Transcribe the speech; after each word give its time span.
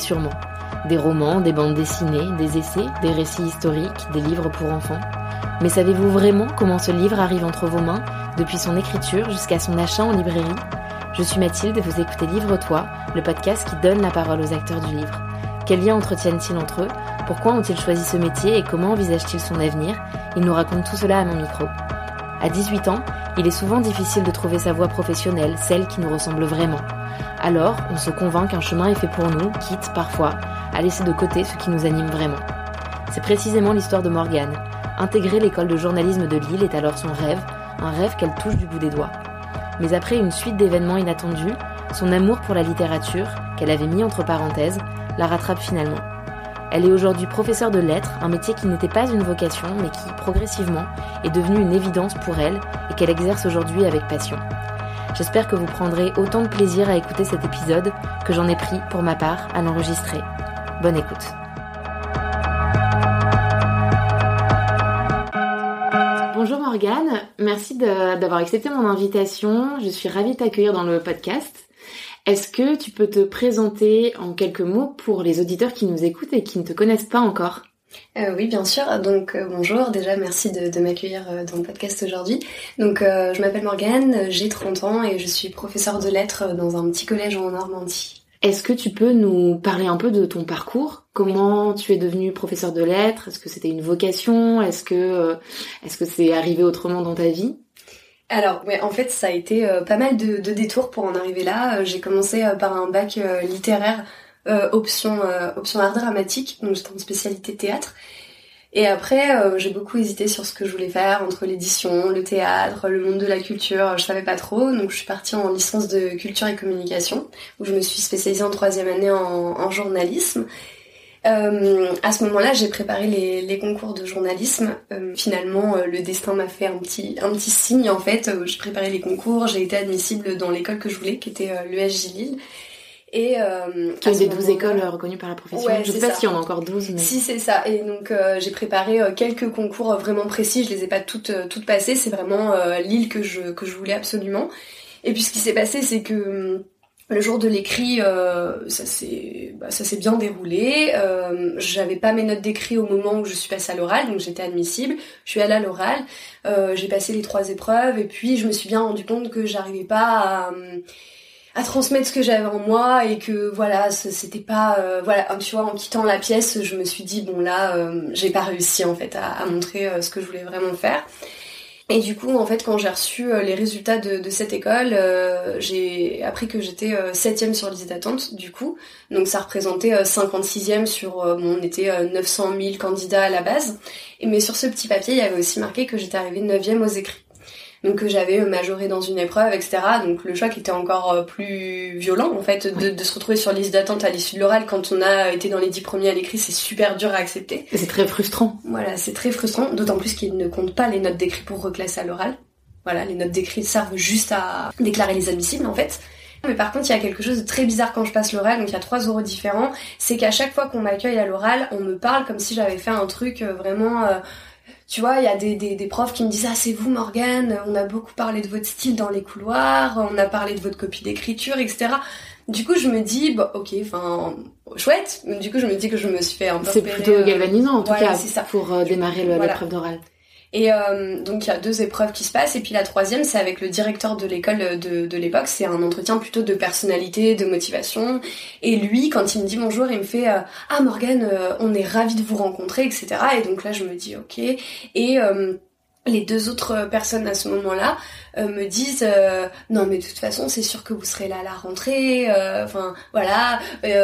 sûrement. 0.00 0.30
Des 0.88 0.96
romans, 0.96 1.40
des 1.40 1.52
bandes 1.52 1.74
dessinées, 1.74 2.32
des 2.38 2.58
essais, 2.58 2.86
des 3.02 3.12
récits 3.12 3.44
historiques, 3.44 4.08
des 4.12 4.20
livres 4.20 4.48
pour 4.48 4.72
enfants. 4.72 5.00
Mais 5.62 5.68
savez-vous 5.68 6.10
vraiment 6.10 6.46
comment 6.56 6.78
ce 6.78 6.90
livre 6.90 7.20
arrive 7.20 7.44
entre 7.44 7.66
vos 7.66 7.80
mains, 7.80 8.02
depuis 8.36 8.58
son 8.58 8.76
écriture 8.76 9.30
jusqu'à 9.30 9.58
son 9.58 9.78
achat 9.78 10.04
en 10.04 10.12
librairie? 10.12 10.44
Je 11.12 11.22
suis 11.22 11.38
Mathilde 11.38 11.76
et 11.76 11.80
vous 11.82 12.00
écoutez 12.00 12.26
Livre-toi, 12.26 12.86
le 13.14 13.22
podcast 13.22 13.68
qui 13.68 13.76
donne 13.76 14.00
la 14.00 14.10
parole 14.10 14.40
aux 14.40 14.52
acteurs 14.52 14.80
du 14.80 14.96
livre. 14.96 15.20
Quels 15.66 15.84
liens 15.84 15.96
entretiennent-ils 15.96 16.56
entre 16.56 16.82
eux? 16.82 16.88
Pourquoi 17.26 17.52
ont-ils 17.52 17.78
choisi 17.78 18.02
ce 18.02 18.16
métier 18.16 18.56
et 18.56 18.62
comment 18.62 18.92
envisagent-ils 18.92 19.40
son 19.40 19.60
avenir? 19.60 19.94
Ils 20.36 20.44
nous 20.44 20.54
racontent 20.54 20.88
tout 20.88 20.96
cela 20.96 21.20
à 21.20 21.24
mon 21.24 21.36
micro. 21.36 21.64
À 22.40 22.48
18 22.48 22.88
ans, 22.88 23.04
il 23.36 23.46
est 23.46 23.50
souvent 23.50 23.80
difficile 23.80 24.22
de 24.22 24.30
trouver 24.30 24.58
sa 24.58 24.72
voie 24.72 24.88
professionnelle, 24.88 25.56
celle 25.58 25.86
qui 25.86 26.00
nous 26.00 26.10
ressemble 26.10 26.44
vraiment. 26.44 26.80
Alors, 27.42 27.76
on 27.90 27.96
se 27.96 28.10
convainc 28.10 28.50
qu'un 28.50 28.60
chemin 28.60 28.88
est 28.88 28.94
fait 28.94 29.08
pour 29.08 29.30
nous, 29.30 29.50
quitte 29.66 29.90
parfois 29.94 30.34
à 30.74 30.82
laisser 30.82 31.04
de 31.04 31.12
côté 31.12 31.42
ce 31.42 31.56
qui 31.56 31.70
nous 31.70 31.86
anime 31.86 32.10
vraiment. 32.10 32.36
C'est 33.12 33.22
précisément 33.22 33.72
l'histoire 33.72 34.02
de 34.02 34.10
Morgane. 34.10 34.52
Intégrer 34.98 35.40
l'école 35.40 35.66
de 35.66 35.76
journalisme 35.78 36.26
de 36.26 36.36
Lille 36.36 36.62
est 36.62 36.74
alors 36.74 36.98
son 36.98 37.08
rêve, 37.08 37.40
un 37.80 37.90
rêve 37.92 38.14
qu'elle 38.16 38.34
touche 38.34 38.56
du 38.56 38.66
bout 38.66 38.78
des 38.78 38.90
doigts. 38.90 39.10
Mais 39.80 39.94
après 39.94 40.18
une 40.18 40.30
suite 40.30 40.58
d'événements 40.58 40.98
inattendus, 40.98 41.54
son 41.94 42.12
amour 42.12 42.40
pour 42.42 42.54
la 42.54 42.62
littérature, 42.62 43.26
qu'elle 43.56 43.70
avait 43.70 43.86
mis 43.86 44.04
entre 44.04 44.22
parenthèses, 44.22 44.78
la 45.16 45.26
rattrape 45.26 45.60
finalement. 45.60 45.96
Elle 46.70 46.84
est 46.84 46.92
aujourd'hui 46.92 47.26
professeure 47.26 47.70
de 47.70 47.80
lettres, 47.80 48.12
un 48.20 48.28
métier 48.28 48.52
qui 48.52 48.66
n'était 48.66 48.86
pas 48.86 49.06
une 49.06 49.22
vocation, 49.22 49.68
mais 49.80 49.88
qui, 49.88 50.12
progressivement, 50.18 50.84
est 51.24 51.30
devenu 51.30 51.58
une 51.58 51.72
évidence 51.72 52.14
pour 52.14 52.38
elle 52.38 52.60
et 52.90 52.94
qu'elle 52.94 53.10
exerce 53.10 53.46
aujourd'hui 53.46 53.86
avec 53.86 54.06
passion. 54.08 54.36
J'espère 55.14 55.48
que 55.48 55.56
vous 55.56 55.66
prendrez 55.66 56.12
autant 56.16 56.42
de 56.42 56.48
plaisir 56.48 56.88
à 56.88 56.96
écouter 56.96 57.24
cet 57.24 57.44
épisode 57.44 57.92
que 58.24 58.32
j'en 58.32 58.48
ai 58.48 58.56
pris, 58.56 58.78
pour 58.90 59.02
ma 59.02 59.16
part, 59.16 59.48
à 59.54 59.62
l'enregistrer. 59.62 60.20
Bonne 60.82 60.96
écoute. 60.96 61.24
Bonjour 66.34 66.60
Morgane, 66.60 67.20
merci 67.38 67.76
d'avoir 67.76 68.40
accepté 68.40 68.70
mon 68.70 68.86
invitation. 68.86 69.78
Je 69.80 69.88
suis 69.88 70.08
ravie 70.08 70.32
de 70.32 70.36
t'accueillir 70.36 70.72
dans 70.72 70.84
le 70.84 71.00
podcast. 71.00 71.68
Est-ce 72.24 72.48
que 72.48 72.76
tu 72.76 72.90
peux 72.90 73.08
te 73.08 73.20
présenter 73.20 74.14
en 74.16 74.32
quelques 74.32 74.60
mots 74.60 74.94
pour 74.96 75.22
les 75.22 75.40
auditeurs 75.40 75.72
qui 75.74 75.86
nous 75.86 76.04
écoutent 76.04 76.32
et 76.32 76.44
qui 76.44 76.58
ne 76.58 76.64
te 76.64 76.72
connaissent 76.72 77.04
pas 77.04 77.20
encore? 77.20 77.62
Euh, 78.16 78.34
oui, 78.36 78.46
bien 78.46 78.64
sûr. 78.64 78.84
Donc 79.00 79.34
euh, 79.34 79.46
bonjour. 79.48 79.90
Déjà, 79.90 80.16
merci 80.16 80.50
de, 80.52 80.68
de 80.68 80.80
m'accueillir 80.80 81.26
euh, 81.30 81.44
dans 81.44 81.56
le 81.56 81.62
podcast 81.62 82.02
aujourd'hui. 82.02 82.40
Donc, 82.78 83.02
euh, 83.02 83.34
je 83.34 83.40
m'appelle 83.40 83.62
Morgane, 83.62 84.30
j'ai 84.30 84.48
30 84.48 84.84
ans 84.84 85.02
et 85.02 85.18
je 85.18 85.26
suis 85.26 85.50
professeure 85.50 85.98
de 85.98 86.08
lettres 86.08 86.54
dans 86.54 86.76
un 86.76 86.90
petit 86.90 87.06
collège 87.06 87.36
en 87.36 87.50
Normandie. 87.50 88.24
Est-ce 88.42 88.62
que 88.62 88.72
tu 88.72 88.90
peux 88.90 89.12
nous 89.12 89.58
parler 89.58 89.86
un 89.86 89.96
peu 89.96 90.10
de 90.10 90.24
ton 90.24 90.44
parcours? 90.44 91.04
Comment 91.12 91.74
tu 91.74 91.92
es 91.92 91.98
devenue 91.98 92.32
professeure 92.32 92.72
de 92.72 92.82
lettres? 92.82 93.28
Est-ce 93.28 93.38
que 93.38 93.50
c'était 93.50 93.68
une 93.68 93.82
vocation? 93.82 94.62
Est-ce 94.62 94.82
que 94.82 95.36
est-ce 95.84 95.98
que 95.98 96.06
c'est 96.06 96.32
arrivé 96.32 96.62
autrement 96.62 97.02
dans 97.02 97.14
ta 97.14 97.28
vie? 97.28 97.58
Alors, 98.30 98.64
ouais, 98.66 98.80
en 98.80 98.90
fait, 98.90 99.10
ça 99.10 99.26
a 99.26 99.30
été 99.30 99.68
pas 99.86 99.98
mal 99.98 100.16
de, 100.16 100.38
de, 100.38 100.52
détours 100.52 100.90
pour 100.90 101.04
en 101.04 101.14
arriver 101.16 101.42
là. 101.42 101.84
J'ai 101.84 102.00
commencé 102.00 102.42
par 102.58 102.74
un 102.74 102.88
bac 102.88 103.18
littéraire 103.42 104.06
option 104.46 105.20
euh, 105.22 105.50
option 105.56 105.80
art 105.80 105.94
dramatique, 105.94 106.58
donc 106.62 106.74
j'étais 106.74 106.92
en 106.94 106.98
spécialité 106.98 107.56
théâtre. 107.56 107.94
Et 108.72 108.86
après, 108.86 109.36
euh, 109.36 109.58
j'ai 109.58 109.70
beaucoup 109.70 109.98
hésité 109.98 110.28
sur 110.28 110.46
ce 110.46 110.54
que 110.54 110.64
je 110.64 110.70
voulais 110.70 110.90
faire 110.90 111.24
entre 111.24 111.44
l'édition, 111.44 112.08
le 112.08 112.22
théâtre, 112.22 112.88
le 112.88 113.04
monde 113.04 113.18
de 113.18 113.26
la 113.26 113.40
culture. 113.40 113.98
Je 113.98 114.04
savais 114.04 114.22
pas 114.22 114.36
trop, 114.36 114.70
donc 114.70 114.90
je 114.90 114.96
suis 114.96 115.06
partie 115.06 115.34
en 115.34 115.52
licence 115.52 115.88
de 115.88 116.10
culture 116.10 116.46
et 116.46 116.54
communication, 116.54 117.28
où 117.58 117.64
je 117.64 117.72
me 117.72 117.80
suis 117.80 118.00
spécialisée 118.00 118.44
en 118.44 118.50
troisième 118.50 118.86
année 118.86 119.10
en, 119.10 119.70
journalisme. 119.72 120.46
Euh, 121.26 121.92
à 122.02 122.12
ce 122.12 122.24
moment-là, 122.24 122.52
j'ai 122.54 122.68
préparé 122.68 123.08
les, 123.08 123.58
concours 123.58 123.92
de 123.92 124.04
journalisme. 124.04 124.76
Euh, 124.92 125.14
finalement, 125.16 125.74
le 125.84 126.02
destin 126.02 126.34
m'a 126.34 126.48
fait 126.48 126.66
un 126.66 126.78
petit, 126.78 127.16
un 127.20 127.30
petit 127.32 127.50
signe 127.50 127.90
en 127.90 127.98
fait. 127.98 128.30
J'ai 128.44 128.58
préparé 128.58 128.88
les 128.88 129.00
concours, 129.00 129.48
j'ai 129.48 129.62
été 129.62 129.76
admissible 129.76 130.36
dans 130.36 130.50
l'école 130.50 130.78
que 130.78 130.88
je 130.88 130.96
voulais, 130.96 131.18
qui 131.18 131.30
était 131.30 131.50
l'ESJ 131.68 132.14
Lille. 132.14 132.38
Et 133.12 133.40
euh, 133.40 133.92
qui 134.00 134.08
est 134.08 134.18
des 134.18 134.28
12 134.28 134.50
écoles 134.50 134.80
reconnues 134.80 135.18
par 135.18 135.28
la 135.28 135.34
profession. 135.34 135.68
je 135.82 135.90
sais 135.90 135.98
pas 135.98 136.14
s'il 136.14 136.28
y 136.28 136.32
en 136.32 136.36
a 136.36 136.40
encore 136.40 136.60
12 136.60 136.90
mais 136.90 136.98
si 136.98 137.18
c'est 137.18 137.40
ça. 137.40 137.66
Et 137.66 137.78
donc 137.78 138.10
euh, 138.10 138.38
j'ai 138.38 138.52
préparé 138.52 139.00
euh, 139.00 139.12
quelques 139.12 139.50
concours 139.50 139.96
vraiment 139.96 140.26
précis, 140.26 140.64
je 140.64 140.70
les 140.70 140.84
ai 140.84 140.86
pas 140.86 141.00
toutes 141.00 141.30
euh, 141.30 141.48
toutes 141.48 141.66
passées, 141.66 141.96
c'est 141.96 142.10
vraiment 142.10 142.54
l'île 142.84 143.08
que 143.08 143.22
je 143.22 143.50
que 143.50 143.66
je 143.66 143.76
voulais 143.76 143.94
absolument. 143.94 144.48
Et 145.02 145.12
puis 145.12 145.22
ce 145.22 145.32
qui 145.32 145.38
s'est 145.40 145.54
passé 145.54 145.82
c'est 145.82 146.02
que 146.02 146.64
le 147.08 147.20
jour 147.20 147.40
de 147.40 147.48
l'écrit, 147.48 147.98
ça 148.68 148.86
s'est 148.86 149.40
bah, 149.60 149.70
ça 149.70 149.84
s'est 149.84 149.98
bien 149.98 150.12
déroulé. 150.16 150.92
Euh, 150.94 151.52
J'avais 151.58 151.96
pas 151.96 152.12
mes 152.14 152.22
notes 152.22 152.40
d'écrit 152.40 152.78
au 152.78 152.86
moment 152.86 153.20
où 153.20 153.26
je 153.26 153.34
suis 153.34 153.48
passée 153.48 153.72
à 153.72 153.74
l'oral, 153.74 154.06
donc 154.06 154.20
j'étais 154.20 154.42
admissible. 154.42 154.94
Je 155.26 155.30
suis 155.30 155.40
allée 155.40 155.52
à 155.52 155.60
l'oral, 155.60 155.98
euh, 156.46 156.74
j'ai 156.76 156.88
passé 156.88 157.12
les 157.12 157.20
trois 157.20 157.50
épreuves, 157.50 157.98
et 157.98 158.04
puis 158.04 158.38
je 158.38 158.46
me 158.46 158.52
suis 158.52 158.68
bien 158.68 158.80
rendu 158.80 159.04
compte 159.04 159.28
que 159.30 159.44
j'arrivais 159.44 159.84
pas 159.84 160.18
à, 160.18 160.48
hum, 160.48 160.80
à 161.54 161.62
transmettre 161.62 162.06
ce 162.06 162.12
que 162.12 162.22
j'avais 162.22 162.46
en 162.46 162.58
moi 162.58 163.04
et 163.04 163.18
que 163.18 163.50
voilà 163.52 163.90
c'était 163.90 164.38
pas 164.38 164.76
euh, 164.78 165.00
voilà 165.02 165.26
tu 165.40 165.56
vois 165.56 165.64
en 165.64 165.74
quittant 165.74 166.04
la 166.04 166.18
pièce 166.18 166.62
je 166.62 166.76
me 166.76 166.84
suis 166.84 167.04
dit 167.04 167.22
bon 167.22 167.40
là 167.40 167.76
euh, 167.76 168.02
j'ai 168.12 168.30
pas 168.30 168.42
réussi 168.42 168.84
en 168.84 168.94
fait 168.94 169.16
à, 169.16 169.44
montrer 169.46 169.88
euh, 169.88 170.00
ce 170.00 170.10
que 170.10 170.20
je 170.20 170.26
voulais 170.26 170.44
vraiment 170.44 170.74
faire. 170.74 171.04
Et 171.88 171.98
du 171.98 172.14
coup 172.14 172.38
en 172.38 172.46
fait 172.46 172.64
quand 172.64 172.78
j'ai 172.78 172.88
reçu 172.88 173.32
les 173.42 173.56
résultats 173.56 173.98
de, 173.98 174.18
de 174.18 174.30
cette 174.30 174.52
école 174.52 174.96
j'ai 175.58 176.22
appris 176.22 176.46
que 176.46 176.60
j'étais 176.60 176.94
septième 177.12 177.52
sur 177.52 177.68
liste 177.68 177.88
d'attente 177.88 178.36
du 178.36 178.52
coup. 178.52 178.78
Donc 179.10 179.26
ça 179.26 179.40
représentait 179.40 180.04
56e 180.04 180.86
sur 180.86 181.16
bon 181.36 181.58
on 181.58 181.62
était 181.62 181.90
900 182.12 182.52
000 182.60 182.76
candidats 182.76 183.24
à 183.24 183.28
la 183.28 183.42
base. 183.42 183.80
Et 184.20 184.28
mais 184.28 184.38
sur 184.38 184.54
ce 184.54 184.68
petit 184.68 184.86
papier 184.86 185.14
il 185.14 185.18
y 185.18 185.22
avait 185.22 185.40
aussi 185.40 185.58
marqué 185.58 185.84
que 185.86 185.98
j'étais 185.98 186.16
arrivée 186.16 186.42
9e 186.42 186.80
aux 186.80 186.86
écrits 186.86 187.24
donc 187.82 187.96
que 187.96 188.08
j'avais 188.08 188.40
majoré 188.40 188.88
dans 188.88 189.00
une 189.00 189.18
épreuve, 189.18 189.54
etc. 189.54 189.78
Donc 190.04 190.24
le 190.24 190.34
choc 190.34 190.56
était 190.58 190.70
encore 190.70 191.12
euh, 191.12 191.22
plus 191.22 191.98
violent 191.98 192.32
en 192.36 192.42
fait 192.42 192.66
de, 192.66 192.90
de 192.90 193.04
se 193.04 193.14
retrouver 193.14 193.36
sur 193.36 193.52
liste 193.52 193.72
d'attente 193.72 194.04
à 194.04 194.10
l'issue 194.10 194.36
de 194.36 194.40
l'oral 194.40 194.66
quand 194.66 194.92
on 194.92 195.00
a 195.00 195.32
été 195.32 195.48
dans 195.48 195.58
les 195.58 195.70
dix 195.70 195.80
premiers 195.80 196.10
à 196.10 196.14
l'écrit, 196.14 196.38
c'est 196.38 196.52
super 196.52 196.96
dur 196.96 197.10
à 197.10 197.16
accepter. 197.16 197.66
C'est 197.72 197.86
très 197.86 198.06
frustrant. 198.06 198.60
Voilà, 198.64 198.96
c'est 198.96 199.14
très 199.14 199.30
frustrant, 199.30 199.72
d'autant 199.72 199.96
plus 199.96 200.14
qu'il 200.14 200.36
ne 200.36 200.48
compte 200.48 200.74
pas 200.74 200.88
les 200.88 201.00
notes 201.00 201.16
d'écrit 201.16 201.42
pour 201.42 201.62
reclasser 201.62 202.00
à 202.00 202.04
l'oral. 202.04 202.36
Voilà, 202.84 203.04
les 203.04 203.14
notes 203.14 203.30
d'écrit 203.30 203.64
servent 203.64 203.96
juste 203.96 204.32
à 204.32 204.72
déclarer 204.78 205.14
les 205.14 205.28
admissibles 205.28 205.66
en 205.66 205.74
fait. 205.74 206.00
Mais 206.46 206.54
par 206.54 206.72
contre, 206.72 206.86
il 206.88 206.92
y 206.92 206.96
a 206.96 206.98
quelque 206.98 207.22
chose 207.22 207.42
de 207.42 207.46
très 207.46 207.64
bizarre 207.66 207.92
quand 207.92 208.04
je 208.04 208.12
passe 208.12 208.32
l'oral, 208.32 208.58
donc 208.58 208.68
il 208.68 208.72
y 208.72 208.76
a 208.76 208.80
trois 208.80 209.00
euros 209.00 209.20
différents. 209.20 209.72
C'est 209.98 210.16
qu'à 210.16 210.30
chaque 210.30 210.54
fois 210.54 210.68
qu'on 210.68 210.80
m'accueille 210.80 211.18
à 211.18 211.26
l'oral, 211.26 211.68
on 211.70 211.80
me 211.80 211.98
parle 211.98 212.24
comme 212.24 212.38
si 212.38 212.54
j'avais 212.54 212.78
fait 212.78 212.90
un 212.90 213.06
truc 213.06 213.42
euh, 213.42 213.52
vraiment 213.52 214.04
euh, 214.04 214.20
tu 214.90 215.00
vois, 215.00 215.18
il 215.18 215.24
y 215.24 215.28
a 215.28 215.36
des, 215.36 215.54
des, 215.54 215.76
des, 215.76 215.86
profs 215.86 216.12
qui 216.12 216.24
me 216.24 216.28
disent 216.28 216.48
ah 216.50 216.56
c'est 216.56 216.72
vous 216.72 216.90
Morgane, 216.90 217.60
on 217.68 217.76
a 217.76 217.84
beaucoup 217.84 218.12
parlé 218.12 218.40
de 218.40 218.48
votre 218.48 218.66
style 218.66 218.96
dans 218.96 219.08
les 219.08 219.22
couloirs, 219.22 220.04
on 220.12 220.18
a 220.18 220.26
parlé 220.26 220.54
de 220.54 220.60
votre 220.60 220.76
copie 220.76 221.04
d'écriture, 221.04 221.58
etc. 221.58 221.94
Du 222.48 222.64
coup, 222.64 222.74
je 222.74 222.88
me 222.88 223.00
dis 223.00 223.32
bah 223.32 223.52
ok, 223.54 223.72
enfin 223.82 224.34
chouette. 224.74 225.24
Du 225.40 225.52
coup, 225.52 225.60
je 225.60 225.66
me 225.66 225.76
dis 225.76 225.88
que 225.88 225.96
je 225.96 226.08
me 226.08 226.20
suis 226.20 226.36
fait 226.36 226.48
un 226.48 226.58
peu. 226.58 226.70
C'est 226.72 226.82
plutôt 226.82 227.22
galvanisant 227.24 227.78
en 227.78 227.82
tout 227.84 227.94
cas 227.94 228.16
ça. 228.16 228.42
pour 228.42 228.72
euh, 228.72 228.82
démarrer 228.82 229.24
l'épreuve 229.24 229.68
d'oral. 229.68 230.00
Et 230.52 230.72
euh, 230.72 231.22
donc 231.22 231.46
il 231.46 231.48
y 231.48 231.52
a 231.52 231.58
deux 231.58 231.80
épreuves 231.82 232.12
qui 232.12 232.24
se 232.24 232.32
passent 232.32 232.56
et 232.56 232.60
puis 232.60 232.74
la 232.74 232.82
troisième 232.82 233.22
c'est 233.22 233.38
avec 233.38 233.60
le 233.60 233.68
directeur 233.68 234.16
de 234.16 234.26
l'école 234.26 234.78
de, 234.80 235.06
de 235.06 235.16
l'époque. 235.16 235.46
C'est 235.46 235.64
un 235.64 235.82
entretien 235.82 236.18
plutôt 236.18 236.42
de 236.42 236.54
personnalité, 236.54 237.34
de 237.36 237.44
motivation. 237.44 238.20
Et 238.62 238.76
lui 238.76 239.10
quand 239.10 239.34
il 239.34 239.42
me 239.42 239.46
dit 239.46 239.56
bonjour, 239.56 239.86
il 239.90 239.98
me 239.98 240.02
fait 240.02 240.28
euh, 240.28 240.40
ah 240.68 240.80
Morgane, 240.82 241.28
euh, 241.30 241.54
on 241.60 241.72
est 241.74 241.86
ravi 241.86 242.14
de 242.14 242.22
vous 242.22 242.36
rencontrer, 242.36 242.84
etc. 242.84 243.16
Et 243.38 243.46
donc 243.46 243.62
là 243.64 243.72
je 243.72 243.84
me 243.84 243.94
dis 243.94 244.16
ok. 244.16 244.38
Et 244.94 245.18
les 246.06 246.22
deux 246.22 246.48
autres 246.48 246.88
personnes 246.90 247.26
à 247.26 247.34
ce 247.34 247.48
moment-là 247.48 247.98
euh, 248.38 248.48
me 248.48 248.66
disent 248.66 249.04
euh, 249.06 249.48
non 249.68 249.84
mais 249.86 249.98
de 249.98 250.02
toute 250.02 250.18
façon 250.18 250.48
c'est 250.48 250.62
sûr 250.62 250.82
que 250.82 250.94
vous 250.94 251.04
serez 251.04 251.28
là 251.28 251.40
à 251.40 251.42
la 251.42 251.52
rentrée 251.52 252.30
euh, 252.30 252.64
enfin 252.64 252.94
voilà. 253.12 253.60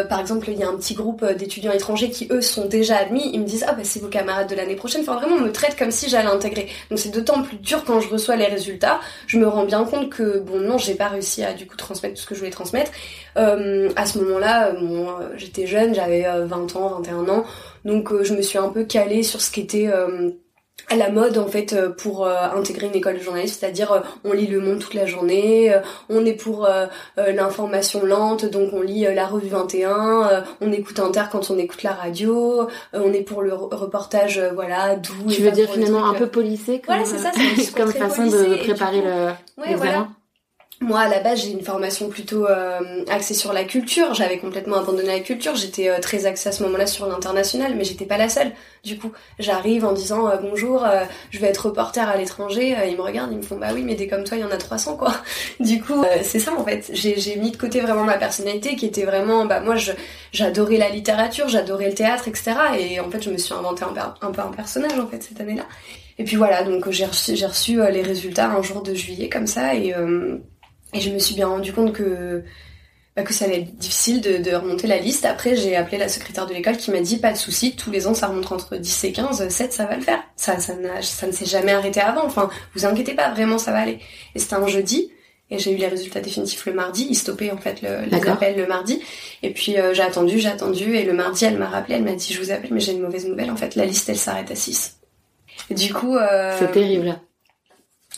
Par 0.08 0.20
exemple 0.20 0.50
il 0.50 0.58
y 0.58 0.62
a 0.62 0.68
un 0.68 0.76
petit 0.76 0.94
groupe 0.94 1.24
d'étudiants 1.24 1.72
étrangers 1.72 2.10
qui 2.10 2.28
eux 2.30 2.42
sont 2.42 2.66
déjà 2.66 2.98
admis. 2.98 3.30
Ils 3.32 3.40
me 3.40 3.46
disent 3.46 3.64
ah 3.66 3.72
bah 3.72 3.82
c'est 3.84 4.00
vos 4.00 4.08
camarades 4.08 4.48
de 4.48 4.54
l'année 4.54 4.76
prochaine. 4.76 5.02
Enfin 5.02 5.16
vraiment 5.16 5.36
on 5.36 5.40
me 5.40 5.52
traite 5.52 5.76
comme 5.78 5.90
si 5.90 6.08
j'allais 6.10 6.28
intégrer. 6.28 6.68
Donc 6.90 6.98
c'est 6.98 7.10
d'autant 7.10 7.42
plus 7.42 7.56
dur 7.56 7.84
quand 7.84 8.00
je 8.00 8.10
reçois 8.10 8.36
les 8.36 8.46
résultats. 8.46 9.00
Je 9.26 9.38
me 9.38 9.48
rends 9.48 9.64
bien 9.64 9.84
compte 9.84 10.10
que 10.10 10.40
bon 10.40 10.60
non 10.60 10.76
j'ai 10.76 10.94
pas 10.94 11.08
réussi 11.08 11.44
à 11.44 11.54
du 11.54 11.66
coup 11.66 11.76
transmettre 11.76 12.14
tout 12.14 12.22
ce 12.22 12.26
que 12.26 12.34
je 12.34 12.40
voulais 12.40 12.50
transmettre. 12.50 12.90
À 13.36 14.06
ce 14.06 14.18
moment-là 14.18 14.72
bon, 14.72 15.08
j'étais 15.36 15.66
jeune 15.66 15.94
j'avais 15.94 16.22
20 16.22 16.76
ans 16.76 17.00
21 17.00 17.28
ans. 17.28 17.44
Donc 17.84 18.12
je 18.22 18.34
me 18.34 18.42
suis 18.42 18.58
un 18.58 18.68
peu 18.68 18.84
calée 18.84 19.22
sur 19.22 19.40
ce 19.40 19.50
qui 19.50 19.60
était 19.60 19.90
à 20.88 20.96
la 20.96 21.10
mode 21.10 21.38
en 21.38 21.46
fait 21.46 21.72
euh, 21.72 21.90
pour 21.90 22.26
euh, 22.26 22.34
intégrer 22.54 22.86
une 22.86 22.94
école 22.94 23.18
de 23.18 23.22
journalisme, 23.22 23.56
c'est-à-dire 23.58 23.92
euh, 23.92 24.00
on 24.24 24.32
lit 24.32 24.46
Le 24.46 24.60
Monde 24.60 24.78
toute 24.78 24.94
la 24.94 25.06
journée, 25.06 25.74
on 26.08 26.24
est 26.24 26.34
pour 26.34 26.68
l'information 27.16 28.04
lente, 28.04 28.44
donc 28.44 28.72
on 28.72 28.82
lit 28.82 29.06
la 29.14 29.26
revue 29.26 29.48
21, 29.48 30.44
on 30.60 30.72
écoute 30.72 30.98
Inter 31.00 31.24
quand 31.30 31.50
on 31.50 31.58
écoute 31.58 31.82
la 31.82 31.92
radio, 31.92 32.68
on 32.92 33.12
est 33.12 33.22
pour 33.22 33.42
le 33.42 33.54
reportage 33.54 34.40
voilà 34.54 34.96
doux. 34.96 35.30
Tu 35.30 35.42
veux 35.42 35.50
dire 35.50 35.70
finalement 35.70 36.08
un 36.08 36.14
peu 36.14 36.26
policé 36.26 36.80
comme, 36.80 36.96
voilà, 36.96 37.04
c'est 37.04 37.18
ça, 37.18 37.30
comme 37.76 37.92
façon 37.92 38.26
de 38.26 38.56
préparer 38.56 39.02
le 39.02 39.62
ouais, 39.62 39.74
voilà. 39.74 40.08
Moi, 40.82 41.00
à 41.00 41.08
la 41.08 41.20
base, 41.20 41.40
j'ai 41.40 41.52
une 41.52 41.62
formation 41.62 42.10
plutôt 42.10 42.46
euh, 42.46 43.02
axée 43.08 43.32
sur 43.32 43.54
la 43.54 43.64
culture. 43.64 44.12
J'avais 44.12 44.36
complètement 44.36 44.76
abandonné 44.76 45.06
la 45.06 45.20
culture. 45.20 45.54
J'étais 45.54 45.88
euh, 45.88 46.00
très 46.00 46.26
axée 46.26 46.50
à 46.50 46.52
ce 46.52 46.62
moment-là 46.64 46.86
sur 46.86 47.06
l'international, 47.06 47.74
mais 47.76 47.84
j'étais 47.84 48.04
pas 48.04 48.18
la 48.18 48.28
seule. 48.28 48.52
Du 48.84 48.98
coup, 48.98 49.10
j'arrive 49.38 49.86
en 49.86 49.94
disant 49.94 50.28
euh, 50.28 50.36
bonjour, 50.36 50.86
je 51.30 51.38
vais 51.38 51.46
être 51.46 51.68
reporter 51.68 52.06
à 52.06 52.18
l'étranger. 52.18 52.76
ils 52.88 52.96
me 52.96 53.00
regardent, 53.00 53.32
ils 53.32 53.38
me 53.38 53.42
font 53.42 53.56
bah 53.56 53.68
oui, 53.72 53.84
mais 53.84 53.94
des 53.94 54.06
comme 54.06 54.24
toi, 54.24 54.36
il 54.36 54.42
y 54.42 54.44
en 54.44 54.50
a 54.50 54.58
300 54.58 54.98
quoi. 54.98 55.14
Du 55.60 55.82
coup, 55.82 56.04
c'est 56.22 56.40
ça 56.40 56.52
en 56.52 56.62
fait. 56.62 56.90
J'ai 56.92 57.36
mis 57.36 57.52
de 57.52 57.56
côté 57.56 57.80
vraiment 57.80 58.04
ma 58.04 58.18
personnalité, 58.18 58.76
qui 58.76 58.84
était 58.84 59.04
vraiment 59.04 59.46
bah 59.46 59.60
moi, 59.60 59.76
j'adorais 60.32 60.76
la 60.76 60.90
littérature, 60.90 61.48
j'adorais 61.48 61.88
le 61.88 61.94
théâtre, 61.94 62.28
etc. 62.28 62.52
Et 62.78 63.00
en 63.00 63.10
fait, 63.10 63.22
je 63.22 63.30
me 63.30 63.38
suis 63.38 63.54
inventé 63.54 63.84
un, 63.84 64.14
un 64.20 64.30
peu 64.30 64.42
un 64.42 64.52
personnage 64.52 64.98
en 64.98 65.06
fait 65.06 65.22
cette 65.22 65.40
année-là. 65.40 65.64
Et 66.18 66.24
puis 66.24 66.36
voilà, 66.36 66.62
donc 66.64 66.90
j'ai 66.90 67.06
reçu, 67.06 67.32
reçu 67.46 67.76
les 67.90 68.02
résultats 68.02 68.50
un 68.50 68.62
jour 68.62 68.82
de 68.82 68.94
juillet 68.94 69.30
comme 69.30 69.46
ça 69.46 69.74
et 69.74 69.94
et 70.92 71.00
je 71.00 71.10
me 71.10 71.18
suis 71.18 71.34
bien 71.34 71.48
rendu 71.48 71.72
compte 71.72 71.92
que, 71.92 72.42
bah, 73.16 73.22
que 73.22 73.32
ça 73.32 73.46
allait 73.46 73.62
être 73.62 73.76
difficile 73.76 74.20
de, 74.20 74.38
de 74.38 74.54
remonter 74.54 74.86
la 74.86 74.98
liste. 74.98 75.24
Après, 75.24 75.56
j'ai 75.56 75.76
appelé 75.76 75.98
la 75.98 76.08
secrétaire 76.08 76.46
de 76.46 76.54
l'école 76.54 76.76
qui 76.76 76.90
m'a 76.90 77.00
dit 77.00 77.18
pas 77.18 77.32
de 77.32 77.36
souci, 77.36 77.74
tous 77.74 77.90
les 77.90 78.06
ans 78.06 78.14
ça 78.14 78.28
remonte 78.28 78.52
entre 78.52 78.76
10 78.76 79.04
et 79.04 79.12
15, 79.12 79.48
7 79.48 79.72
ça 79.72 79.86
va 79.86 79.96
le 79.96 80.02
faire. 80.02 80.22
Ça, 80.36 80.58
ça, 80.58 80.74
ça 81.00 81.26
ne 81.26 81.32
s'est 81.32 81.46
jamais 81.46 81.72
arrêté 81.72 82.00
avant. 82.00 82.24
Enfin, 82.24 82.50
vous 82.74 82.84
inquiétez 82.84 83.14
pas, 83.14 83.30
vraiment 83.30 83.58
ça 83.58 83.72
va 83.72 83.78
aller. 83.78 84.00
Et 84.34 84.38
c'était 84.38 84.54
un 84.54 84.66
jeudi. 84.66 85.10
Et 85.48 85.58
j'ai 85.60 85.72
eu 85.72 85.76
les 85.76 85.86
résultats 85.86 86.20
définitifs 86.20 86.66
le 86.66 86.72
mardi. 86.72 87.06
Ils 87.08 87.14
stoppaient 87.14 87.52
en 87.52 87.56
fait 87.56 87.80
le, 87.80 88.04
les 88.06 88.28
appels 88.28 88.56
le 88.56 88.66
mardi. 88.66 89.00
Et 89.42 89.52
puis 89.52 89.78
euh, 89.78 89.94
j'ai 89.94 90.02
attendu, 90.02 90.40
j'ai 90.40 90.48
attendu. 90.48 90.96
Et 90.96 91.04
le 91.04 91.12
mardi, 91.12 91.44
elle 91.44 91.56
m'a 91.56 91.68
rappelé, 91.68 91.94
elle 91.94 92.04
m'a 92.04 92.14
dit 92.14 92.34
je 92.34 92.42
vous 92.42 92.50
appelle, 92.50 92.70
mais 92.72 92.80
j'ai 92.80 92.92
une 92.92 93.02
mauvaise 93.02 93.26
nouvelle. 93.26 93.50
En 93.50 93.56
fait, 93.56 93.76
la 93.76 93.84
liste 93.84 94.08
elle 94.08 94.18
s'arrête 94.18 94.50
à 94.50 94.56
6. 94.56 94.98
Et 95.70 95.74
du 95.74 95.92
coup. 95.94 96.16
Euh... 96.16 96.56
C'est 96.58 96.72
terrible. 96.72 97.20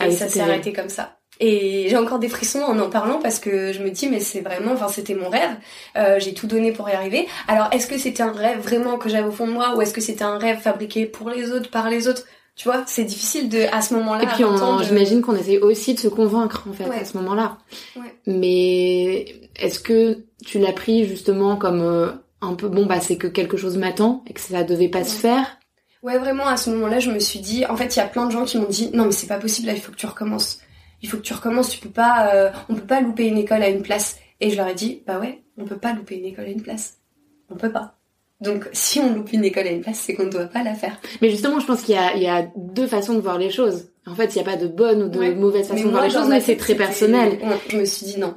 Et 0.04 0.10
ça 0.10 0.28
s'est 0.28 0.40
arrêté 0.40 0.72
comme 0.72 0.88
ça. 0.88 1.17
Et 1.40 1.86
j'ai 1.88 1.96
encore 1.96 2.18
des 2.18 2.28
frissons 2.28 2.60
en 2.62 2.78
en 2.78 2.90
parlant 2.90 3.20
parce 3.22 3.38
que 3.38 3.72
je 3.72 3.82
me 3.82 3.90
dis 3.90 4.08
mais 4.08 4.20
c'est 4.20 4.40
vraiment, 4.40 4.72
enfin 4.72 4.88
c'était 4.88 5.14
mon 5.14 5.28
rêve. 5.28 5.56
Euh, 5.96 6.18
j'ai 6.18 6.34
tout 6.34 6.46
donné 6.46 6.72
pour 6.72 6.88
y 6.88 6.92
arriver. 6.92 7.28
Alors 7.46 7.68
est-ce 7.72 7.86
que 7.86 7.96
c'était 7.96 8.22
un 8.22 8.32
rêve 8.32 8.60
vraiment 8.60 8.98
que 8.98 9.08
j'avais 9.08 9.28
au 9.28 9.32
fond 9.32 9.46
de 9.46 9.52
moi 9.52 9.76
ou 9.76 9.82
est-ce 9.82 9.94
que 9.94 10.00
c'était 10.00 10.24
un 10.24 10.38
rêve 10.38 10.58
fabriqué 10.58 11.06
pour 11.06 11.30
les 11.30 11.52
autres, 11.52 11.70
par 11.70 11.88
les 11.88 12.08
autres? 12.08 12.24
Tu 12.56 12.64
vois, 12.64 12.82
c'est 12.86 13.04
difficile 13.04 13.48
de 13.48 13.66
à 13.72 13.82
ce 13.82 13.94
moment-là. 13.94 14.24
Et 14.24 14.26
puis 14.26 14.44
j'imagine 14.84 15.22
qu'on 15.22 15.36
essaie 15.36 15.60
aussi 15.60 15.94
de 15.94 16.00
se 16.00 16.08
convaincre 16.08 16.64
en 16.68 16.72
fait 16.72 16.90
à 16.90 17.04
ce 17.04 17.16
moment-là. 17.18 17.58
Ouais. 17.94 18.14
Mais 18.26 19.26
est-ce 19.54 19.78
que 19.78 20.24
tu 20.44 20.58
l'as 20.58 20.72
pris 20.72 21.06
justement 21.06 21.56
comme 21.56 21.82
euh, 21.82 22.08
un 22.40 22.54
peu 22.54 22.68
bon 22.68 22.86
bah 22.86 23.00
c'est 23.00 23.16
que 23.16 23.28
quelque 23.28 23.56
chose 23.56 23.76
m'attend 23.76 24.24
et 24.26 24.32
que 24.32 24.40
ça 24.40 24.64
devait 24.64 24.88
pas 24.88 25.04
se 25.04 25.14
faire? 25.14 25.58
Ouais, 26.02 26.18
vraiment, 26.18 26.46
à 26.46 26.56
ce 26.56 26.70
moment-là, 26.70 27.00
je 27.00 27.10
me 27.10 27.18
suis 27.18 27.40
dit, 27.40 27.66
en 27.66 27.76
fait, 27.76 27.96
il 27.96 27.98
y 27.98 28.02
a 28.02 28.06
plein 28.06 28.26
de 28.26 28.30
gens 28.30 28.44
qui 28.44 28.56
m'ont 28.56 28.68
dit, 28.68 28.88
non, 28.94 29.04
mais 29.04 29.10
c'est 29.10 29.26
pas 29.26 29.38
possible, 29.38 29.66
là, 29.66 29.72
il 29.72 29.80
faut 29.80 29.90
que 29.90 29.96
tu 29.96 30.06
recommences 30.06 30.60
il 31.02 31.08
faut 31.08 31.16
que 31.16 31.22
tu 31.22 31.34
recommences, 31.34 31.70
tu 31.70 31.80
peux 31.80 31.90
pas, 31.90 32.34
euh, 32.34 32.50
on 32.68 32.74
peut 32.74 32.86
pas 32.86 33.00
louper 33.00 33.26
une 33.26 33.38
école 33.38 33.62
à 33.62 33.68
une 33.68 33.82
place. 33.82 34.18
Et 34.40 34.50
je 34.50 34.56
leur 34.56 34.68
ai 34.68 34.74
dit, 34.74 35.02
bah 35.06 35.18
ouais, 35.18 35.42
on 35.56 35.64
peut 35.64 35.78
pas 35.78 35.92
louper 35.92 36.16
une 36.16 36.26
école 36.26 36.46
à 36.46 36.50
une 36.50 36.62
place. 36.62 36.98
On 37.50 37.56
peut 37.56 37.72
pas. 37.72 37.94
Donc, 38.40 38.68
si 38.72 39.00
on 39.00 39.12
loupe 39.12 39.32
une 39.32 39.44
école 39.44 39.66
à 39.66 39.70
une 39.70 39.80
place, 39.80 39.98
c'est 39.98 40.14
qu'on 40.14 40.26
ne 40.26 40.30
doit 40.30 40.46
pas 40.46 40.62
la 40.62 40.74
faire. 40.74 41.00
Mais 41.20 41.30
justement, 41.30 41.58
je 41.58 41.66
pense 41.66 41.82
qu'il 41.82 41.96
y 41.96 42.20
y 42.20 42.28
a 42.28 42.48
deux 42.56 42.86
façons 42.86 43.14
de 43.14 43.20
voir 43.20 43.38
les 43.38 43.50
choses. 43.50 43.88
En 44.06 44.14
fait, 44.14 44.34
il 44.34 44.38
n'y 44.38 44.48
a 44.48 44.50
pas 44.50 44.56
de 44.56 44.68
bonne 44.68 45.02
ou 45.02 45.08
de 45.08 45.34
mauvaise 45.34 45.66
façon 45.66 45.84
de 45.84 45.90
voir 45.90 46.04
les 46.04 46.10
choses, 46.10 46.28
mais 46.28 46.40
c'est 46.40 46.56
très 46.56 46.74
personnel. 46.74 47.38
Je 47.68 47.76
me 47.76 47.84
suis 47.84 48.06
dit 48.06 48.18
non. 48.18 48.34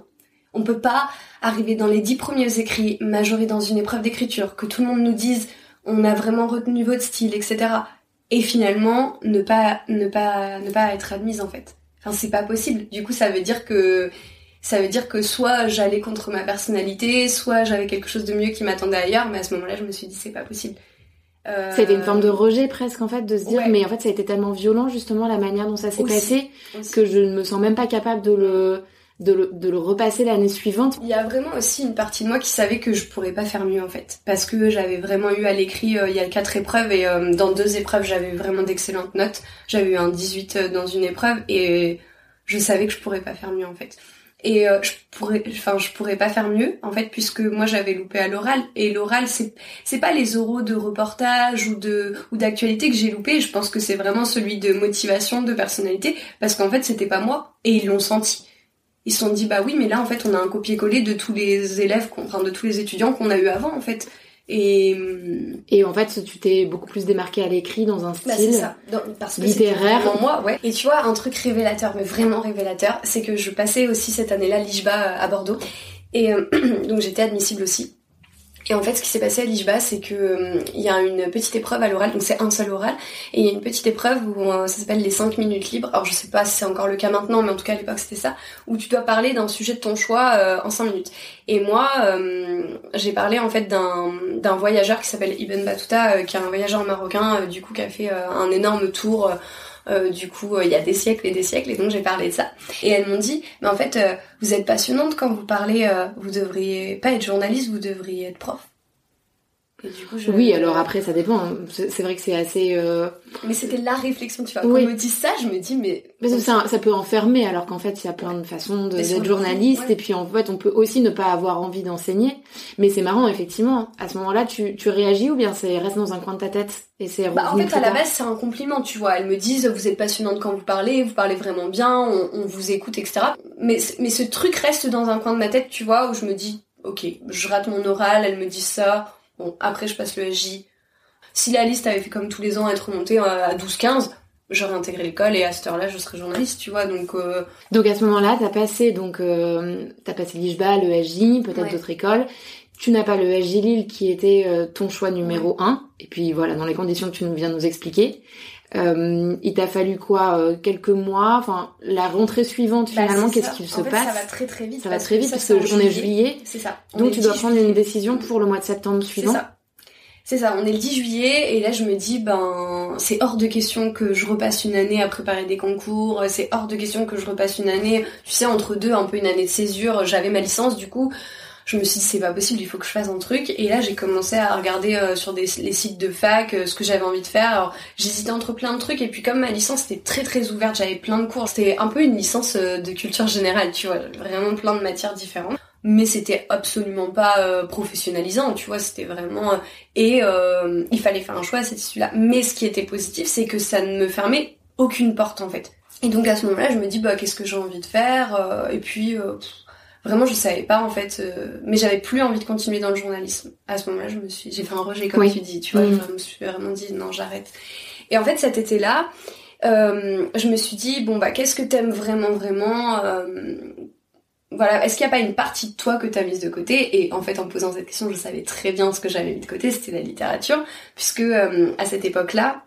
On 0.54 0.64
peut 0.64 0.80
pas 0.80 1.10
arriver 1.42 1.76
dans 1.76 1.88
les 1.88 2.02
dix 2.02 2.16
premiers 2.16 2.60
écrits, 2.60 2.98
majorer 3.00 3.46
dans 3.46 3.62
une 3.62 3.78
épreuve 3.78 4.02
d'écriture, 4.02 4.56
que 4.56 4.66
tout 4.66 4.82
le 4.82 4.88
monde 4.88 5.00
nous 5.00 5.14
dise 5.14 5.48
on 5.86 6.04
a 6.04 6.14
vraiment 6.14 6.48
retenu 6.48 6.84
votre 6.84 7.02
style, 7.02 7.34
etc. 7.34 7.68
Et 8.32 8.42
finalement, 8.42 9.18
ne 9.24 9.42
pas, 9.42 9.82
ne 9.88 10.08
pas, 10.08 10.60
ne 10.60 10.72
pas 10.72 10.94
être 10.94 11.14
admise 11.14 11.42
en 11.42 11.48
fait. 11.48 11.78
Enfin, 12.04 12.16
c'est 12.16 12.30
pas 12.30 12.44
possible. 12.44 12.90
Du 12.90 13.04
coup, 13.04 13.14
ça 13.14 13.30
veut 13.30 13.42
dire 13.42 13.66
que 13.66 14.10
ça 14.62 14.82
veut 14.82 14.88
dire 14.88 15.08
que 15.08 15.22
soit 15.22 15.68
j'allais 15.68 16.02
contre 16.02 16.32
ma 16.32 16.44
personnalité, 16.44 17.28
soit 17.28 17.64
j'avais 17.64 17.88
quelque 17.88 18.08
chose 18.08 18.26
de 18.26 18.34
mieux 18.34 18.50
qui 18.50 18.64
m'attendait 18.64 18.98
ailleurs. 18.98 19.28
Mais 19.30 19.40
à 19.40 19.44
ce 19.44 19.54
moment-là, 19.56 19.76
je 19.76 19.84
me 19.84 19.92
suis 19.92 20.08
dit 20.08 20.16
c'est 20.16 20.32
pas 20.32 20.44
possible. 20.44 20.76
Euh... 21.48 21.72
C'était 21.76 21.96
une 21.96 22.04
forme 22.04 22.22
de 22.22 22.30
rejet 22.30 22.68
presque 22.68 23.02
en 23.02 23.08
fait 23.08 23.24
de 23.24 23.36
se 23.36 23.46
dire 23.46 23.64
mais 23.68 23.84
en 23.84 23.90
fait 23.90 24.00
ça 24.00 24.10
a 24.10 24.12
été 24.12 24.24
tellement 24.24 24.52
violent 24.52 24.90
justement 24.90 25.28
la 25.28 25.40
manière 25.40 25.66
dont 25.66 25.76
ça 25.76 25.90
s'est 25.90 26.04
passé 26.04 26.52
que 26.94 27.04
je 27.04 27.18
ne 27.18 27.36
me 27.36 27.44
sens 27.44 27.60
même 27.60 27.74
pas 27.74 27.88
capable 27.88 28.22
de 28.22 28.32
le 28.32 28.84
de 29.22 29.34
le, 29.34 29.50
de 29.54 29.70
le 29.70 29.78
repasser 29.78 30.26
l'année 30.26 30.50
suivante. 30.50 30.98
Il 31.02 31.08
y 31.08 31.14
a 31.14 31.24
vraiment 31.24 31.54
aussi 31.56 31.84
une 31.84 31.94
partie 31.94 32.24
de 32.24 32.30
moi 32.30 32.40
qui 32.40 32.50
savait 32.50 32.80
que 32.80 32.92
je 32.92 33.06
pourrais 33.06 33.32
pas 33.32 33.46
faire 33.46 33.64
mieux 33.66 33.82
en 33.82 33.88
fait. 33.88 34.20
Parce 34.26 34.46
que 34.46 34.70
j'avais 34.70 34.98
vraiment 34.98 35.30
eu 35.30 35.46
à 35.46 35.54
l'écrit, 35.54 35.98
euh, 35.98 36.10
il 36.10 36.16
y 36.16 36.20
a 36.20 36.26
quatre 36.28 36.58
épreuves 36.58 36.92
et 36.92 37.06
euh, 37.06 37.32
dans 37.34 37.52
deux 37.52 37.78
épreuves 37.78 38.04
j'avais 38.04 38.32
vraiment 38.32 38.64
d'excellentes 38.64 39.14
notes. 39.14 39.44
J'avais 39.68 39.92
eu 39.92 39.96
un 39.96 40.10
18 40.10 40.56
euh, 40.56 40.70
dans 40.70 40.88
une 40.88 41.04
épreuve 41.04 41.38
et 41.48 42.00
je 42.46 42.58
savais 42.58 42.88
que 42.88 42.94
je 42.94 43.00
pourrais 43.00 43.22
pas 43.22 43.36
faire 43.36 43.52
mieux 43.52 43.68
en 43.68 43.76
fait. 43.76 43.96
Et 44.44 44.66
je 44.82 44.94
pourrais, 45.12 45.44
enfin 45.50 45.78
je 45.78 45.92
pourrais 45.92 46.16
pas 46.16 46.28
faire 46.28 46.50
mieux 46.50 46.80
en 46.82 46.92
fait 46.92 47.12
puisque 47.12 47.42
moi 47.42 47.68
j'avais 47.68 47.94
loupé 47.94 48.18
à 48.18 48.28
l'oral 48.28 48.60
et 48.76 48.92
l'oral 48.92 49.28
c'est 49.28 49.54
c'est 49.84 50.00
pas 50.00 50.14
les 50.14 50.36
oraux 50.36 50.64
de 50.64 50.74
reportage 50.74 51.68
ou 51.68 51.76
de 51.76 52.16
ou 52.32 52.38
d'actualité 52.38 52.90
que 52.90 52.96
j'ai 52.96 53.12
loupé. 53.12 53.40
Je 53.40 53.52
pense 53.52 53.70
que 53.70 53.80
c'est 53.80 53.98
vraiment 53.98 54.26
celui 54.26 54.58
de 54.58 54.74
motivation, 54.74 55.44
de 55.44 55.54
personnalité 55.54 56.16
parce 56.40 56.56
qu'en 56.56 56.72
fait 56.72 56.84
c'était 56.84 57.06
pas 57.06 57.20
moi 57.20 57.54
et 57.64 57.76
ils 57.76 57.86
l'ont 57.86 58.00
senti 58.00 58.48
ils 59.06 59.14
se 59.14 59.20
sont 59.20 59.34
dit 59.34 59.46
bah 59.46 59.62
oui 59.66 59.76
mais 59.78 59.88
là 59.88 60.00
en 60.00 60.06
fait 60.06 60.26
on 60.26 60.34
a 60.34 60.40
un 60.40 60.48
copier-coller 60.48 61.02
de 61.02 61.14
tous 61.14 61.34
les 61.34 61.82
élèves 61.82 62.10
enfin 62.18 62.44
de 62.44 62.50
tous 62.50 62.66
les 62.66 62.80
étudiants 62.80 63.14
qu'on 63.14 63.30
a 63.30 63.38
eu 63.38 63.48
avant 63.48 63.76
en 63.76 63.82
fait. 63.82 64.08
Et 64.48 64.98
et 65.70 65.84
en 65.86 65.94
fait 65.94 66.24
tu 66.26 66.40
t'es 66.40 66.66
beaucoup 66.66 66.88
plus 66.88 67.06
démarqué 67.06 67.42
à 67.44 67.48
l'écrit 67.48 67.86
dans 67.86 68.06
un 68.06 68.12
bah, 68.26 68.34
style 68.34 68.54
ça. 68.54 68.76
parce 69.20 69.38
que 69.38 69.42
littéraire. 69.42 70.02
moi 70.20 70.42
ouais. 70.44 70.60
Et 70.64 70.72
tu 70.72 70.88
vois 70.88 71.06
un 71.06 71.14
truc 71.14 71.36
révélateur 71.36 71.94
mais 71.96 72.04
vraiment 72.04 72.42
révélateur 72.42 73.00
c'est 73.04 73.22
que 73.22 73.36
je 73.36 73.52
passais 73.52 73.88
aussi 73.88 74.12
cette 74.12 74.32
année-là 74.32 74.60
l'IJBA 74.60 74.92
à 74.94 75.28
Bordeaux. 75.28 75.58
Et 76.14 76.34
euh, 76.34 76.46
donc 76.88 77.00
j'étais 77.00 77.22
admissible 77.22 77.64
aussi 77.64 77.96
et 78.72 78.74
en 78.74 78.82
fait, 78.82 78.96
ce 78.96 79.02
qui 79.02 79.10
s'est 79.10 79.20
passé 79.20 79.42
à 79.42 79.46
l'IJBA, 79.46 79.82
c'est 79.82 80.00
que 80.00 80.16
euh, 80.16 80.64
il 80.74 80.80
y 80.80 80.88
a 80.88 81.02
une 81.02 81.30
petite 81.30 81.54
épreuve 81.58 81.84
à 81.84 81.90
l'oral, 81.90 82.14
donc 82.14 82.22
c'est 82.22 82.42
un 82.42 82.50
seul 82.50 82.72
oral, 82.72 82.96
et 83.34 83.42
il 83.42 83.46
y 83.46 83.50
a 83.50 83.52
une 83.52 83.60
petite 83.60 83.86
épreuve 83.86 84.20
où 84.26 84.50
euh, 84.50 84.66
ça 84.68 84.80
s'appelle 84.80 85.02
les 85.02 85.10
5 85.10 85.38
minutes 85.38 85.72
libres. 85.72 85.90
Alors 85.92 86.06
je 86.06 86.14
sais 86.14 86.30
pas 86.30 86.46
si 86.46 86.56
c'est 86.56 86.64
encore 86.64 86.88
le 86.88 86.96
cas 86.96 87.10
maintenant, 87.10 87.42
mais 87.42 87.52
en 87.52 87.58
tout 87.58 87.66
cas 87.66 87.74
à 87.74 87.76
l'époque 87.76 88.00
c'était 88.00 88.16
ça, 88.16 88.38
où 88.68 88.78
tu 88.78 88.88
dois 88.88 89.02
parler 89.02 89.34
d'un 89.34 89.50
sujet 89.50 89.74
de 89.74 89.80
ton 89.80 89.98
choix 89.98 90.36
euh, 90.38 90.60
en 90.64 90.70
5 90.70 90.86
minutes. 90.86 91.12
Et 91.50 91.60
moi, 91.60 91.90
j'ai 92.94 93.12
parlé 93.12 93.38
en 93.38 93.50
fait 93.50 93.64
d'un 93.64 94.14
d'un 94.38 94.56
voyageur 94.56 95.02
qui 95.02 95.10
s'appelle 95.10 95.36
Ibn 95.38 95.66
Battuta, 95.66 96.24
qui 96.24 96.38
est 96.38 96.40
un 96.40 96.44
voyageur 96.44 96.86
marocain, 96.86 97.42
du 97.46 97.62
coup 97.62 97.74
qui 97.74 97.82
a 97.82 97.90
fait 97.90 98.10
un 98.10 98.50
énorme 98.52 98.90
tour. 98.92 99.34
Du 100.12 100.30
coup, 100.30 100.60
il 100.62 100.70
y 100.70 100.76
a 100.76 100.82
des 100.82 100.94
siècles 100.94 101.28
et 101.28 101.32
des 101.32 101.44
siècles, 101.44 101.72
et 101.72 101.76
donc 101.76 101.92
j'ai 101.92 102.02
parlé 102.02 102.30
de 102.30 102.34
ça. 102.34 102.52
Et 102.84 102.90
elles 102.90 103.08
m'ont 103.08 103.18
dit, 103.18 103.44
mais 103.62 103.68
en 103.68 103.76
fait, 103.76 104.00
vous 104.42 104.54
êtes 104.54 104.66
passionnante 104.66 105.16
quand 105.16 105.30
vous 105.34 105.46
parlez, 105.46 105.90
vous 106.18 106.32
devriez 106.32 106.96
pas 106.96 107.12
être 107.12 107.24
journaliste, 107.24 107.70
vous 107.70 107.80
devriez 107.80 108.28
être 108.28 108.40
prof. 108.40 108.71
Oui, 110.28 110.54
alors 110.54 110.78
après, 110.78 111.02
ça 111.02 111.14
dépend. 111.14 111.38
Hein. 111.38 111.58
C'est 111.70 112.04
vrai 112.04 112.16
que 112.16 112.22
c'est 112.22 112.36
assez. 112.36 112.74
Euh... 112.76 113.10
Mais 113.44 113.54
c'était 113.54 113.78
la 113.78 113.96
réflexion, 113.96 114.44
tu 114.44 114.54
vois. 114.54 114.62
Quand 114.62 114.70
on 114.70 114.86
me 114.86 114.94
dit 114.94 115.10
ça, 115.10 115.30
je 115.42 115.48
me 115.48 115.60
dis, 115.60 115.76
mais. 115.76 116.04
mais 116.22 116.30
ça, 116.30 116.66
ça, 116.68 116.80
peut 116.80 116.94
enfermer, 116.94 117.48
alors 117.48 117.66
qu'en 117.66 117.80
fait, 117.80 118.04
il 118.04 118.08
y 118.08 118.10
a 118.10 118.14
plein 118.14 118.34
de 118.34 118.44
façons 118.44 118.88
d'être 118.88 119.26
journaliste. 119.26 119.90
Et 119.90 119.96
puis, 119.96 120.14
en 120.14 120.26
fait, 120.26 120.50
on 120.50 120.58
peut 120.58 120.72
aussi 120.74 121.02
ne 121.02 121.10
pas 121.10 121.26
avoir 121.26 121.62
envie 121.62 121.84
d'enseigner. 121.84 122.38
Mais 122.78 122.90
c'est 122.90 123.02
marrant, 123.02 123.28
effectivement. 123.28 123.90
À 123.98 124.08
ce 124.08 124.18
moment-là, 124.20 124.46
tu, 124.46 124.76
tu 124.76 124.90
réagis 124.90 125.30
ou 125.32 125.36
bien 125.36 125.54
c'est 125.54 125.78
reste 125.78 125.98
dans 125.98 126.14
un 126.14 126.20
coin 126.20 126.34
de 126.34 126.40
ta 126.40 126.50
tête 126.50 126.84
et 127.00 127.08
c'est. 127.08 127.30
Bah, 127.30 127.52
en 127.54 127.58
fait, 127.58 127.74
à 127.76 127.80
la 127.80 127.92
base, 127.92 128.10
c'est 128.10 128.24
un 128.24 128.36
compliment, 128.36 128.82
tu 128.82 128.98
vois. 128.98 129.18
Elles 129.18 129.28
me 129.28 129.38
disent, 129.38 129.68
vous 129.68 129.88
êtes 129.88 129.98
passionnante 129.98 130.40
quand 130.40 130.52
vous 130.52 130.64
parlez, 130.64 131.04
vous 131.04 131.14
parlez 131.14 131.36
vraiment 131.36 131.70
bien, 131.70 132.00
on, 132.00 132.30
on 132.34 132.46
vous 132.46 132.72
écoute, 132.72 132.98
etc. 132.98 133.22
Mais, 133.60 133.80
mais 134.00 134.10
ce 134.10 134.24
truc 134.24 134.56
reste 134.56 134.88
dans 134.88 135.10
un 135.10 135.20
coin 135.20 135.34
de 135.34 135.40
ma 135.40 135.50
tête, 135.50 135.70
tu 135.70 135.84
vois, 135.84 136.10
où 136.10 136.14
je 136.14 136.26
me 136.26 136.34
dis, 136.34 136.64
ok, 136.84 137.06
je 137.30 137.48
rate 137.48 137.68
mon 137.68 137.84
oral, 137.86 138.26
elles 138.26 138.38
me 138.38 138.46
disent 138.46 138.66
ça 138.66 139.16
Bon, 139.42 139.58
après, 139.60 139.88
je 139.88 139.96
passe 139.96 140.16
le 140.18 140.32
SJ. 140.32 140.66
Si 141.34 141.52
la 141.52 141.66
liste 141.66 141.88
avait 141.88 142.00
fait 142.00 142.10
comme 142.10 142.30
tous 142.30 142.42
les 142.42 142.58
ans 142.58 142.70
être 142.70 142.92
montée 142.92 143.18
à 143.18 143.56
12-15, 143.56 144.10
j'aurais 144.52 144.74
intégré 144.74 145.04
l'école 145.04 145.36
et 145.36 145.44
à 145.44 145.52
cette 145.52 145.66
heure-là, 145.68 145.88
je 145.88 145.98
serais 145.98 146.18
journaliste, 146.18 146.60
tu 146.60 146.70
vois. 146.70 146.86
Donc, 146.86 147.16
euh... 147.16 147.44
donc 147.72 147.88
à 147.88 147.96
ce 147.96 148.06
moment-là, 148.06 148.38
t'as 148.40 148.50
passé 148.50 148.92
donc 148.92 149.20
euh, 149.20 149.88
t'as 150.04 150.14
passé 150.14 150.38
l'IJBA, 150.38 150.78
le 150.78 151.04
SJ, 151.04 151.44
peut-être 151.44 151.72
d'autres 151.72 151.90
écoles. 151.90 152.28
Tu 152.78 152.92
n'as 152.92 153.04
pas 153.04 153.16
le 153.16 153.42
SJ 153.42 153.54
Lille 153.62 153.88
qui 153.88 154.12
était 154.12 154.46
euh, 154.48 154.66
ton 154.66 154.90
choix 154.90 155.12
numéro 155.12 155.56
un. 155.60 155.84
Et 156.00 156.08
puis 156.08 156.34
voilà, 156.34 156.56
dans 156.56 156.66
les 156.66 156.74
conditions 156.74 157.08
que 157.10 157.16
tu 157.16 157.24
nous 157.24 157.34
viens 157.34 157.50
de 157.50 157.54
nous 157.56 157.66
expliquer. 157.66 158.22
Euh, 158.76 159.36
il 159.44 159.54
t'a 159.54 159.68
fallu 159.68 159.98
quoi 159.98 160.38
euh, 160.38 160.56
quelques 160.56 160.88
mois 160.88 161.36
enfin 161.38 161.72
la 161.82 162.08
rentrée 162.08 162.46
suivante 162.46 162.90
bah, 162.96 163.02
finalement 163.02 163.30
qu'est-ce 163.30 163.52
qui 163.52 163.68
se 163.68 163.82
passe 163.82 164.06
ça 164.06 164.14
va 164.14 164.26
très 164.26 164.46
très 164.46 164.66
vite 164.66 164.82
ça 164.82 164.88
va 164.88 164.98
très 164.98 165.18
vite 165.18 165.30
parce, 165.30 165.46
que 165.46 165.76
on 165.76 165.80
est 165.80 165.92
juillet. 165.92 166.38
c'est 166.46 166.60
ça. 166.60 166.78
Donc 166.98 167.12
tu 167.12 167.20
dois 167.20 167.34
prendre 167.34 167.58
une 167.58 167.74
décision 167.74 168.18
pour 168.18 168.40
le 168.40 168.46
mois 168.46 168.60
de 168.60 168.64
septembre 168.64 169.04
suivant 169.04 169.34
c'est 169.34 169.38
ça. 169.38 169.58
c'est 170.24 170.38
ça. 170.38 170.56
On 170.58 170.66
est 170.66 170.72
le 170.72 170.78
10 170.78 170.96
juillet 170.96 171.58
et 171.58 171.60
là 171.60 171.74
je 171.74 171.84
me 171.84 171.96
dis 171.96 172.20
ben 172.20 172.96
c'est 172.98 173.22
hors 173.22 173.36
de 173.36 173.46
question 173.46 173.92
que 173.92 174.14
je 174.14 174.26
repasse 174.26 174.64
une 174.64 174.76
année 174.76 175.04
à 175.04 175.10
préparer 175.10 175.44
des 175.44 175.58
concours. 175.58 176.24
C'est 176.30 176.48
hors 176.54 176.68
de 176.68 176.78
question 176.78 177.06
que 177.06 177.18
je 177.18 177.26
repasse 177.26 177.60
une 177.60 177.68
année 177.68 178.06
tu 178.24 178.32
sais 178.32 178.46
entre 178.46 178.76
deux 178.76 178.94
un 178.94 179.04
peu 179.04 179.18
une 179.18 179.28
année 179.28 179.44
de 179.44 179.50
césure. 179.50 180.06
J'avais 180.06 180.30
ma 180.30 180.40
licence 180.40 180.78
du 180.78 180.88
coup 180.88 181.12
je 181.72 181.78
me 181.78 181.86
suis 181.86 182.00
dit 182.02 182.06
c'est 182.06 182.20
pas 182.20 182.34
possible, 182.34 182.60
il 182.60 182.68
faut 182.68 182.78
que 182.78 182.86
je 182.86 182.92
fasse 182.92 183.08
un 183.08 183.18
truc. 183.18 183.54
Et 183.58 183.70
là 183.70 183.80
j'ai 183.80 183.96
commencé 183.96 184.36
à 184.36 184.56
regarder 184.56 184.96
euh, 184.96 185.16
sur 185.16 185.32
les 185.32 185.48
sites 185.48 185.98
de 185.98 186.10
fac 186.10 186.54
euh, 186.54 186.66
ce 186.66 186.76
que 186.76 186.84
j'avais 186.84 187.04
envie 187.04 187.22
de 187.22 187.28
faire. 187.28 187.50
Alors 187.50 187.76
j'hésitais 187.96 188.32
entre 188.32 188.52
plein 188.52 188.74
de 188.74 188.80
trucs 188.80 189.02
et 189.02 189.08
puis 189.08 189.22
comme 189.22 189.40
ma 189.40 189.52
licence 189.52 189.86
était 189.86 190.02
très 190.02 190.24
très 190.24 190.52
ouverte, 190.52 190.76
j'avais 190.76 190.96
plein 190.96 191.18
de 191.20 191.28
cours. 191.28 191.48
C'était 191.48 191.78
un 191.78 191.88
peu 191.88 192.04
une 192.04 192.18
licence 192.18 192.58
euh, 192.58 192.80
de 192.80 192.92
culture 192.92 193.28
générale, 193.28 193.72
tu 193.72 193.88
vois, 193.88 194.00
vraiment 194.18 194.54
plein 194.56 194.76
de 194.76 194.82
matières 194.82 195.14
différentes. 195.14 195.58
Mais 195.84 196.06
c'était 196.06 196.46
absolument 196.50 197.10
pas 197.10 197.64
professionnalisant, 197.68 198.54
tu 198.54 198.68
vois, 198.68 198.78
c'était 198.78 199.06
vraiment... 199.06 199.60
et 199.96 200.22
il 200.92 201.00
fallait 201.00 201.22
faire 201.22 201.36
un 201.36 201.42
choix, 201.42 201.64
c'était 201.64 201.82
celui-là. 201.82 202.12
Mais 202.14 202.44
ce 202.44 202.54
qui 202.54 202.68
était 202.68 202.84
positif, 202.84 203.26
c'est 203.26 203.46
que 203.46 203.58
ça 203.58 203.82
ne 203.82 203.98
me 203.98 204.08
fermait 204.08 204.58
aucune 204.78 205.16
porte 205.16 205.42
en 205.42 205.50
fait. 205.50 205.72
Et 206.04 206.10
donc 206.10 206.28
à 206.28 206.36
ce 206.36 206.46
moment-là, 206.46 206.70
je 206.70 206.78
me 206.78 206.86
dis 206.86 207.00
bah 207.00 207.16
qu'est-ce 207.16 207.34
que 207.34 207.46
j'ai 207.46 207.58
envie 207.58 207.80
de 207.80 207.86
faire 207.88 208.68
Et 208.72 208.78
puis 208.78 209.18
Vraiment, 210.04 210.26
je 210.26 210.34
savais 210.34 210.64
pas 210.64 210.82
en 210.82 210.90
fait, 210.90 211.18
euh, 211.20 211.60
mais 211.64 211.78
j'avais 211.78 212.00
plus 212.00 212.22
envie 212.22 212.40
de 212.40 212.44
continuer 212.44 212.80
dans 212.80 212.90
le 212.90 212.96
journalisme. 212.96 213.52
À 213.68 213.78
ce 213.78 213.90
moment-là, 213.90 214.10
je 214.10 214.18
me 214.18 214.30
suis, 214.30 214.52
j'ai 214.52 214.64
fait 214.64 214.74
un 214.74 214.82
rejet 214.82 215.08
comme 215.08 215.30
tu 215.30 215.42
dis, 215.42 215.60
tu 215.60 215.78
vois. 215.78 215.86
Mm. 215.86 216.02
Je 216.08 216.14
me 216.14 216.18
suis 216.18 216.46
vraiment 216.46 216.72
dit 216.72 216.92
non, 216.94 217.12
j'arrête. 217.12 217.52
Et 218.10 218.18
en 218.18 218.24
fait, 218.24 218.38
cet 218.38 218.58
été-là, 218.58 219.10
euh, 219.64 220.28
je 220.34 220.48
me 220.48 220.56
suis 220.56 220.76
dit 220.76 221.02
bon 221.02 221.20
bah 221.20 221.30
qu'est-ce 221.30 221.54
que 221.54 221.62
t'aimes 221.62 221.92
vraiment, 221.92 222.32
vraiment 222.32 223.04
euh, 223.04 223.26
Voilà, 224.50 224.84
est-ce 224.84 224.98
qu'il 224.98 225.06
n'y 225.06 225.14
a 225.14 225.16
pas 225.16 225.24
une 225.24 225.36
partie 225.36 225.70
de 225.70 225.76
toi 225.76 225.98
que 225.98 226.08
t'as 226.08 226.24
mise 226.24 226.40
de 226.40 226.50
côté? 226.50 227.04
Et 227.04 227.14
en 227.14 227.22
fait, 227.22 227.38
en 227.38 227.48
posant 227.48 227.72
cette 227.72 227.86
question, 227.86 228.10
je 228.10 228.16
savais 228.16 228.42
très 228.42 228.72
bien 228.72 228.92
ce 228.94 229.02
que 229.02 229.10
j'avais 229.10 229.34
mis 229.34 229.40
de 229.40 229.46
côté, 229.46 229.70
c'était 229.70 229.92
la 229.92 230.02
littérature, 230.02 230.64
puisque 230.96 231.20
euh, 231.20 231.74
à 231.78 231.86
cette 231.86 232.06
époque-là, 232.06 232.64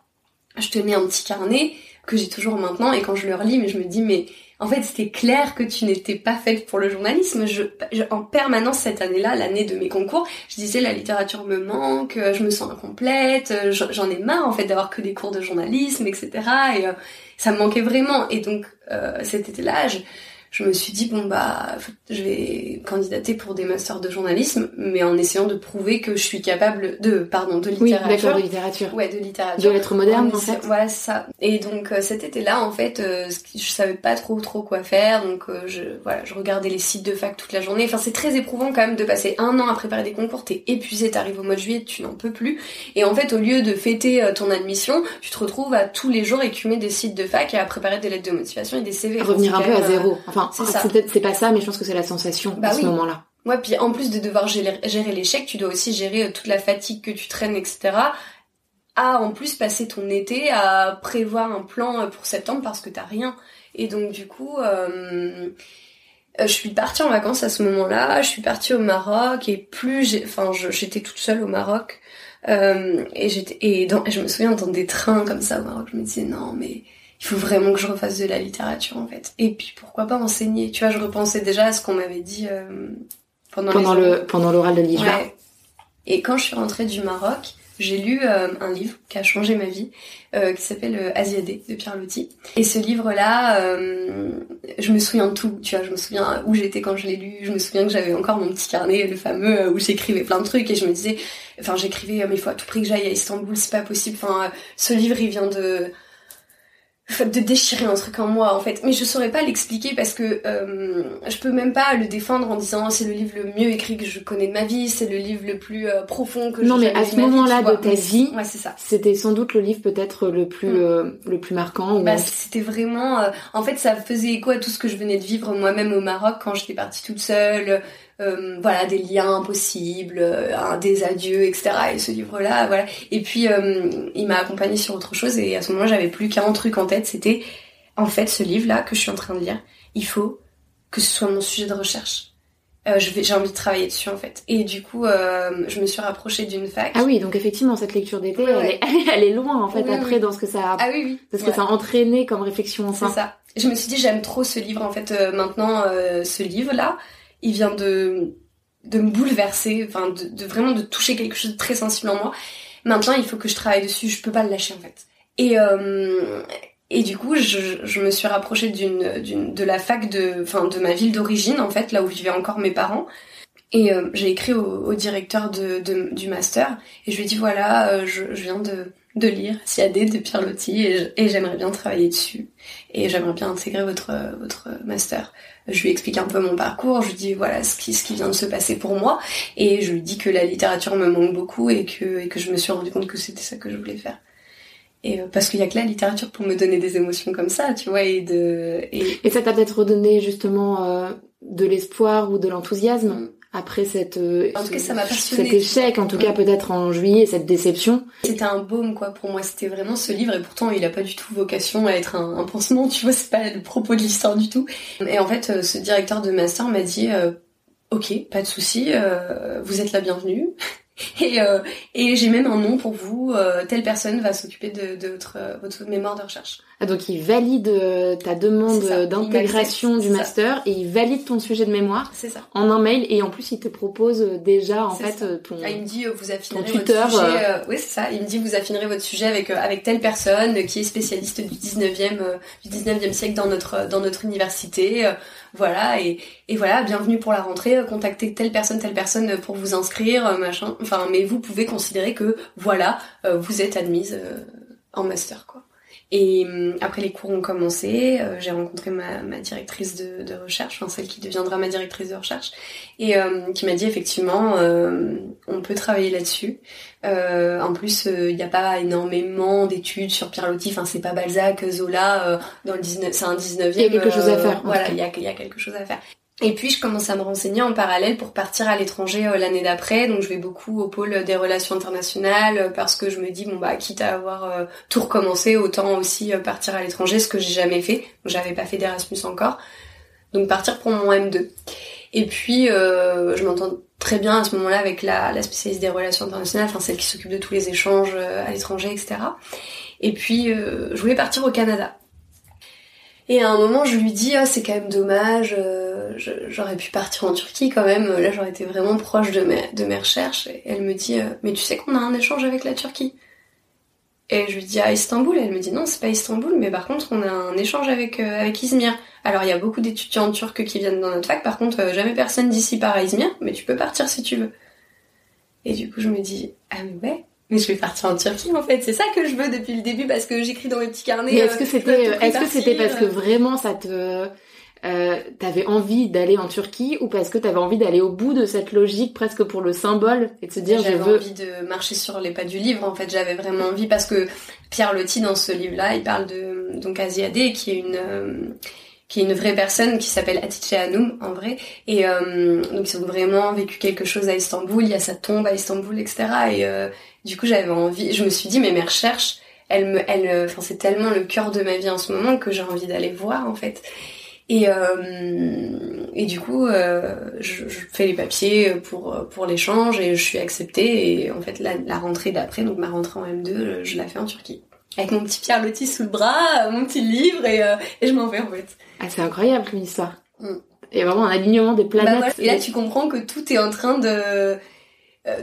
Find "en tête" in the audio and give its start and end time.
136.78-137.06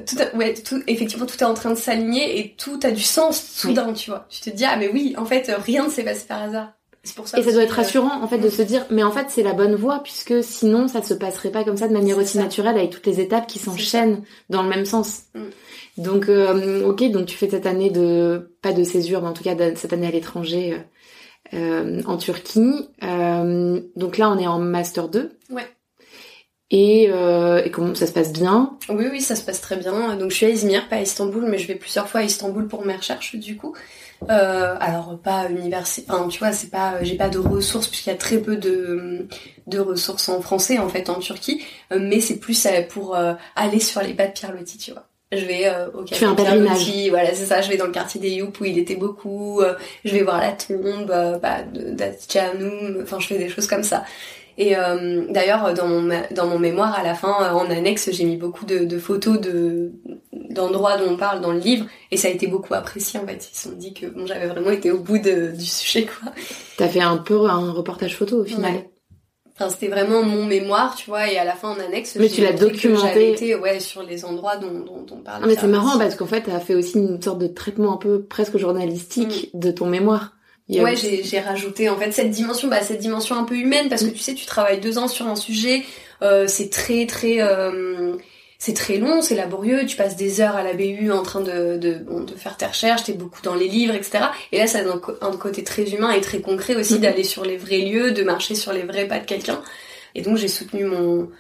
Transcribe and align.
tout 0.06 0.16
a- 0.20 0.36
ouais, 0.38 0.54
tout, 0.54 0.82
effectivement, 0.88 1.26
tout 1.26 1.38
est 1.38 1.44
en 1.46 1.54
train 1.54 1.72
de 1.72 1.76
s'aligner 1.76 2.40
et 2.40 2.56
tout 2.56 2.80
a 2.84 2.92
du 2.92 3.02
sens 3.02 3.42
soudain, 3.44 3.92
tu 3.94 4.12
vois. 4.12 4.28
Tu 4.30 4.40
te 4.42 4.50
dis, 4.50 4.64
ah 4.64 4.78
mais 4.78 4.88
oui, 4.90 5.14
en 5.18 5.26
fait, 5.26 5.52
rien 5.66 5.86
ne 5.86 5.90
s'est 5.90 6.04
passé 6.04 6.26
par 6.28 6.42
hasard. 6.44 6.72
C'est 7.04 7.16
pour 7.16 7.28
ça 7.28 7.40
Et 7.40 7.44
ça 7.44 7.52
doit 7.52 7.64
être 7.64 7.72
euh, 7.80 7.82
rassurant 7.82 8.22
en 8.22 8.28
fait 8.28 8.38
de 8.38 8.50
se 8.52 8.62
dire 8.62 8.86
mais 8.92 9.02
en 9.02 9.12
fait 9.12 9.26
c'est 9.30 9.42
la 9.42 9.54
bonne 9.54 9.74
voie 9.74 10.04
puisque 10.04 10.44
sinon 10.44 10.88
ça 10.88 11.02
se 11.02 11.16
passerait 11.16 11.50
pas 11.50 11.64
comme 11.64 11.76
ça 11.76 11.88
de 11.88 11.94
manière 11.94 12.16
aussi 12.20 12.34
ça. 12.38 12.44
naturelle 12.44 12.78
avec 12.78 12.92
toutes 12.92 13.08
les 13.08 13.20
étapes 13.20 13.48
qui 13.48 13.58
s'enchaînent 13.58 14.22
dans 14.52 14.62
le 14.62 14.70
même 14.70 14.86
sens. 14.86 15.22
Mm. 15.34 15.40
Donc 15.98 16.30
euh, 16.30 16.86
ok 16.88 17.04
donc 17.12 17.26
tu 17.26 17.36
fais 17.38 17.50
cette 17.50 17.66
année 17.66 17.90
de 17.90 18.56
pas 18.62 18.72
de 18.74 18.84
césure 18.84 19.22
mais 19.22 19.28
en 19.28 19.34
tout 19.34 19.44
cas 19.44 19.56
de- 19.56 19.74
cette 19.76 19.92
année 19.94 20.08
à 20.08 20.12
l'étranger 20.12 20.74
euh, 20.74 20.80
euh, 21.54 22.02
en 22.06 22.18
Turquie. 22.18 22.90
Euh, 23.04 23.82
donc 23.96 24.18
là 24.18 24.30
on 24.32 24.38
est 24.38 24.48
en 24.48 24.60
master 24.60 25.10
2. 25.10 25.38
Ouais. 25.50 25.66
Et, 26.74 27.10
euh, 27.12 27.62
et 27.66 27.70
comment 27.70 27.94
ça 27.96 28.08
se 28.08 28.14
passe 28.14 28.32
bien? 28.32 28.78
Oui, 28.88 29.06
oui, 29.12 29.20
ça 29.20 29.36
se 29.36 29.44
passe 29.44 29.60
très 29.60 29.76
bien. 29.76 30.16
Donc 30.16 30.32
je 30.32 30.36
suis 30.38 30.46
à 30.46 30.50
Izmir, 30.50 30.88
pas 30.88 30.96
à 30.98 31.02
Istanbul, 31.02 31.44
mais 31.46 31.58
je 31.58 31.68
vais 31.68 31.76
plusieurs 31.76 32.08
fois 32.08 32.22
à 32.22 32.24
Istanbul 32.24 32.68
pour 32.70 32.86
mes 32.86 32.96
recherches 32.96 33.36
du 33.36 33.58
coup. 33.58 33.76
Euh, 34.30 34.78
alors 34.80 35.20
pas 35.20 35.50
université, 35.50 36.06
enfin 36.10 36.28
tu 36.30 36.40
vois, 36.40 36.52
c'est 36.54 36.70
pas, 36.70 37.04
j'ai 37.04 37.16
pas 37.18 37.28
de 37.28 37.40
ressources 37.40 37.88
puisqu'il 37.88 38.12
y 38.12 38.14
a 38.14 38.18
très 38.18 38.38
peu 38.38 38.56
de 38.56 39.28
de 39.68 39.80
ressources 39.80 40.30
en 40.30 40.42
français 40.42 40.78
en 40.78 40.88
fait 40.88 41.10
en 41.10 41.20
Turquie, 41.20 41.62
mais 41.90 42.22
c'est 42.22 42.38
plus 42.38 42.68
pour 42.90 43.16
euh, 43.16 43.34
aller 43.56 43.80
sur 43.80 44.00
les 44.02 44.14
pas 44.14 44.28
de 44.28 44.32
Pierre 44.34 44.54
Loti, 44.54 44.78
tu 44.78 44.92
vois. 44.92 45.08
Je 45.32 45.46
vais 45.46 45.68
euh, 45.68 45.88
au 45.94 46.04
fais 46.06 46.26
un 46.26 46.36
Pierre 46.36 46.56
voilà, 47.10 47.34
c'est 47.34 47.46
ça. 47.46 47.62
Je 47.62 47.70
vais 47.70 47.78
dans 47.78 47.86
le 47.86 47.92
quartier 47.92 48.20
des 48.20 48.30
Youp 48.32 48.60
où 48.60 48.66
il 48.66 48.78
était 48.78 48.98
beaucoup. 48.98 49.62
euh, 49.62 49.76
je 50.04 50.12
vais 50.14 50.24
voir 50.24 50.40
la 50.40 50.52
tombe 50.52 51.10
euh, 51.10 51.38
bah. 51.40 51.60
Enfin, 53.02 53.20
je 53.20 53.28
fais 53.28 53.38
des 53.38 53.50
choses 53.50 53.68
comme 53.68 53.84
ça. 53.84 54.04
Et 54.58 54.76
euh, 54.76 55.26
d'ailleurs, 55.30 55.74
dans 55.74 55.88
mon, 55.88 56.10
dans 56.32 56.46
mon 56.46 56.60
mémoire, 56.60 56.94
à 57.00 57.04
la 57.04 57.16
fin, 57.16 57.34
euh, 57.42 57.52
en 57.52 57.70
annexe, 57.70 58.10
j'ai 58.12 58.26
mis 58.26 58.36
beaucoup 58.36 58.66
de, 58.66 58.80
de 58.80 59.00
photos 59.00 59.40
de 59.40 59.92
d'endroits 60.34 60.98
dont 60.98 61.12
on 61.14 61.18
parle 61.18 61.40
dans 61.40 61.54
le 61.54 61.60
livre, 61.60 61.86
et 62.12 62.18
ça 62.18 62.28
a 62.28 62.32
été 62.32 62.46
beaucoup 62.48 62.74
apprécié 62.74 63.18
en 63.20 63.26
fait. 63.26 63.50
Ils 63.52 63.56
se 63.58 63.70
sont 63.70 63.76
dit 63.76 63.94
que 63.94 64.08
bon, 64.08 64.26
j'avais 64.26 64.48
vraiment 64.48 64.72
été 64.72 64.92
au 64.92 65.00
bout 65.00 65.18
de- 65.18 65.52
du 65.58 65.66
sujet, 65.66 66.06
quoi. 66.06 66.34
T'as 66.78 66.90
fait 66.90 67.00
un 67.00 67.16
peu 67.18 67.46
un 67.50 67.72
reportage 67.72 68.18
photo 68.18 68.42
au 68.42 68.44
final. 68.44 68.74
Ouais. 68.74 68.91
Enfin, 69.56 69.70
c'était 69.70 69.90
vraiment 69.90 70.24
mon 70.24 70.46
mémoire, 70.46 70.96
tu 70.96 71.10
vois, 71.10 71.30
et 71.32 71.38
à 71.38 71.44
la 71.44 71.54
fin, 71.54 71.70
en 71.72 71.80
annexe, 71.80 72.16
Mais 72.16 72.30
tu 72.30 72.42
l'as 72.42 72.54
documenté. 72.54 73.32
Été, 73.34 73.56
ouais, 73.56 73.80
sur 73.80 74.02
les 74.02 74.26
endroits 74.26 74.56
dont, 74.58 74.72
dont, 74.72 75.02
dont 75.04 75.16
on 75.16 75.18
parle. 75.18 75.42
Ah, 75.44 75.48
mais 75.48 75.56
c'est 75.56 75.68
marrant 75.68 75.98
parce 76.00 76.16
qu'en 76.16 76.26
fait 76.26 76.42
t'as 76.42 76.60
fait 76.60 76.74
aussi 76.76 76.98
une 76.98 77.22
sorte 77.22 77.40
de 77.40 77.48
traitement 77.48 77.94
un 77.94 77.98
peu 77.98 78.24
presque 78.24 78.58
journalistique 78.58 79.50
de 79.54 79.72
ton 79.72 79.86
mémoire. 79.88 80.34
A 80.70 80.84
Ouais, 80.84 80.94
aussi- 80.94 81.08
j'ai 81.18 81.24
j'ai 81.24 81.40
rajouté 81.42 81.90
en 81.90 81.98
fait 81.98 82.12
cette 82.12 82.30
dimension, 82.30 82.70
bah 82.70 82.82
cette 82.82 83.00
dimension 83.00 83.36
un 83.36 83.44
peu 83.44 83.56
humaine 83.56 83.90
parce 83.90 84.04
que 84.04 84.10
tu 84.10 84.20
sais, 84.20 84.34
tu 84.36 84.46
travailles 84.46 84.80
deux 84.80 84.98
ans 84.98 85.10
sur 85.10 85.28
un 85.28 85.36
sujet, 85.36 85.84
euh, 86.22 86.48
c'est 86.48 86.70
très 86.70 87.06
très 87.06 87.42
euh, 87.42 88.16
c'est 88.64 88.76
très 88.76 88.98
long, 89.00 89.24
c'est 89.24 89.34
laborieux, 89.36 89.88
tu 89.88 89.98
passes 89.98 90.16
des 90.16 90.40
heures 90.40 90.56
à 90.56 90.62
la 90.62 90.74
BU 90.76 91.12
en 91.12 91.24
train 91.24 91.42
de 91.42 91.78
de, 91.78 91.96
bon, 91.96 92.20
de 92.24 92.36
faire 92.36 92.58
tes 92.58 92.68
recherches, 92.68 93.04
t'es 93.06 93.14
beaucoup 93.14 93.42
dans 93.42 93.56
les 93.56 93.68
livres, 93.68 93.96
etc. 93.96 94.26
Et 94.52 94.60
là, 94.60 94.68
ça 94.68 94.80
a 94.80 95.26
un, 95.28 95.38
côté 95.38 95.64
très 95.64 95.84
humain 95.92 96.12
et 96.12 96.22
très 96.22 96.42
concret 96.42 96.76
aussi 96.76 96.96
Mhm. 96.96 97.02
d'aller 97.02 97.24
sur 97.24 97.44
les 97.44 97.58
vrais 97.58 97.80
lieux, 97.80 98.12
de 98.12 98.24
marcher 98.24 98.54
sur 98.54 98.72
les 98.72 98.84
vrais 98.84 99.08
pas 99.08 99.18
de 99.20 99.26
quelqu'un. 99.26 99.62
Et 100.14 100.22
donc 100.22 100.38
j'ai 100.38 100.48
soutenu 100.48 100.86
mon 100.86 101.32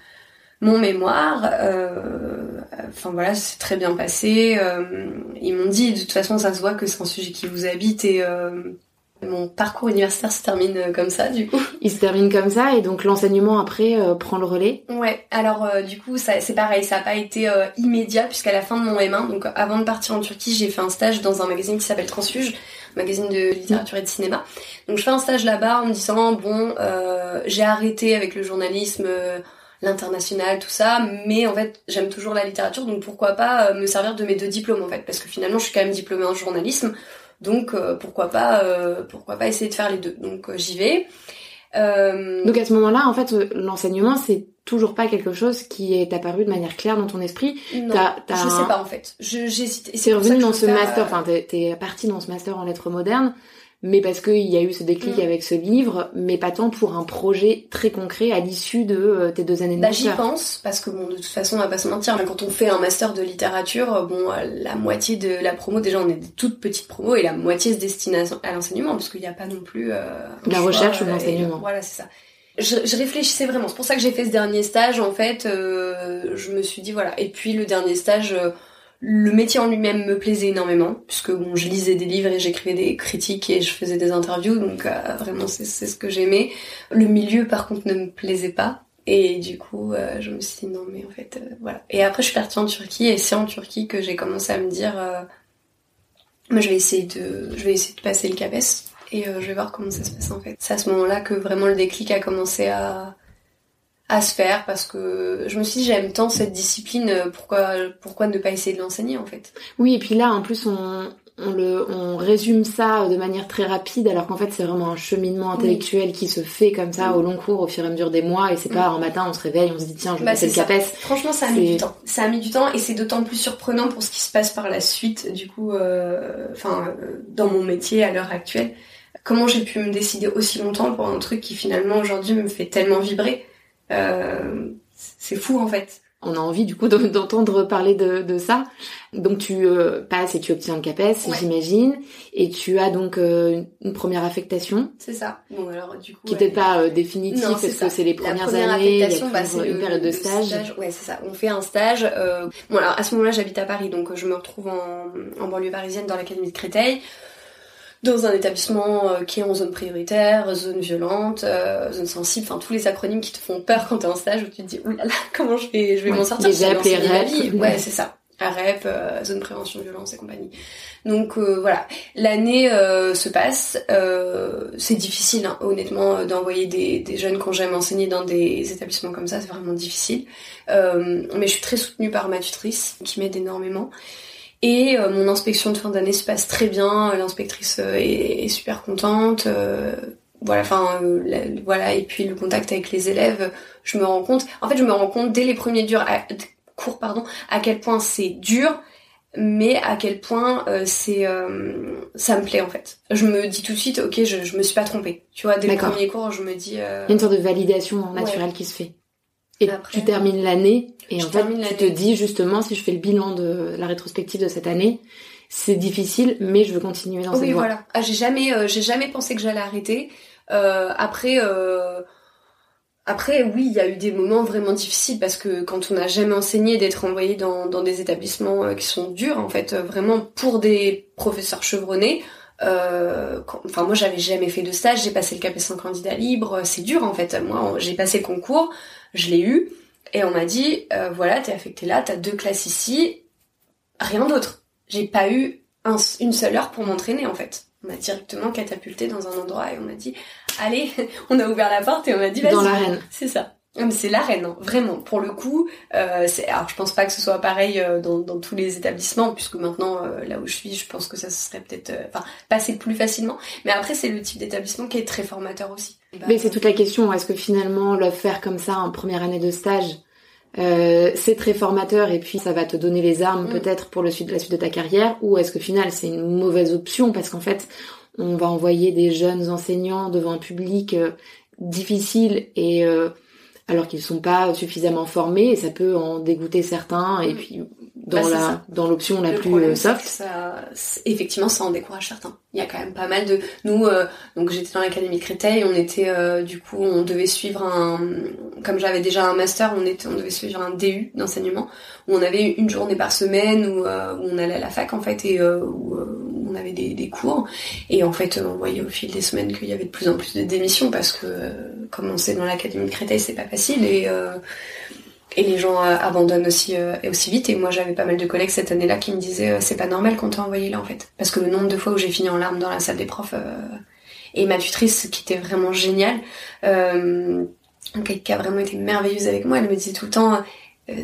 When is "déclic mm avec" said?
54.83-55.43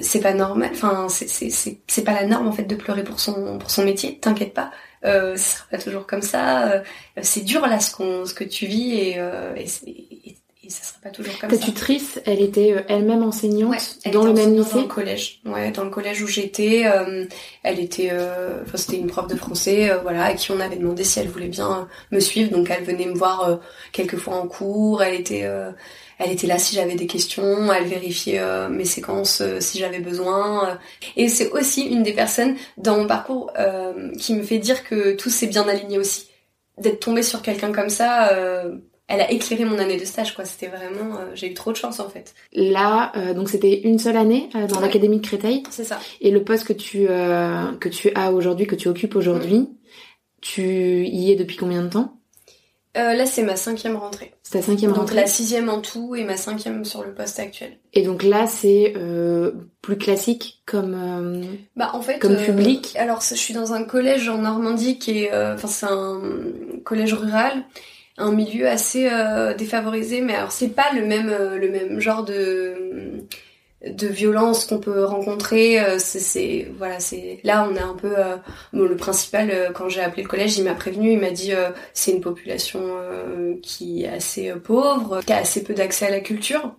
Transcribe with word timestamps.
c'est 0.02 0.22
pas 0.22 0.34
normal 0.34 0.70
enfin 0.72 1.08
c'est 1.10 1.28
c'est 1.28 1.80
c'est 1.86 2.04
pas 2.04 2.14
la 2.14 2.26
norme 2.26 2.48
en 2.48 2.54
fait 2.54 2.64
de 2.64 2.76
pleurer 2.76 3.04
pour 3.04 3.20
son 3.20 3.58
pour 3.58 3.70
son 3.70 3.84
métier 3.84 4.18
t'inquiète 4.20 4.54
pas 4.54 4.72
euh, 5.06 5.36
ce 5.36 5.56
sera 5.58 5.66
pas 5.72 5.78
toujours 5.78 6.08
comme 6.08 6.22
ça. 6.22 6.72
Euh, 6.72 6.82
c'est 7.22 7.44
dur 7.44 7.62
là 7.68 7.80
ce, 7.80 7.96
qu'on, 7.96 8.26
ce 8.26 8.34
que 8.34 8.44
tu 8.44 8.66
vis 8.66 8.96
et, 8.96 9.16
euh, 9.18 9.54
et, 9.56 9.68
et, 9.90 10.36
et, 10.64 10.70
ça 10.70 10.84
sera 10.84 11.00
pas 11.02 11.10
toujours 11.12 11.38
comme 11.40 11.50
Ta 11.50 11.56
ça. 11.56 11.62
Ta 11.62 11.68
tutrice, 11.68 12.20
elle 12.26 12.42
était 12.42 12.74
euh, 12.74 12.82
elle-même 12.90 13.24
enseignante 13.24 13.72
ouais, 13.72 13.78
elle 14.04 14.12
dans 14.12 14.26
le 14.26 14.34
même 14.34 14.54
lycée 14.54 14.74
Dans 14.74 14.82
le 14.82 14.88
collège, 14.88 15.40
ouais, 15.46 15.72
dans 15.72 15.84
le 15.84 15.90
collège 15.90 16.22
où 16.22 16.28
j'étais. 16.28 16.84
Euh, 16.86 17.26
elle 17.64 17.80
était, 17.80 18.10
euh, 18.12 18.64
enfin 18.64 18.78
c'était 18.78 18.98
une 18.98 19.08
prof 19.08 19.28
de 19.28 19.36
français, 19.36 19.92
voilà, 20.02 20.26
à 20.26 20.34
qui 20.34 20.52
on 20.52 20.60
avait 20.60 20.76
demandé 20.76 21.04
si 21.04 21.20
elle 21.20 21.30
voulait 21.30 21.48
bien 21.48 21.88
me 22.12 22.20
suivre. 22.20 22.52
Donc 22.52 22.70
elle 22.70 22.84
venait 22.84 23.06
me 23.06 23.16
voir 23.16 23.60
quelques 23.94 24.18
fois 24.18 24.36
en 24.36 24.48
cours. 24.48 25.04
Elle 25.04 25.14
était 25.14 25.48
elle 26.20 26.32
était 26.32 26.48
là 26.48 26.58
si 26.58 26.76
j'avais 26.76 26.96
des 26.96 27.08
questions, 27.08 27.72
elle 27.72 27.86
vérifiait 27.86 28.40
euh, 28.40 28.70
mes 28.70 28.86
séquences 28.86 29.42
euh, 29.42 29.60
si 29.60 29.80
j'avais 29.80 30.00
besoin. 30.00 30.80
Et 31.16 31.30
c'est 31.30 31.52
aussi 31.52 31.84
une 31.84 32.04
des 32.04 32.14
personnes 32.14 32.56
dans 32.78 32.98
mon 32.98 33.08
parcours 33.08 33.52
euh, 33.58 34.12
qui 34.18 34.34
me 34.34 34.44
fait 34.44 34.58
dire 34.58 34.84
que 34.84 35.16
tout 35.16 35.30
s'est 35.30 35.48
bien 35.48 35.68
aligné 35.68 36.00
aussi. 36.00 36.28
D'être 36.78 37.00
tombée 37.00 37.24
sur 37.24 37.42
quelqu'un 37.42 37.72
comme 37.72 37.90
ça, 37.90 38.32
elle 39.08 39.20
a 39.20 39.32
éclairé 39.32 39.66
mon 39.66 39.80
année 39.80 39.98
de 39.98 40.06
stage, 40.06 40.36
quoi. 40.36 40.46
C'était 40.46 40.68
vraiment, 40.68 41.18
j'ai 41.34 41.50
eu 41.50 41.56
trop 41.56 41.72
de 41.72 41.76
chance 41.76 42.00
en 42.00 42.08
fait. 42.08 42.36
Là, 42.54 43.12
donc 43.34 43.50
c'était 43.50 43.82
une 43.82 43.98
seule 43.98 44.16
année 44.16 44.48
dans 44.54 44.76
ouais. 44.76 44.82
l'académie 44.82 45.18
de 45.18 45.26
Créteil. 45.26 45.64
C'est 45.72 45.86
ça. 45.86 45.98
Et 46.22 46.30
le 46.30 46.44
poste 46.44 46.66
que 46.66 46.74
tu 46.74 47.08
que 47.08 47.90
tu 47.90 48.12
as 48.14 48.32
aujourd'hui, 48.32 48.68
que 48.68 48.76
tu 48.76 48.90
occupes 48.90 49.16
aujourd'hui, 49.16 49.58
mmh. 49.58 49.68
tu 50.42 51.08
y 51.08 51.32
es 51.32 51.36
depuis 51.36 51.58
combien 51.58 51.82
de 51.82 51.90
temps? 51.90 52.17
Euh, 52.98 53.14
là, 53.14 53.26
c'est 53.26 53.44
ma 53.44 53.56
cinquième 53.56 53.96
rentrée. 53.96 54.34
C'est 54.44 54.60
ta 54.60 54.66
cinquième 54.66 54.92
donc, 54.92 55.00
rentrée. 55.00 55.16
Donc 55.16 55.24
la 55.24 55.28
sixième 55.28 55.70
en 55.70 55.82
tout 55.82 56.16
et 56.16 56.24
ma 56.24 56.38
cinquième 56.38 56.84
sur 56.84 57.04
le 57.04 57.14
poste 57.14 57.40
actuel. 57.40 57.78
Et 57.94 58.04
donc 58.04 58.24
là, 58.24 58.48
c'est 58.48 58.94
euh, 58.96 59.52
plus 59.82 59.98
classique 59.98 60.62
comme 60.66 60.96
euh, 60.96 61.44
bah 61.76 61.92
en 61.94 62.02
fait 62.02 62.20
comme 62.20 62.38
public. 62.38 62.96
alors 62.98 63.22
je 63.22 63.36
suis 63.36 63.54
dans 63.54 63.74
un 63.74 63.84
collège 63.84 64.28
en 64.30 64.40
Normandie 64.40 65.00
qui 65.00 65.24
est, 65.24 65.32
enfin 65.34 65.68
c'est 65.68 65.86
un 65.86 66.22
collège 66.84 67.14
rural, 67.14 67.64
un 68.18 68.32
milieu 68.32 68.68
assez 68.68 69.10
défavorisé, 69.58 70.22
mais 70.22 70.36
alors 70.36 70.52
c'est 70.52 70.70
pas 70.70 70.92
le 70.94 71.06
même 71.06 71.30
le 71.30 71.70
même 71.70 72.00
genre 72.00 72.24
de 72.24 73.26
de 73.94 74.08
violence 74.08 74.66
qu'on 74.66 74.80
peut 74.80 75.04
rencontrer 75.04 75.80
c'est 76.00 76.72
voilà 76.78 77.00
c'est 77.00 77.40
là 77.44 77.68
on 77.70 77.76
a 77.76 77.84
un 77.84 77.96
peu 77.96 78.18
euh, 78.18 78.38
bon, 78.74 78.84
le 78.84 78.96
principal 78.96 79.50
euh, 79.52 79.72
quand 79.72 79.90
j'ai 79.90 80.02
appelé 80.02 80.24
le 80.24 80.30
collège 80.30 80.58
il 80.58 80.64
m'a 80.64 80.74
prévenu 80.74 81.12
il 81.14 81.20
m'a 81.20 81.32
dit 81.32 81.54
euh, 81.54 81.70
c'est 81.94 82.12
une 82.12 82.22
population 82.22 82.82
qui 83.62 84.04
est 84.04 84.10
assez 84.10 84.52
pauvre 84.64 85.22
qui 85.26 85.34
a 85.34 85.38
assez 85.38 85.64
peu 85.64 85.74
d'accès 85.74 86.08
à 86.08 86.12
la 86.12 86.20
culture 86.20 86.76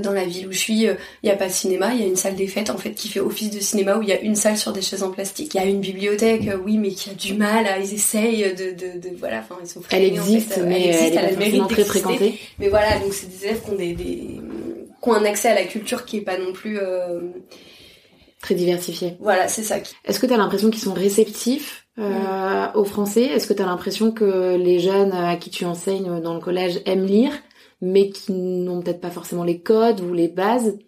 dans 0.00 0.12
la 0.12 0.24
ville 0.24 0.46
où 0.46 0.52
je 0.52 0.58
suis, 0.58 0.82
il 0.82 0.96
n'y 1.24 1.30
a 1.30 1.34
pas 1.34 1.48
de 1.48 1.52
cinéma, 1.52 1.92
il 1.92 2.00
y 2.00 2.04
a 2.04 2.06
une 2.06 2.14
salle 2.14 2.36
des 2.36 2.46
fêtes 2.46 2.70
en 2.70 2.78
fait 2.78 2.92
qui 2.92 3.08
fait 3.08 3.18
office 3.18 3.50
de 3.50 3.58
cinéma 3.58 3.96
où 3.96 4.02
il 4.02 4.10
y 4.10 4.12
a 4.12 4.20
une 4.20 4.36
salle 4.36 4.56
sur 4.56 4.72
des 4.72 4.80
chaises 4.80 5.02
en 5.02 5.10
plastique. 5.10 5.54
Il 5.54 5.56
y 5.56 5.60
a 5.60 5.66
une 5.66 5.80
bibliothèque, 5.80 6.48
oui, 6.64 6.78
mais 6.78 6.90
qui 6.90 7.10
a 7.10 7.14
du 7.14 7.34
mal, 7.34 7.66
à, 7.66 7.80
ils 7.80 7.92
essayent 7.92 8.54
de, 8.54 8.70
de, 8.70 9.00
de 9.00 9.16
voilà, 9.18 9.40
enfin 9.40 9.56
ils 9.60 9.68
sont 9.68 9.82
freinés, 9.82 10.06
Elle 10.06 10.12
existe, 10.12 10.52
en 10.52 10.54
fait. 10.54 10.62
mais 10.66 10.82
elle, 10.82 10.94
existe, 10.94 11.12
elle, 11.14 11.18
elle 11.18 11.24
a 11.24 11.28
est 11.28 11.32
le 11.32 11.38
mérite 11.38 11.68
très 11.68 11.84
fréquentée. 11.84 12.38
Mais 12.60 12.68
voilà, 12.68 12.96
donc 13.00 13.12
c'est 13.12 13.26
des 13.26 13.44
élèves 13.44 13.60
qui 13.64 13.70
ont 13.72 13.74
des, 13.74 13.92
des 13.94 14.40
qui 15.02 15.08
ont 15.08 15.14
un 15.14 15.24
accès 15.24 15.48
à 15.48 15.54
la 15.54 15.64
culture 15.64 16.04
qui 16.04 16.18
est 16.18 16.22
pas 16.22 16.38
non 16.38 16.52
plus 16.52 16.78
euh... 16.78 17.20
très 18.40 18.54
diversifié. 18.54 19.16
Voilà, 19.20 19.48
c'est 19.48 19.62
ça. 19.62 19.78
Est-ce 20.04 20.20
que 20.20 20.26
tu 20.26 20.32
as 20.32 20.36
l'impression 20.36 20.70
qu'ils 20.70 20.82
sont 20.82 20.94
réceptifs 20.94 21.86
euh, 21.98 22.08
mmh. 22.08 22.76
au 22.76 22.84
français? 22.84 23.24
Est-ce 23.24 23.46
que 23.46 23.54
tu 23.54 23.62
as 23.62 23.66
l'impression 23.66 24.12
que 24.12 24.56
les 24.56 24.78
jeunes 24.78 25.12
à 25.12 25.36
qui 25.36 25.50
tu 25.50 25.64
enseignes 25.64 26.20
dans 26.20 26.34
le 26.34 26.40
collège 26.40 26.80
aiment 26.86 27.06
lire, 27.06 27.32
mais 27.80 28.10
qui 28.10 28.32
n'ont 28.32 28.80
peut-être 28.80 29.00
pas 29.00 29.10
forcément 29.10 29.44
les 29.44 29.60
codes 29.60 30.00
ou 30.00 30.12
les 30.12 30.28
bases? 30.28 30.78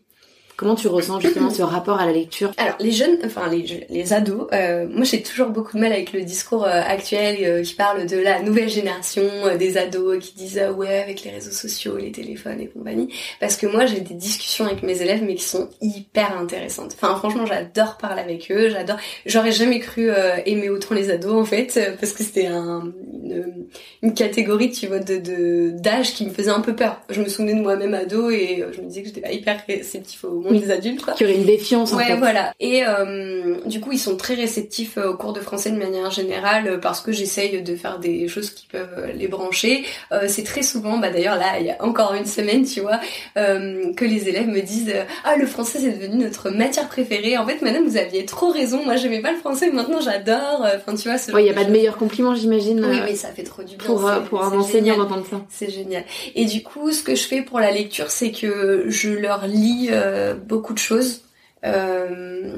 Comment 0.57 0.77
tu 0.77 0.87
ressens 0.87 1.19
justement 1.19 1.51
ce 1.51 1.63
rapport 1.63 1.99
à 1.99 2.07
la 2.07 2.13
lecture? 2.13 2.53
Alors 2.59 2.77
les 2.79 2.93
jeunes, 2.93 3.19
enfin 3.25 3.49
les, 3.51 3.87
les 3.91 4.13
ados, 4.13 4.47
euh, 4.53 4.87
moi 4.89 5.03
j'ai 5.03 5.21
toujours 5.21 5.49
beaucoup 5.49 5.77
de 5.77 5.83
mal 5.83 5.93
avec 5.93 6.13
le 6.13 6.23
discours 6.23 6.65
euh, 6.65 6.81
actuel 6.87 7.39
euh, 7.41 7.63
qui 7.63 7.75
parle 7.75 8.07
de 8.07 8.17
la 8.17 8.41
nouvelle 8.41 8.69
génération 8.69 9.25
euh, 9.47 9.57
des 9.57 9.77
ados 9.77 10.19
qui 10.21 10.35
disent 10.35 10.61
ah 10.65 10.71
ouais 10.71 11.03
avec 11.03 11.25
les 11.25 11.33
réseaux 11.33 11.51
sociaux, 11.51 11.97
les 11.97 12.13
téléphones 12.13 12.61
et 12.61 12.69
compagnie. 12.69 13.13
Parce 13.41 13.57
que 13.57 13.67
moi 13.67 13.87
j'ai 13.87 14.01
des 14.01 14.15
discussions 14.15 14.65
avec 14.67 14.85
mes 14.85 15.03
élèves 15.03 15.25
mais 15.25 15.35
qui 15.35 15.43
sont 15.43 15.69
hyper 15.81 16.39
intéressantes. 16.39 16.95
Enfin 16.95 17.17
franchement 17.17 17.47
j'adore 17.47 17.97
parler 17.97 18.23
avec 18.23 18.49
eux, 18.53 18.69
j'adore. 18.69 18.99
J'aurais 19.27 19.53
jamais 19.53 19.81
cru 19.81 20.09
euh, 20.09 20.37
aimer 20.47 20.71
autant 20.71 20.95
les 20.95 21.11
ados 21.11 21.35
en 21.35 21.45
fait 21.45 21.81
parce 21.99 22.13
que 22.13 22.23
c'était 22.23 22.47
un, 22.47 22.93
une, 23.25 23.67
une, 24.03 24.15
catégorie 24.15 24.71
tu 24.71 24.87
vois 24.87 25.01
de 25.01 25.71
d'âge 25.71 26.15
qui 26.15 26.27
me 26.27 26.31
faisait 26.31 26.51
un 26.51 26.61
peu 26.61 26.77
peur. 26.77 27.01
Je 27.11 27.21
me 27.21 27.29
souvenais 27.29 27.55
de 27.55 27.61
moi-même 27.61 27.95
ado 27.95 28.31
et 28.31 28.65
je 28.71 28.81
me 28.81 28.87
disais 28.87 29.03
que 29.03 29.09
j'étais 29.09 29.21
pas 29.21 29.33
hyper 29.33 29.61
réceptif 29.67 30.23
au 30.23 30.44
monde 30.45 30.55
oui. 30.55 30.61
des 30.61 30.71
adultes 30.71 31.03
quoi. 31.03 31.15
Qui 31.15 31.25
aurait 31.25 31.35
une 31.35 31.45
défiance 31.45 31.93
en 31.93 31.97
ouais, 31.97 32.05
fait. 32.05 32.17
voilà. 32.17 32.53
Et 32.61 32.83
euh, 32.87 33.57
du 33.67 33.81
coup, 33.81 33.93
ils 33.93 33.99
sont 33.99 34.17
très 34.17 34.35
réceptifs 34.35 34.99
euh, 34.99 35.11
au 35.11 35.17
cours 35.17 35.33
de 35.33 35.41
français 35.41 35.71
de 35.71 35.77
manière 35.77 36.11
générale 36.11 36.69
euh, 36.69 36.79
parce 36.79 37.01
que 37.01 37.13
j'essaye 37.13 37.63
de 37.63 37.77
faire 37.77 37.99
des 37.99 38.29
choses 38.29 38.51
qui 38.51 38.67
peuvent 38.67 39.11
les 39.15 39.29
brancher. 39.29 39.85
Euh, 40.13 40.27
c'est 40.29 40.45
très 40.45 40.63
souvent, 40.63 40.99
bah 40.99 41.11
d'ailleurs 41.11 41.37
là, 41.37 41.59
il 41.61 41.67
y 41.67 41.71
a 41.71 41.83
encore 41.83 42.15
une 42.15 42.27
semaine, 42.27 42.65
tu 42.65 42.81
vois, 42.81 43.01
euh, 43.37 43.93
que 43.95 44.05
les 44.05 44.29
élèves 44.29 44.49
me 44.49 44.61
disent 44.61 44.93
ah 45.25 45.37
le 45.37 45.47
français 45.47 45.79
c'est 45.81 45.93
devenu 45.99 46.23
notre 46.23 46.51
matière 46.51 46.89
préférée. 46.89 47.37
En 47.39 47.47
fait, 47.47 47.63
madame, 47.63 47.85
vous 47.85 47.97
aviez 47.97 48.25
trop 48.25 48.51
raison. 48.51 48.85
Moi, 48.85 48.97
j'aimais 48.97 49.21
pas 49.21 49.33
le 49.33 49.39
français, 49.39 49.71
maintenant 49.71 50.01
j'adore. 50.01 50.67
Enfin, 50.77 50.95
tu 50.95 51.09
vois. 51.09 51.19
Il 51.29 51.35
ouais, 51.35 51.45
y 51.45 51.51
a 51.51 51.55
pas 51.55 51.65
de 51.65 51.71
meilleur 51.71 51.97
compliment, 51.97 52.35
j'imagine. 52.35 52.85
Oui, 52.85 52.99
mais 53.05 53.15
ça 53.15 53.29
fait 53.29 53.45
trop 53.45 53.63
du 53.63 53.77
bien. 53.77 53.87
Pour 53.87 54.11
pour 54.29 54.45
un 54.45 54.53
enseignant 54.59 54.97
d'entendre 54.97 55.27
ça. 55.29 55.41
C'est 55.49 55.71
génial. 55.71 56.05
Et 56.35 56.45
du 56.45 56.63
coup, 56.63 56.93
ce 56.93 57.03
que 57.03 57.15
je 57.15 57.23
fais 57.23 57.43
pour 57.43 57.61
la 57.61 57.71
lecture, 57.71 58.11
c'est 58.11 58.31
que 58.31 58.85
je 58.89 59.11
leur 59.11 59.47
lis 59.47 59.91
beaucoup 60.35 60.75
de 60.75 60.79
choses. 60.79 61.23
Euh, 61.65 62.53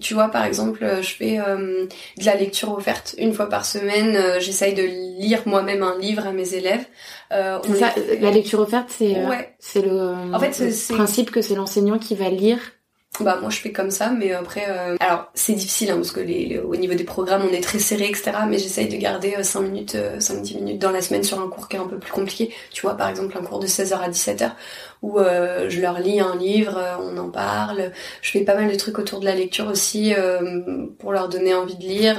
tu 0.00 0.14
vois, 0.14 0.28
par 0.28 0.44
exemple, 0.44 0.86
je 1.00 1.08
fais 1.08 1.40
euh, 1.40 1.86
de 2.18 2.24
la 2.24 2.36
lecture 2.36 2.72
offerte 2.72 3.14
une 3.18 3.32
fois 3.32 3.48
par 3.48 3.64
semaine. 3.64 4.14
Euh, 4.14 4.40
J'essaye 4.40 4.74
de 4.74 4.82
lire 4.82 5.42
moi-même 5.46 5.82
un 5.82 5.98
livre 5.98 6.26
à 6.26 6.32
mes 6.32 6.54
élèves. 6.54 6.84
Euh, 7.32 7.58
ça, 7.78 7.92
la 8.20 8.30
lecture 8.30 8.60
offerte, 8.60 8.88
c'est 8.90 9.24
ouais. 9.24 9.54
c'est 9.58 9.82
le, 9.82 10.14
en 10.32 10.38
fait, 10.38 10.58
le 10.60 10.94
principe 10.94 11.30
que 11.30 11.42
c'est 11.42 11.54
l'enseignant 11.54 11.98
qui 11.98 12.14
va 12.14 12.28
lire 12.28 12.58
bah 13.20 13.38
moi 13.40 13.50
je 13.50 13.58
fais 13.58 13.72
comme 13.72 13.90
ça 13.90 14.10
mais 14.10 14.32
après 14.32 14.66
euh... 14.68 14.96
alors 15.00 15.30
c'est 15.34 15.54
difficile 15.54 15.90
hein, 15.90 15.96
parce 15.96 16.12
que 16.12 16.20
les, 16.20 16.46
les, 16.46 16.58
au 16.58 16.76
niveau 16.76 16.94
des 16.94 17.04
programmes 17.04 17.42
on 17.48 17.52
est 17.52 17.62
très 17.62 17.78
serré 17.78 18.08
etc 18.08 18.32
mais 18.48 18.58
j'essaye 18.58 18.88
de 18.88 18.96
garder 18.96 19.34
euh, 19.38 19.42
5 19.42 19.60
minutes 19.60 19.94
euh, 19.94 20.18
5-10 20.18 20.56
minutes 20.56 20.82
dans 20.82 20.90
la 20.90 21.00
semaine 21.00 21.22
sur 21.22 21.40
un 21.40 21.48
cours 21.48 21.68
qui 21.68 21.76
est 21.76 21.78
un 21.78 21.86
peu 21.86 21.98
plus 21.98 22.12
compliqué. 22.12 22.52
Tu 22.72 22.82
vois 22.82 22.94
par 22.96 23.08
exemple 23.08 23.36
un 23.38 23.42
cours 23.42 23.58
de 23.58 23.66
16h 23.66 23.94
à 23.98 24.10
17h 24.10 24.52
où 25.02 25.18
euh, 25.18 25.68
je 25.68 25.80
leur 25.80 25.98
lis 25.98 26.20
un 26.20 26.36
livre 26.36 26.76
euh, 26.76 26.96
on 27.00 27.16
en 27.18 27.30
parle. 27.30 27.92
Je 28.22 28.30
fais 28.30 28.40
pas 28.40 28.54
mal 28.54 28.70
de 28.70 28.76
trucs 28.76 28.98
autour 28.98 29.20
de 29.20 29.24
la 29.24 29.34
lecture 29.34 29.66
aussi 29.68 30.14
euh, 30.14 30.86
pour 30.98 31.12
leur 31.12 31.28
donner 31.28 31.54
envie 31.54 31.76
de 31.76 31.82
lire 31.82 32.18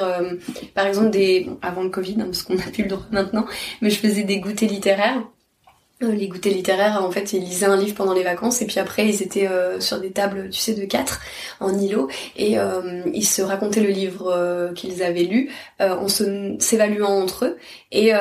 par 0.73 0.87
exemple 0.87 1.09
des 1.09 1.45
bon, 1.45 1.57
avant 1.61 1.83
le 1.83 1.89
Covid 1.89 2.17
hein, 2.19 2.25
parce 2.25 2.43
qu'on 2.43 2.57
a 2.57 2.71
plus 2.71 2.83
le 2.83 2.89
droit 2.89 3.05
maintenant 3.11 3.45
mais 3.81 3.89
je 3.89 3.99
faisais 3.99 4.23
des 4.23 4.39
goûters 4.39 4.69
littéraires 4.69 5.21
les 5.99 6.27
goûters 6.27 6.53
littéraires, 6.53 7.03
en 7.03 7.09
fait, 7.09 7.33
ils 7.33 7.41
lisaient 7.41 7.65
un 7.65 7.75
livre 7.75 7.95
pendant 7.95 8.13
les 8.13 8.23
vacances 8.23 8.61
et 8.61 8.67
puis 8.67 8.79
après, 8.79 9.07
ils 9.07 9.23
étaient 9.23 9.47
euh, 9.47 9.79
sur 9.79 9.99
des 9.99 10.11
tables, 10.11 10.49
tu 10.51 10.59
sais, 10.59 10.73
de 10.73 10.85
quatre 10.85 11.21
en 11.59 11.77
îlot 11.77 12.07
et 12.35 12.59
euh, 12.59 13.01
ils 13.13 13.25
se 13.25 13.41
racontaient 13.41 13.81
le 13.81 13.89
livre 13.89 14.31
euh, 14.31 14.73
qu'ils 14.73 15.01
avaient 15.01 15.23
lu 15.23 15.49
en 15.79 16.07
s'évaluant 16.07 17.09
entre 17.09 17.45
eux 17.45 17.57
et 17.91 18.11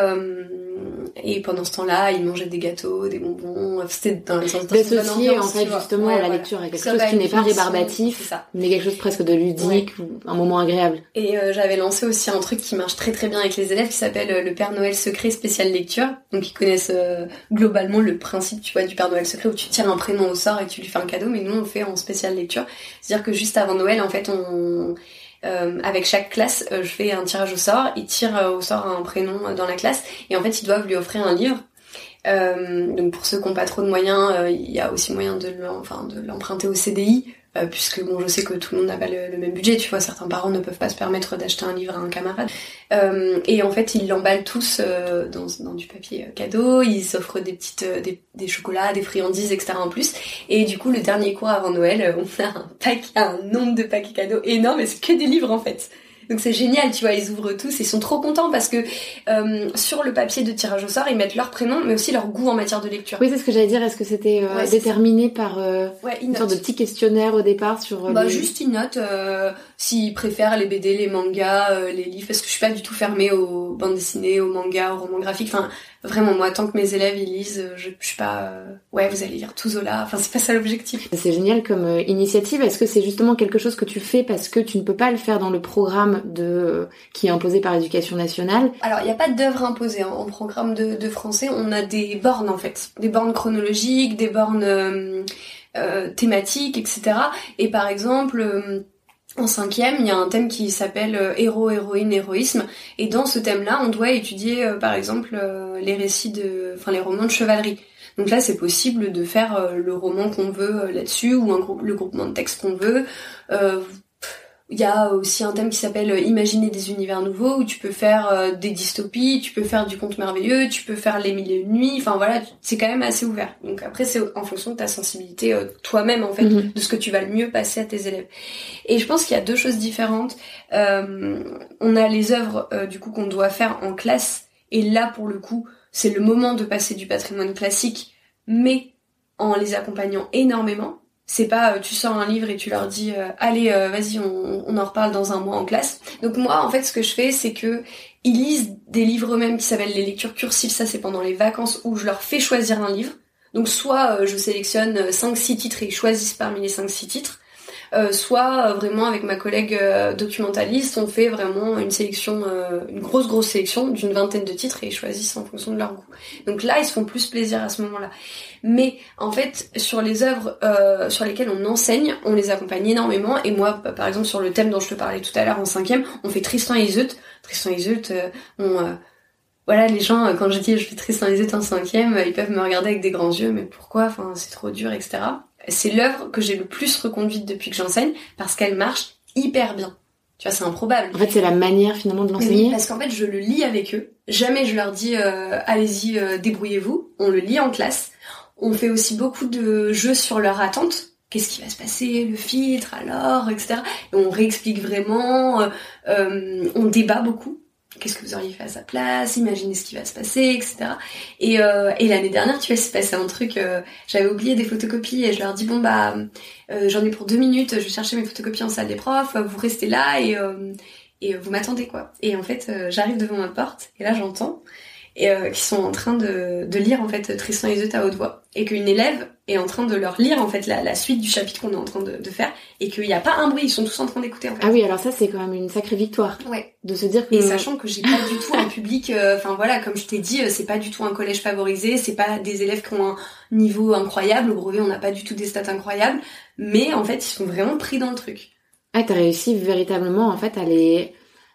et 1.22 1.40
pendant 1.40 1.64
ce 1.64 1.72
temps-là, 1.72 2.12
ils 2.12 2.24
mangeaient 2.24 2.46
des 2.46 2.58
gâteaux, 2.58 3.08
des 3.08 3.18
bonbons. 3.18 3.82
C'était 3.88 4.16
dans 4.16 4.36
le 4.36 4.48
sens 4.48 4.66
d'associer 4.66 5.38
en 5.38 5.42
fait 5.42 5.66
justement 5.66 6.06
ouais, 6.06 6.14
la 6.14 6.20
voilà. 6.20 6.36
lecture 6.36 6.60
à 6.60 6.68
quelque 6.68 6.82
chose 6.82 7.00
qui 7.08 7.16
n'est 7.16 7.28
pas 7.28 7.42
rébarbatif, 7.42 8.32
mais 8.54 8.68
quelque 8.68 8.84
chose 8.84 8.98
presque 8.98 9.22
de 9.22 9.32
ludique 9.32 9.94
ouais. 9.98 10.04
ou 10.04 10.20
un 10.26 10.34
moment 10.34 10.58
agréable. 10.58 10.98
Et 11.14 11.38
euh, 11.38 11.52
j'avais 11.52 11.76
lancé 11.76 12.06
aussi 12.06 12.30
un 12.30 12.38
truc 12.38 12.60
qui 12.60 12.74
marche 12.76 12.96
très 12.96 13.12
très 13.12 13.28
bien 13.28 13.40
avec 13.40 13.56
les 13.56 13.72
élèves 13.72 13.88
qui 13.88 13.96
s'appelle 13.96 14.30
euh, 14.30 14.42
le 14.42 14.54
Père 14.54 14.72
Noël 14.72 14.94
secret 14.94 15.30
spécial 15.30 15.72
lecture. 15.72 16.08
Donc 16.32 16.48
ils 16.48 16.54
connaissent 16.54 16.92
euh, 16.94 17.26
globalement 17.52 18.00
le 18.00 18.18
principe, 18.18 18.60
tu 18.60 18.72
vois, 18.72 18.84
du 18.84 18.94
Père 18.94 19.10
Noël 19.10 19.26
secret 19.26 19.48
où 19.48 19.54
tu 19.54 19.68
tires 19.68 19.90
un 19.90 19.96
prénom 19.96 20.30
au 20.30 20.34
sort 20.34 20.60
et 20.60 20.66
tu 20.66 20.80
lui 20.80 20.88
fais 20.88 20.98
un 20.98 21.06
cadeau, 21.06 21.28
mais 21.28 21.40
nous 21.40 21.54
on 21.54 21.60
le 21.60 21.64
fait 21.64 21.84
en 21.84 21.96
spécial 21.96 22.36
lecture. 22.36 22.66
C'est-à-dire 23.00 23.24
que 23.24 23.32
juste 23.32 23.56
avant 23.56 23.74
Noël, 23.74 24.00
en 24.02 24.08
fait, 24.08 24.28
on 24.28 24.94
euh, 25.46 25.80
avec 25.82 26.04
chaque 26.04 26.30
classe, 26.30 26.64
euh, 26.72 26.82
je 26.82 26.88
fais 26.88 27.12
un 27.12 27.24
tirage 27.24 27.52
au 27.52 27.56
sort. 27.56 27.90
Ils 27.96 28.06
tirent 28.06 28.37
euh, 28.37 28.50
au 28.50 28.61
sort 28.61 28.87
un 28.87 29.02
prénom 29.02 29.54
dans 29.54 29.66
la 29.66 29.76
classe 29.76 30.02
et 30.30 30.37
en 30.37 30.42
fait, 30.42 30.62
ils 30.62 30.66
doivent 30.66 30.87
lui 30.87 30.96
offrir 30.96 31.26
un 31.26 31.35
livre. 31.35 31.59
donc 32.24 33.12
pour 33.12 33.24
ceux 33.24 33.40
qui 33.40 33.48
n'ont 33.48 33.54
pas 33.54 33.66
trop 33.66 33.82
de 33.82 33.88
moyens, 33.88 34.35
il 34.50 34.70
y 34.70 34.80
a 34.80 34.92
aussi 34.92 35.12
moyen 35.12 35.37
de 35.37 35.54
l'emprunter 36.26 36.66
au 36.66 36.74
CDI. 36.74 37.32
Puisque 37.64 38.05
bon, 38.05 38.21
je 38.21 38.27
sais 38.27 38.45
que 38.45 38.55
tout 38.55 38.75
le 38.75 38.83
monde 38.83 38.88
n'a 38.88 38.99
pas 38.99 39.07
le, 39.07 39.37
même 39.38 39.53
budget, 39.53 39.77
tu 39.77 39.88
vois, 39.88 40.01
certains 40.01 40.29
parents 40.29 40.51
ne 40.51 40.59
peuvent 40.59 40.77
pas 40.77 40.88
se 40.88 40.97
permettre 40.97 41.37
d'acheter 41.37 41.64
un 41.64 41.73
livre 41.73 41.95
à 41.95 41.99
un 41.99 42.09
camarade. 42.09 42.51
Euh, 42.92 43.40
et 43.47 43.62
en 43.62 43.71
fait, 43.71 43.95
ils 43.95 44.07
l'emballent 44.07 44.45
tous 44.45 44.81
euh, 44.85 45.29
dans, 45.29 45.47
dans, 45.61 45.75
du 45.75 45.87
papier 45.87 46.29
cadeau, 46.35 46.83
ils 46.83 47.05
s'offrent 47.05 47.40
des 47.40 47.53
petites, 47.53 47.85
des, 48.03 48.21
des, 48.35 48.49
chocolats, 48.49 48.92
des 48.92 49.03
friandises, 49.03 49.53
etc. 49.53 49.75
en 49.79 49.88
plus. 49.88 50.12
Et 50.49 50.64
du 50.64 50.77
coup, 50.79 50.90
le 50.90 51.01
dernier 51.01 51.33
cours 51.35 51.49
avant 51.49 51.71
Noël, 51.71 52.16
on 52.19 52.42
a 52.42 52.47
un 52.47 52.69
paquet, 52.79 53.09
un 53.16 53.38
nombre 53.42 53.75
de 53.75 53.85
paquets 53.85 54.12
cadeaux 54.12 54.40
énorme, 54.45 54.81
et 54.81 54.87
c'est 54.87 55.01
que 55.01 55.12
des 55.12 55.27
livres 55.27 55.51
en 55.51 55.59
fait. 55.59 55.90
Donc 56.28 56.40
c'est 56.40 56.52
génial, 56.52 56.90
tu 56.90 57.04
vois, 57.04 57.14
ils 57.14 57.30
ouvrent 57.30 57.52
tous 57.52 57.80
et 57.80 57.82
ils 57.82 57.86
sont 57.86 58.00
trop 58.00 58.20
contents 58.20 58.50
parce 58.50 58.68
que 58.68 58.78
euh, 59.28 59.68
sur 59.74 60.02
le 60.02 60.12
papier 60.12 60.42
de 60.42 60.52
tirage 60.52 60.84
au 60.84 60.88
sort, 60.88 61.04
ils 61.08 61.16
mettent 61.16 61.34
leur 61.34 61.50
prénom 61.50 61.80
mais 61.84 61.94
aussi 61.94 62.12
leur 62.12 62.26
goût 62.26 62.48
en 62.48 62.54
matière 62.54 62.80
de 62.80 62.88
lecture. 62.88 63.18
Oui, 63.20 63.28
c'est 63.30 63.38
ce 63.38 63.44
que 63.44 63.52
j'allais 63.52 63.66
dire. 63.66 63.82
Est-ce 63.82 63.96
que 63.96 64.04
c'était 64.04 64.42
euh, 64.42 64.66
déterminé 64.68 65.28
par 65.28 65.58
euh, 65.58 65.88
une, 66.22 66.34
sorte 66.34 66.50
de 66.50 66.56
petit 66.56 66.74
questionnaire 66.74 67.34
au 67.34 67.42
départ 67.42 67.82
sur 67.82 68.10
bah, 68.12 68.26
juste 68.28 68.60
une 68.60 68.72
note 68.72 68.98
s'ils 69.76 70.14
préfèrent 70.14 70.56
les 70.56 70.66
BD, 70.66 70.96
les 70.96 71.08
mangas, 71.08 71.90
les 71.90 72.04
livres 72.04 72.26
parce 72.26 72.40
que 72.40 72.46
je 72.46 72.52
suis 72.52 72.60
pas 72.60 72.70
du 72.70 72.82
tout 72.82 72.94
fermée 72.94 73.30
aux 73.30 73.74
bandes 73.74 73.94
dessinées, 73.94 74.40
aux 74.40 74.52
mangas, 74.52 74.94
aux 74.94 74.98
romans 74.98 75.20
graphiques. 75.20 75.50
Enfin, 75.52 75.68
vraiment 76.07 76.35
moi 76.35 76.51
tant 76.51 76.66
que 76.66 76.77
mes 76.77 76.95
élèves 76.95 77.16
ils 77.19 77.33
lisent, 77.33 77.71
je, 77.77 77.90
je 77.99 78.07
suis 78.07 78.16
pas 78.16 78.53
ouais, 78.92 79.09
vous 79.09 79.23
allez 79.23 79.37
lire 79.37 79.55
tout 79.55 79.69
Zola. 79.69 80.03
Enfin, 80.05 80.16
c'est 80.16 80.33
pas 80.33 80.38
ça 80.38 80.55
l'objectif. 80.55 81.09
C'est 81.12 81.33
génial 81.33 81.62
comme 81.62 82.01
initiative. 82.07 82.62
Est-ce 82.62 82.79
que 82.79 82.87
c'est 82.87 83.03
justement 83.03 83.35
quelque 83.35 83.59
chose 83.59 83.77
que 83.77 83.85
tu 83.85 84.01
fais 84.01 84.23
parce 84.23 84.49
que 84.49 84.61
tu 84.61 84.79
ne 84.79 84.83
peux 84.83 84.97
pas 84.97 85.11
le 85.11 85.16
faire 85.16 85.38
dans 85.38 85.51
le 85.51 85.61
programme 85.61 86.23
de 86.25 86.88
qui 87.12 87.27
est 87.27 87.31
imposé 87.31 87.61
par 87.61 87.75
l'éducation 87.75 88.16
nationale? 88.16 88.73
Alors, 88.81 89.01
il 89.01 89.05
n'y 89.05 89.11
a 89.11 89.14
pas 89.14 89.29
d'œuvre 89.29 89.64
imposée 89.64 90.03
hein. 90.03 90.11
en 90.16 90.25
programme 90.25 90.75
de, 90.75 91.09
français. 91.09 91.49
On 91.51 91.73
a 91.73 91.83
des 91.83 92.16
bornes 92.16 92.49
en 92.49 92.59
fait, 92.59 92.90
des 92.99 93.09
bornes 93.09 93.33
chronologiques, 93.33 94.16
des 94.16 94.29
bornes 94.29 94.64
euh, 94.64 95.23
euh, 95.77 96.11
thématiques, 96.11 96.79
etc. 96.79 97.16
Et 97.59 97.71
par 97.71 97.88
exemple. 97.88 98.85
Euh, 99.38 99.42
en 99.42 99.46
cinquième, 99.46 99.96
il 100.01 100.07
y 100.07 100.11
a 100.11 100.16
un 100.16 100.29
thème 100.29 100.49
qui 100.49 100.70
s'appelle 100.70 101.35
héros, 101.37 101.70
héroïne, 101.70 102.12
héroïsme. 102.12 102.66
Et 102.99 103.09
dans 103.09 103.27
ce 103.27 103.38
thème-là, 103.38 103.81
on 103.83 103.88
doit 103.88 104.11
étudier, 104.11 104.70
par 104.81 104.94
exemple, 104.94 105.38
les 105.81 105.94
récits 105.96 106.31
de, 106.31 106.75
enfin, 106.77 106.92
les 106.92 107.01
romans 107.01 107.25
de 107.25 107.31
chevalerie. 107.31 107.79
Donc 108.18 108.31
là, 108.31 108.40
c'est 108.40 108.57
possible 108.57 109.12
de 109.12 109.25
faire 109.25 109.72
le 109.77 109.94
roman 109.94 110.31
qu'on 110.31 110.51
veut 110.51 110.90
là-dessus 110.90 111.35
ou 111.35 111.53
le 111.83 111.94
groupement 111.94 112.27
de 112.27 112.33
texte 112.33 112.62
qu'on 112.62 112.75
veut. 112.75 113.05
Il 114.68 114.81
y 114.81 114.85
a 114.85 115.12
aussi 115.12 115.44
un 115.44 115.52
thème 115.52 115.70
qui 115.70 115.79
s'appelle 115.79 116.11
euh, 116.11 116.18
Imaginer 116.18 116.70
des 116.70 116.90
univers 116.90 117.22
nouveaux 117.22 117.59
où 117.59 117.64
tu 117.64 117.79
peux 117.79 117.92
faire 117.92 118.29
euh, 118.33 118.52
des 118.52 118.70
dystopies, 118.70 119.40
tu 119.40 119.52
peux 119.52 119.62
faire 119.62 119.87
du 119.87 119.96
conte 119.96 120.18
merveilleux, 120.18 120.68
tu 120.68 120.83
peux 120.83 120.96
faire 120.96 121.20
les 121.20 121.33
mille 121.33 121.52
et 121.52 121.61
une 121.61 121.72
nuits. 121.72 121.94
Enfin 121.98 122.16
voilà, 122.16 122.42
c'est 122.61 122.76
quand 122.76 122.88
même 122.88 123.02
assez 123.02 123.26
ouvert. 123.26 123.55
Donc 123.62 123.85
après 123.85 124.05
c'est 124.05 124.20
en 124.37 124.42
fonction 124.42 124.72
de 124.72 124.76
ta 124.76 124.88
sensibilité 124.88 125.52
euh, 125.52 125.66
toi-même 125.85 126.24
en 126.24 126.33
fait, 126.33 126.42
mhm. 126.42 126.72
de 126.72 126.81
ce 126.81 126.88
que 126.88 126.96
tu 126.96 127.12
vas 127.12 127.20
le 127.20 127.29
mieux 127.29 127.52
passer 127.52 127.79
à 127.79 127.85
tes 127.85 128.09
élèves. 128.09 128.26
Et 128.87 128.98
je 128.98 129.07
pense 129.07 129.24
qu'il 129.24 129.37
y 129.37 129.40
a 129.40 129.42
deux 129.42 129.57
choses 129.57 129.79
différentes. 129.79 130.37
on 130.72 131.96
a 131.96 132.09
les 132.09 132.33
œuvres 132.33 132.68
du 132.90 132.98
coup 132.98 133.12
qu'on 133.12 133.29
doit 133.29 133.50
faire 133.50 133.79
en 133.83 133.94
classe 133.94 134.48
et 134.72 134.83
là 134.83 135.12
pour 135.14 135.29
le 135.29 135.38
coup 135.38 135.68
c'est 135.92 136.11
le 136.11 136.20
moment 136.20 136.55
de 136.55 136.64
passer 136.64 136.94
du 136.94 137.07
patrimoine 137.07 137.55
classique, 137.55 138.14
mais 138.46 138.94
en 139.38 139.55
les 139.55 139.74
accompagnant 139.74 140.29
énormément 140.33 140.98
c'est 141.26 141.48
pas 141.48 141.74
euh, 141.74 141.80
tu 141.80 141.94
sors 141.94 142.16
un 142.16 142.26
livre 142.26 142.48
et 142.50 142.56
tu 142.56 142.70
leur 142.70 142.86
dis 142.86 143.12
euh, 143.16 143.28
allez 143.38 143.70
euh, 143.72 143.88
vas-y 143.88 144.18
on, 144.18 144.64
on, 144.66 144.76
en 144.76 144.84
reparle 144.84 145.10
dans 145.12 145.32
un 145.32 145.40
mois 145.40 145.56
en 145.56 145.64
classe. 145.64 146.00
Donc 146.22 146.36
moi 146.36 146.64
en 146.64 146.70
fait 146.70 146.84
ce 146.84 146.92
que 146.92 147.02
je 147.02 147.12
fais 147.12 147.32
c'est 147.32 147.52
que 147.52 147.82
ils 148.24 148.36
lisent 148.36 148.76
des 148.88 149.04
livres 149.04 149.34
eux-mêmes 149.34 149.58
qui 149.58 149.64
s'appellent 149.64 149.94
les 149.94 150.06
lectures 150.06 150.34
cursives, 150.34 150.70
ça 150.70 150.86
c'est 150.86 151.00
pendant 151.00 151.20
les 151.20 151.34
vacances 151.34 151.80
où 151.84 151.96
je 151.96 152.06
leur 152.06 152.22
fais 152.22 152.40
choisir 152.40 152.82
un 152.82 152.92
livre. 152.92 153.12
Donc 153.54 153.68
soit 153.68 154.24
je 154.24 154.36
sélectionne 154.36 155.10
5 155.12 155.36
6 155.36 155.56
titres 155.56 155.82
et 155.82 155.86
ils 155.86 155.94
choisissent 155.94 156.34
parmi 156.34 156.60
les 156.60 156.68
5 156.68 156.88
6 156.88 157.08
titres 157.08 157.40
euh, 157.92 158.12
soit 158.12 158.70
euh, 158.70 158.75
vraiment 158.75 159.07
avec 159.07 159.22
ma 159.22 159.37
collègue 159.37 159.79
euh, 159.81 160.12
documentaliste, 160.12 160.99
on 160.99 161.07
fait 161.07 161.29
vraiment 161.29 161.79
une 161.79 161.90
sélection, 161.90 162.44
une 162.88 163.01
grosse 163.01 163.29
grosse 163.29 163.49
sélection 163.49 163.88
d'une 163.88 164.12
vingtaine 164.12 164.44
de 164.44 164.53
titres 164.53 164.83
et 164.83 164.88
ils 164.88 164.92
choisissent 164.92 165.37
en 165.37 165.44
fonction 165.44 165.72
de 165.72 165.79
leur 165.79 165.94
goût. 165.94 166.05
Donc 166.46 166.62
là, 166.62 166.79
ils 166.79 166.85
se 166.85 166.92
font 166.92 167.05
plus 167.05 167.27
plaisir 167.27 167.62
à 167.62 167.68
ce 167.68 167.83
moment-là. 167.83 168.11
Mais 168.62 168.99
en 169.18 169.31
fait, 169.31 169.70
sur 169.77 170.03
les 170.03 170.22
œuvres 170.22 170.59
sur 171.09 171.25
lesquelles 171.25 171.51
on 171.51 171.64
enseigne, 171.64 172.14
on 172.25 172.35
les 172.35 172.51
accompagne 172.51 172.87
énormément. 172.88 173.42
Et 173.42 173.51
moi, 173.51 173.75
par 173.75 174.09
exemple, 174.09 174.27
sur 174.27 174.40
le 174.40 174.53
thème 174.53 174.70
dont 174.70 174.81
je 174.81 174.88
te 174.88 174.94
parlais 174.94 175.20
tout 175.20 175.37
à 175.38 175.44
l'heure 175.44 175.61
en 175.61 175.64
cinquième, 175.64 176.05
on 176.25 176.31
fait 176.31 176.40
Tristan 176.40 176.75
et 176.75 176.83
Iseut. 176.83 177.09
Tristan 177.42 177.70
et 177.70 177.75
Iseut, 177.75 178.03
on 178.59 178.96
voilà, 179.66 179.88
les 179.88 179.99
gens, 179.99 180.33
quand 180.38 180.49
je 180.49 180.61
dis 180.61 180.79
je 180.79 180.87
fais 180.87 180.94
Tristan 180.94 181.27
et 181.27 181.35
Iseut 181.35 181.55
en 181.55 181.61
cinquième, 181.61 182.18
ils 182.25 182.33
peuvent 182.33 182.51
me 182.51 182.61
regarder 182.61 182.90
avec 182.90 183.01
des 183.01 183.11
grands 183.11 183.33
yeux, 183.33 183.53
mais 183.53 183.64
pourquoi? 183.64 184.05
Enfin, 184.05 184.33
c'est 184.35 184.51
trop 184.51 184.70
dur, 184.70 184.92
etc 184.92 185.18
c'est 185.68 185.90
l'œuvre 185.90 186.31
que 186.31 186.40
j'ai 186.40 186.57
le 186.57 186.64
plus 186.64 186.96
reconduite 186.98 187.44
depuis 187.44 187.70
que 187.70 187.76
j'enseigne 187.76 188.12
parce 188.37 188.55
qu'elle 188.55 188.76
marche 188.76 189.16
hyper 189.35 189.74
bien. 189.74 189.96
Tu 190.38 190.48
vois, 190.48 190.55
c'est 190.55 190.64
improbable. 190.64 191.14
En 191.14 191.18
fait, 191.18 191.31
c'est 191.31 191.40
la 191.40 191.50
manière 191.50 191.96
finalement 191.96 192.24
de 192.24 192.33
l'enseigner. 192.33 192.70
parce 192.70 192.87
qu'en 192.87 192.98
fait, 192.98 193.11
je 193.11 193.24
le 193.24 193.38
lis 193.38 193.64
avec 193.64 193.94
eux. 193.94 194.12
Jamais 194.29 194.66
je 194.66 194.74
leur 194.76 194.92
dis 194.92 195.16
euh, 195.16 195.59
allez-y, 195.66 196.18
euh, 196.18 196.37
débrouillez-vous. 196.38 197.12
On 197.18 197.29
le 197.29 197.38
lit 197.38 197.59
en 197.59 197.70
classe. 197.70 198.12
On 198.59 198.72
fait 198.72 198.90
aussi 198.90 199.16
beaucoup 199.16 199.46
de 199.46 199.92
jeux 199.92 200.14
sur 200.14 200.40
leur 200.40 200.61
attente. 200.61 201.11
Qu'est-ce 201.31 201.48
qui 201.48 201.62
va 201.62 201.68
se 201.68 201.76
passer, 201.76 202.24
le 202.24 202.37
filtre, 202.37 202.94
alors, 202.94 203.50
etc. 203.50 203.76
Et 204.12 204.16
on 204.16 204.31
réexplique 204.31 204.81
vraiment. 204.81 205.68
Euh, 206.09 206.68
on 206.74 206.85
débat 206.85 207.20
beaucoup 207.20 207.61
qu'est-ce 207.98 208.16
que 208.16 208.24
vous 208.24 208.35
auriez 208.35 208.52
fait 208.52 208.64
à 208.64 208.68
sa 208.68 208.80
place, 208.80 209.37
imaginez 209.37 209.74
ce 209.74 209.85
qui 209.85 209.94
va 209.94 210.04
se 210.04 210.14
passer, 210.14 210.54
etc. 210.56 210.94
Et, 211.40 211.61
euh, 211.61 211.92
et 211.98 212.09
l'année 212.09 212.28
dernière, 212.28 212.59
tu 212.59 212.72
vois, 212.72 212.82
c'est 212.82 212.92
passé 212.92 213.14
un 213.14 213.26
truc, 213.26 213.56
euh, 213.56 213.80
j'avais 214.06 214.28
oublié 214.28 214.54
des 214.54 214.64
photocopies 214.64 215.24
et 215.24 215.32
je 215.32 215.40
leur 215.40 215.54
dis 215.54 215.64
bon 215.64 215.80
bah 215.80 216.16
euh, 216.70 216.88
j'en 216.88 217.04
ai 217.04 217.11
pour 217.11 217.26
deux 217.26 217.37
minutes, 217.37 217.74
je 217.74 217.80
vais 217.80 217.88
chercher 217.88 218.16
mes 218.16 218.24
photocopies 218.24 218.62
en 218.62 218.68
salle 218.68 218.88
des 218.88 218.96
profs, 218.96 219.37
vous 219.37 219.59
restez 219.59 219.87
là 219.87 220.20
et 220.20 220.37
et 221.22 221.35
vous 221.35 221.50
m'attendez 221.50 221.87
quoi. 221.87 222.12
Et 222.20 222.37
en 222.37 222.42
fait, 222.42 222.70
j'arrive 222.90 223.16
devant 223.16 223.38
ma 223.38 223.48
porte 223.48 223.90
et 223.98 224.04
là 224.04 224.12
j'entends 224.12 224.62
et 225.16 225.31
euh, 225.31 225.48
qui 225.50 225.62
sont 225.62 225.83
en 225.83 225.90
train 225.92 226.12
de, 226.12 226.66
de, 226.66 226.79
lire 226.79 227.00
en 227.00 227.09
fait 227.09 227.37
Tristan 227.38 227.68
et 227.68 227.74
Iseut 227.74 227.88
à 227.94 228.05
haute 228.05 228.14
voix 228.14 228.42
et 228.55 228.66
qu'une 228.66 228.87
élève 228.87 229.29
est 229.48 229.57
en 229.57 229.66
train 229.66 229.87
de 229.87 229.96
leur 229.96 230.20
lire 230.20 230.40
en 230.42 230.48
fait 230.48 230.66
la, 230.66 230.83
la 230.83 230.94
suite 230.94 231.20
du 231.20 231.29
chapitre 231.29 231.62
qu'on 231.62 231.72
est 231.72 231.76
en 231.76 231.85
train 231.85 232.02
de, 232.02 232.18
de 232.18 232.31
faire 232.31 232.52
et 232.81 232.90
qu'il 232.90 233.05
n'y 233.05 233.14
a 233.14 233.20
pas 233.20 233.35
un 233.37 233.48
bruit, 233.48 233.64
ils 233.64 233.70
sont 233.70 233.85
tous 233.85 233.98
en 233.98 234.07
train 234.07 234.20
d'écouter 234.20 234.50
en 234.50 234.57
fait. 234.57 234.62
Ah 234.62 234.70
oui, 234.70 234.85
alors 234.85 234.98
ça 234.98 235.11
c'est 235.11 235.29
quand 235.29 235.38
même 235.38 235.55
une 235.55 235.70
sacrée 235.70 235.96
victoire. 235.96 236.38
Ouais. 236.50 236.76
De 236.85 236.94
se 236.94 237.07
dire 237.07 237.26
que 237.29 237.35
et 237.35 237.40
sachant 237.40 237.76
que 237.76 237.88
j'ai 237.88 238.02
pas 238.02 238.09
du 238.09 238.37
tout 238.38 238.55
un 238.55 238.68
public, 238.68 239.11
euh, 239.11 239.37
enfin 239.37 239.55
voilà, 239.55 239.81
comme 239.81 239.96
je 239.96 240.05
t'ai 240.07 240.18
dit, 240.18 240.42
euh, 240.42 240.48
c'est 240.50 240.66
pas 240.66 240.79
du 240.79 240.90
tout 240.90 241.05
un 241.05 241.14
collège 241.14 241.40
favorisé, 241.40 241.96
c'est 241.96 242.14
pas 242.14 242.38
des 242.38 242.62
élèves 242.62 242.83
qui 242.83 242.94
ont 242.94 243.07
un 243.07 243.16
niveau 243.50 243.94
incroyable. 243.94 244.50
Au 244.50 244.55
brevet, 244.55 244.81
on 244.81 244.88
n'a 244.88 244.98
pas 244.98 245.12
du 245.12 245.24
tout 245.24 245.35
des 245.35 245.46
stats 245.46 245.70
incroyables, 245.70 246.20
mais 246.59 246.92
en 246.92 247.05
fait 247.05 247.16
ils 247.16 247.35
sont 247.35 247.46
vraiment 247.46 247.79
pris 247.79 247.98
dans 247.98 248.11
le 248.11 248.16
truc. 248.16 248.50
Ah, 248.92 249.02
t'as 249.02 249.14
réussi 249.14 249.57
véritablement 249.57 250.29
en 250.29 250.37
fait 250.37 250.59
à 250.59 250.64
les 250.64 251.14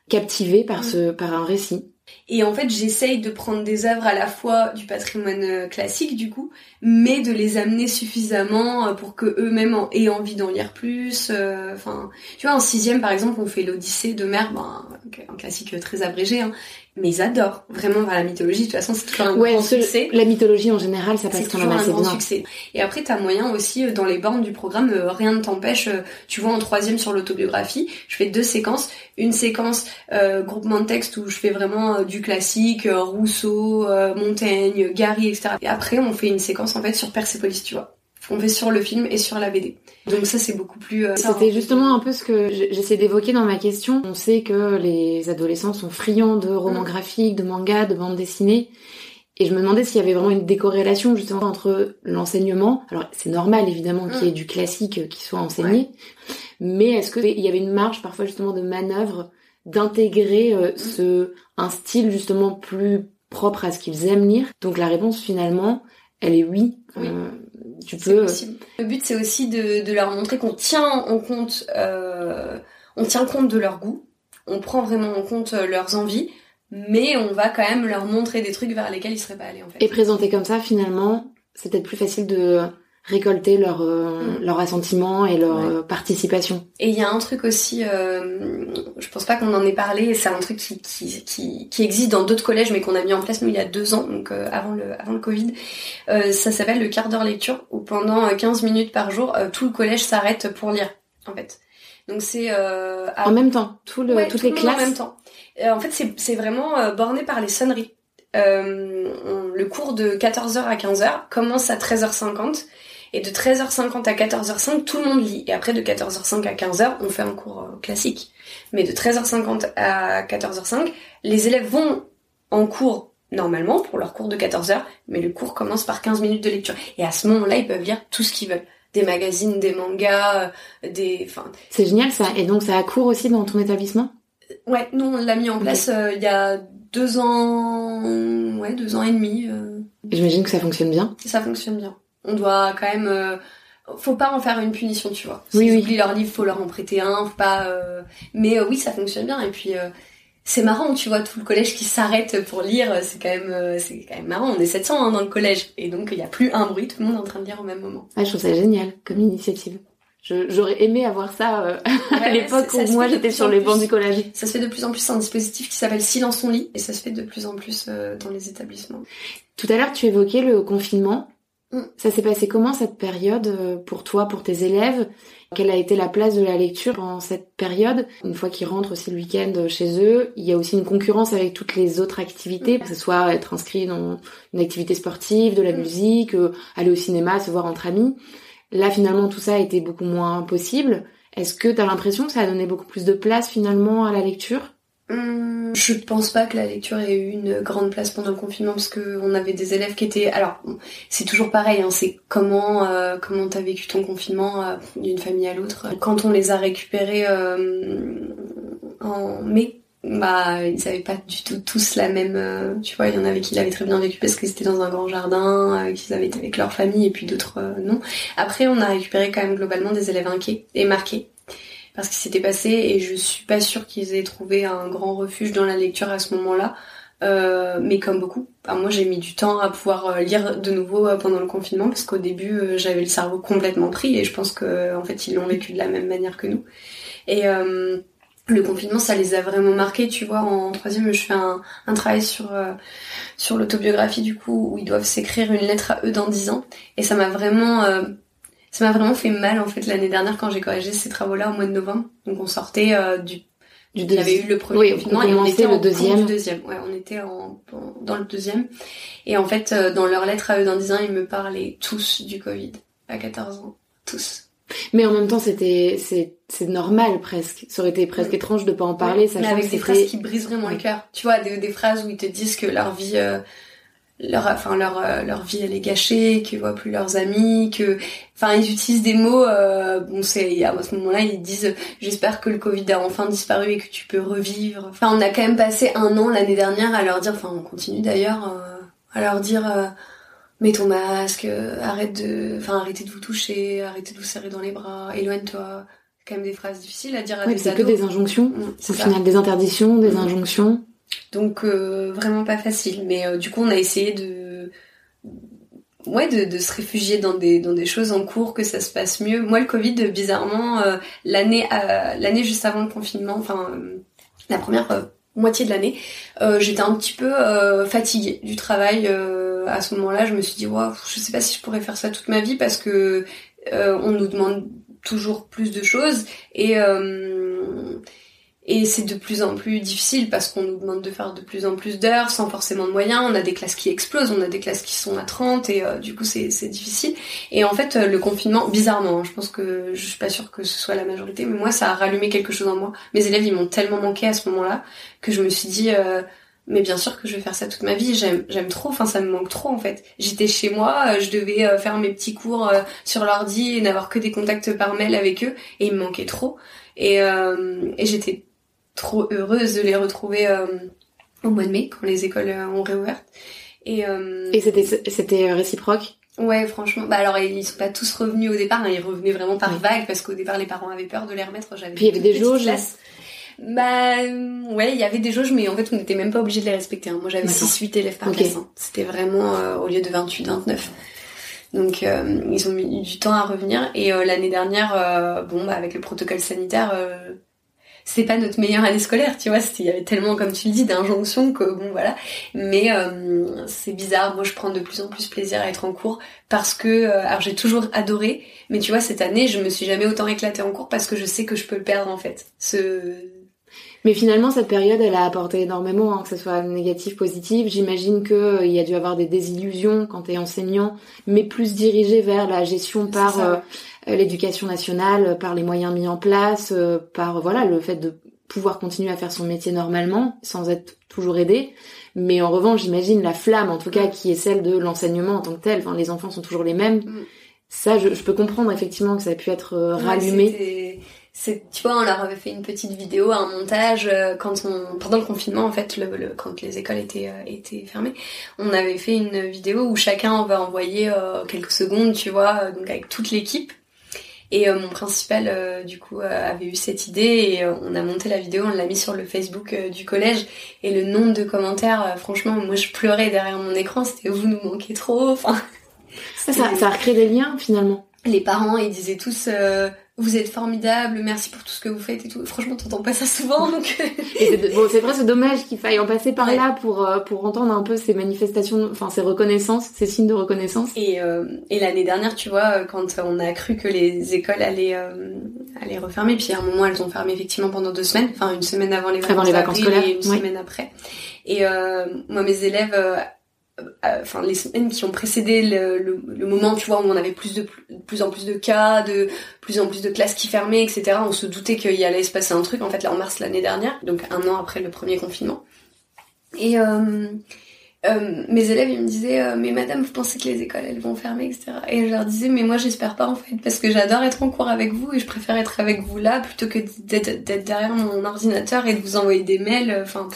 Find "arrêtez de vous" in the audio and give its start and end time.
292.78-293.20, 293.82-294.24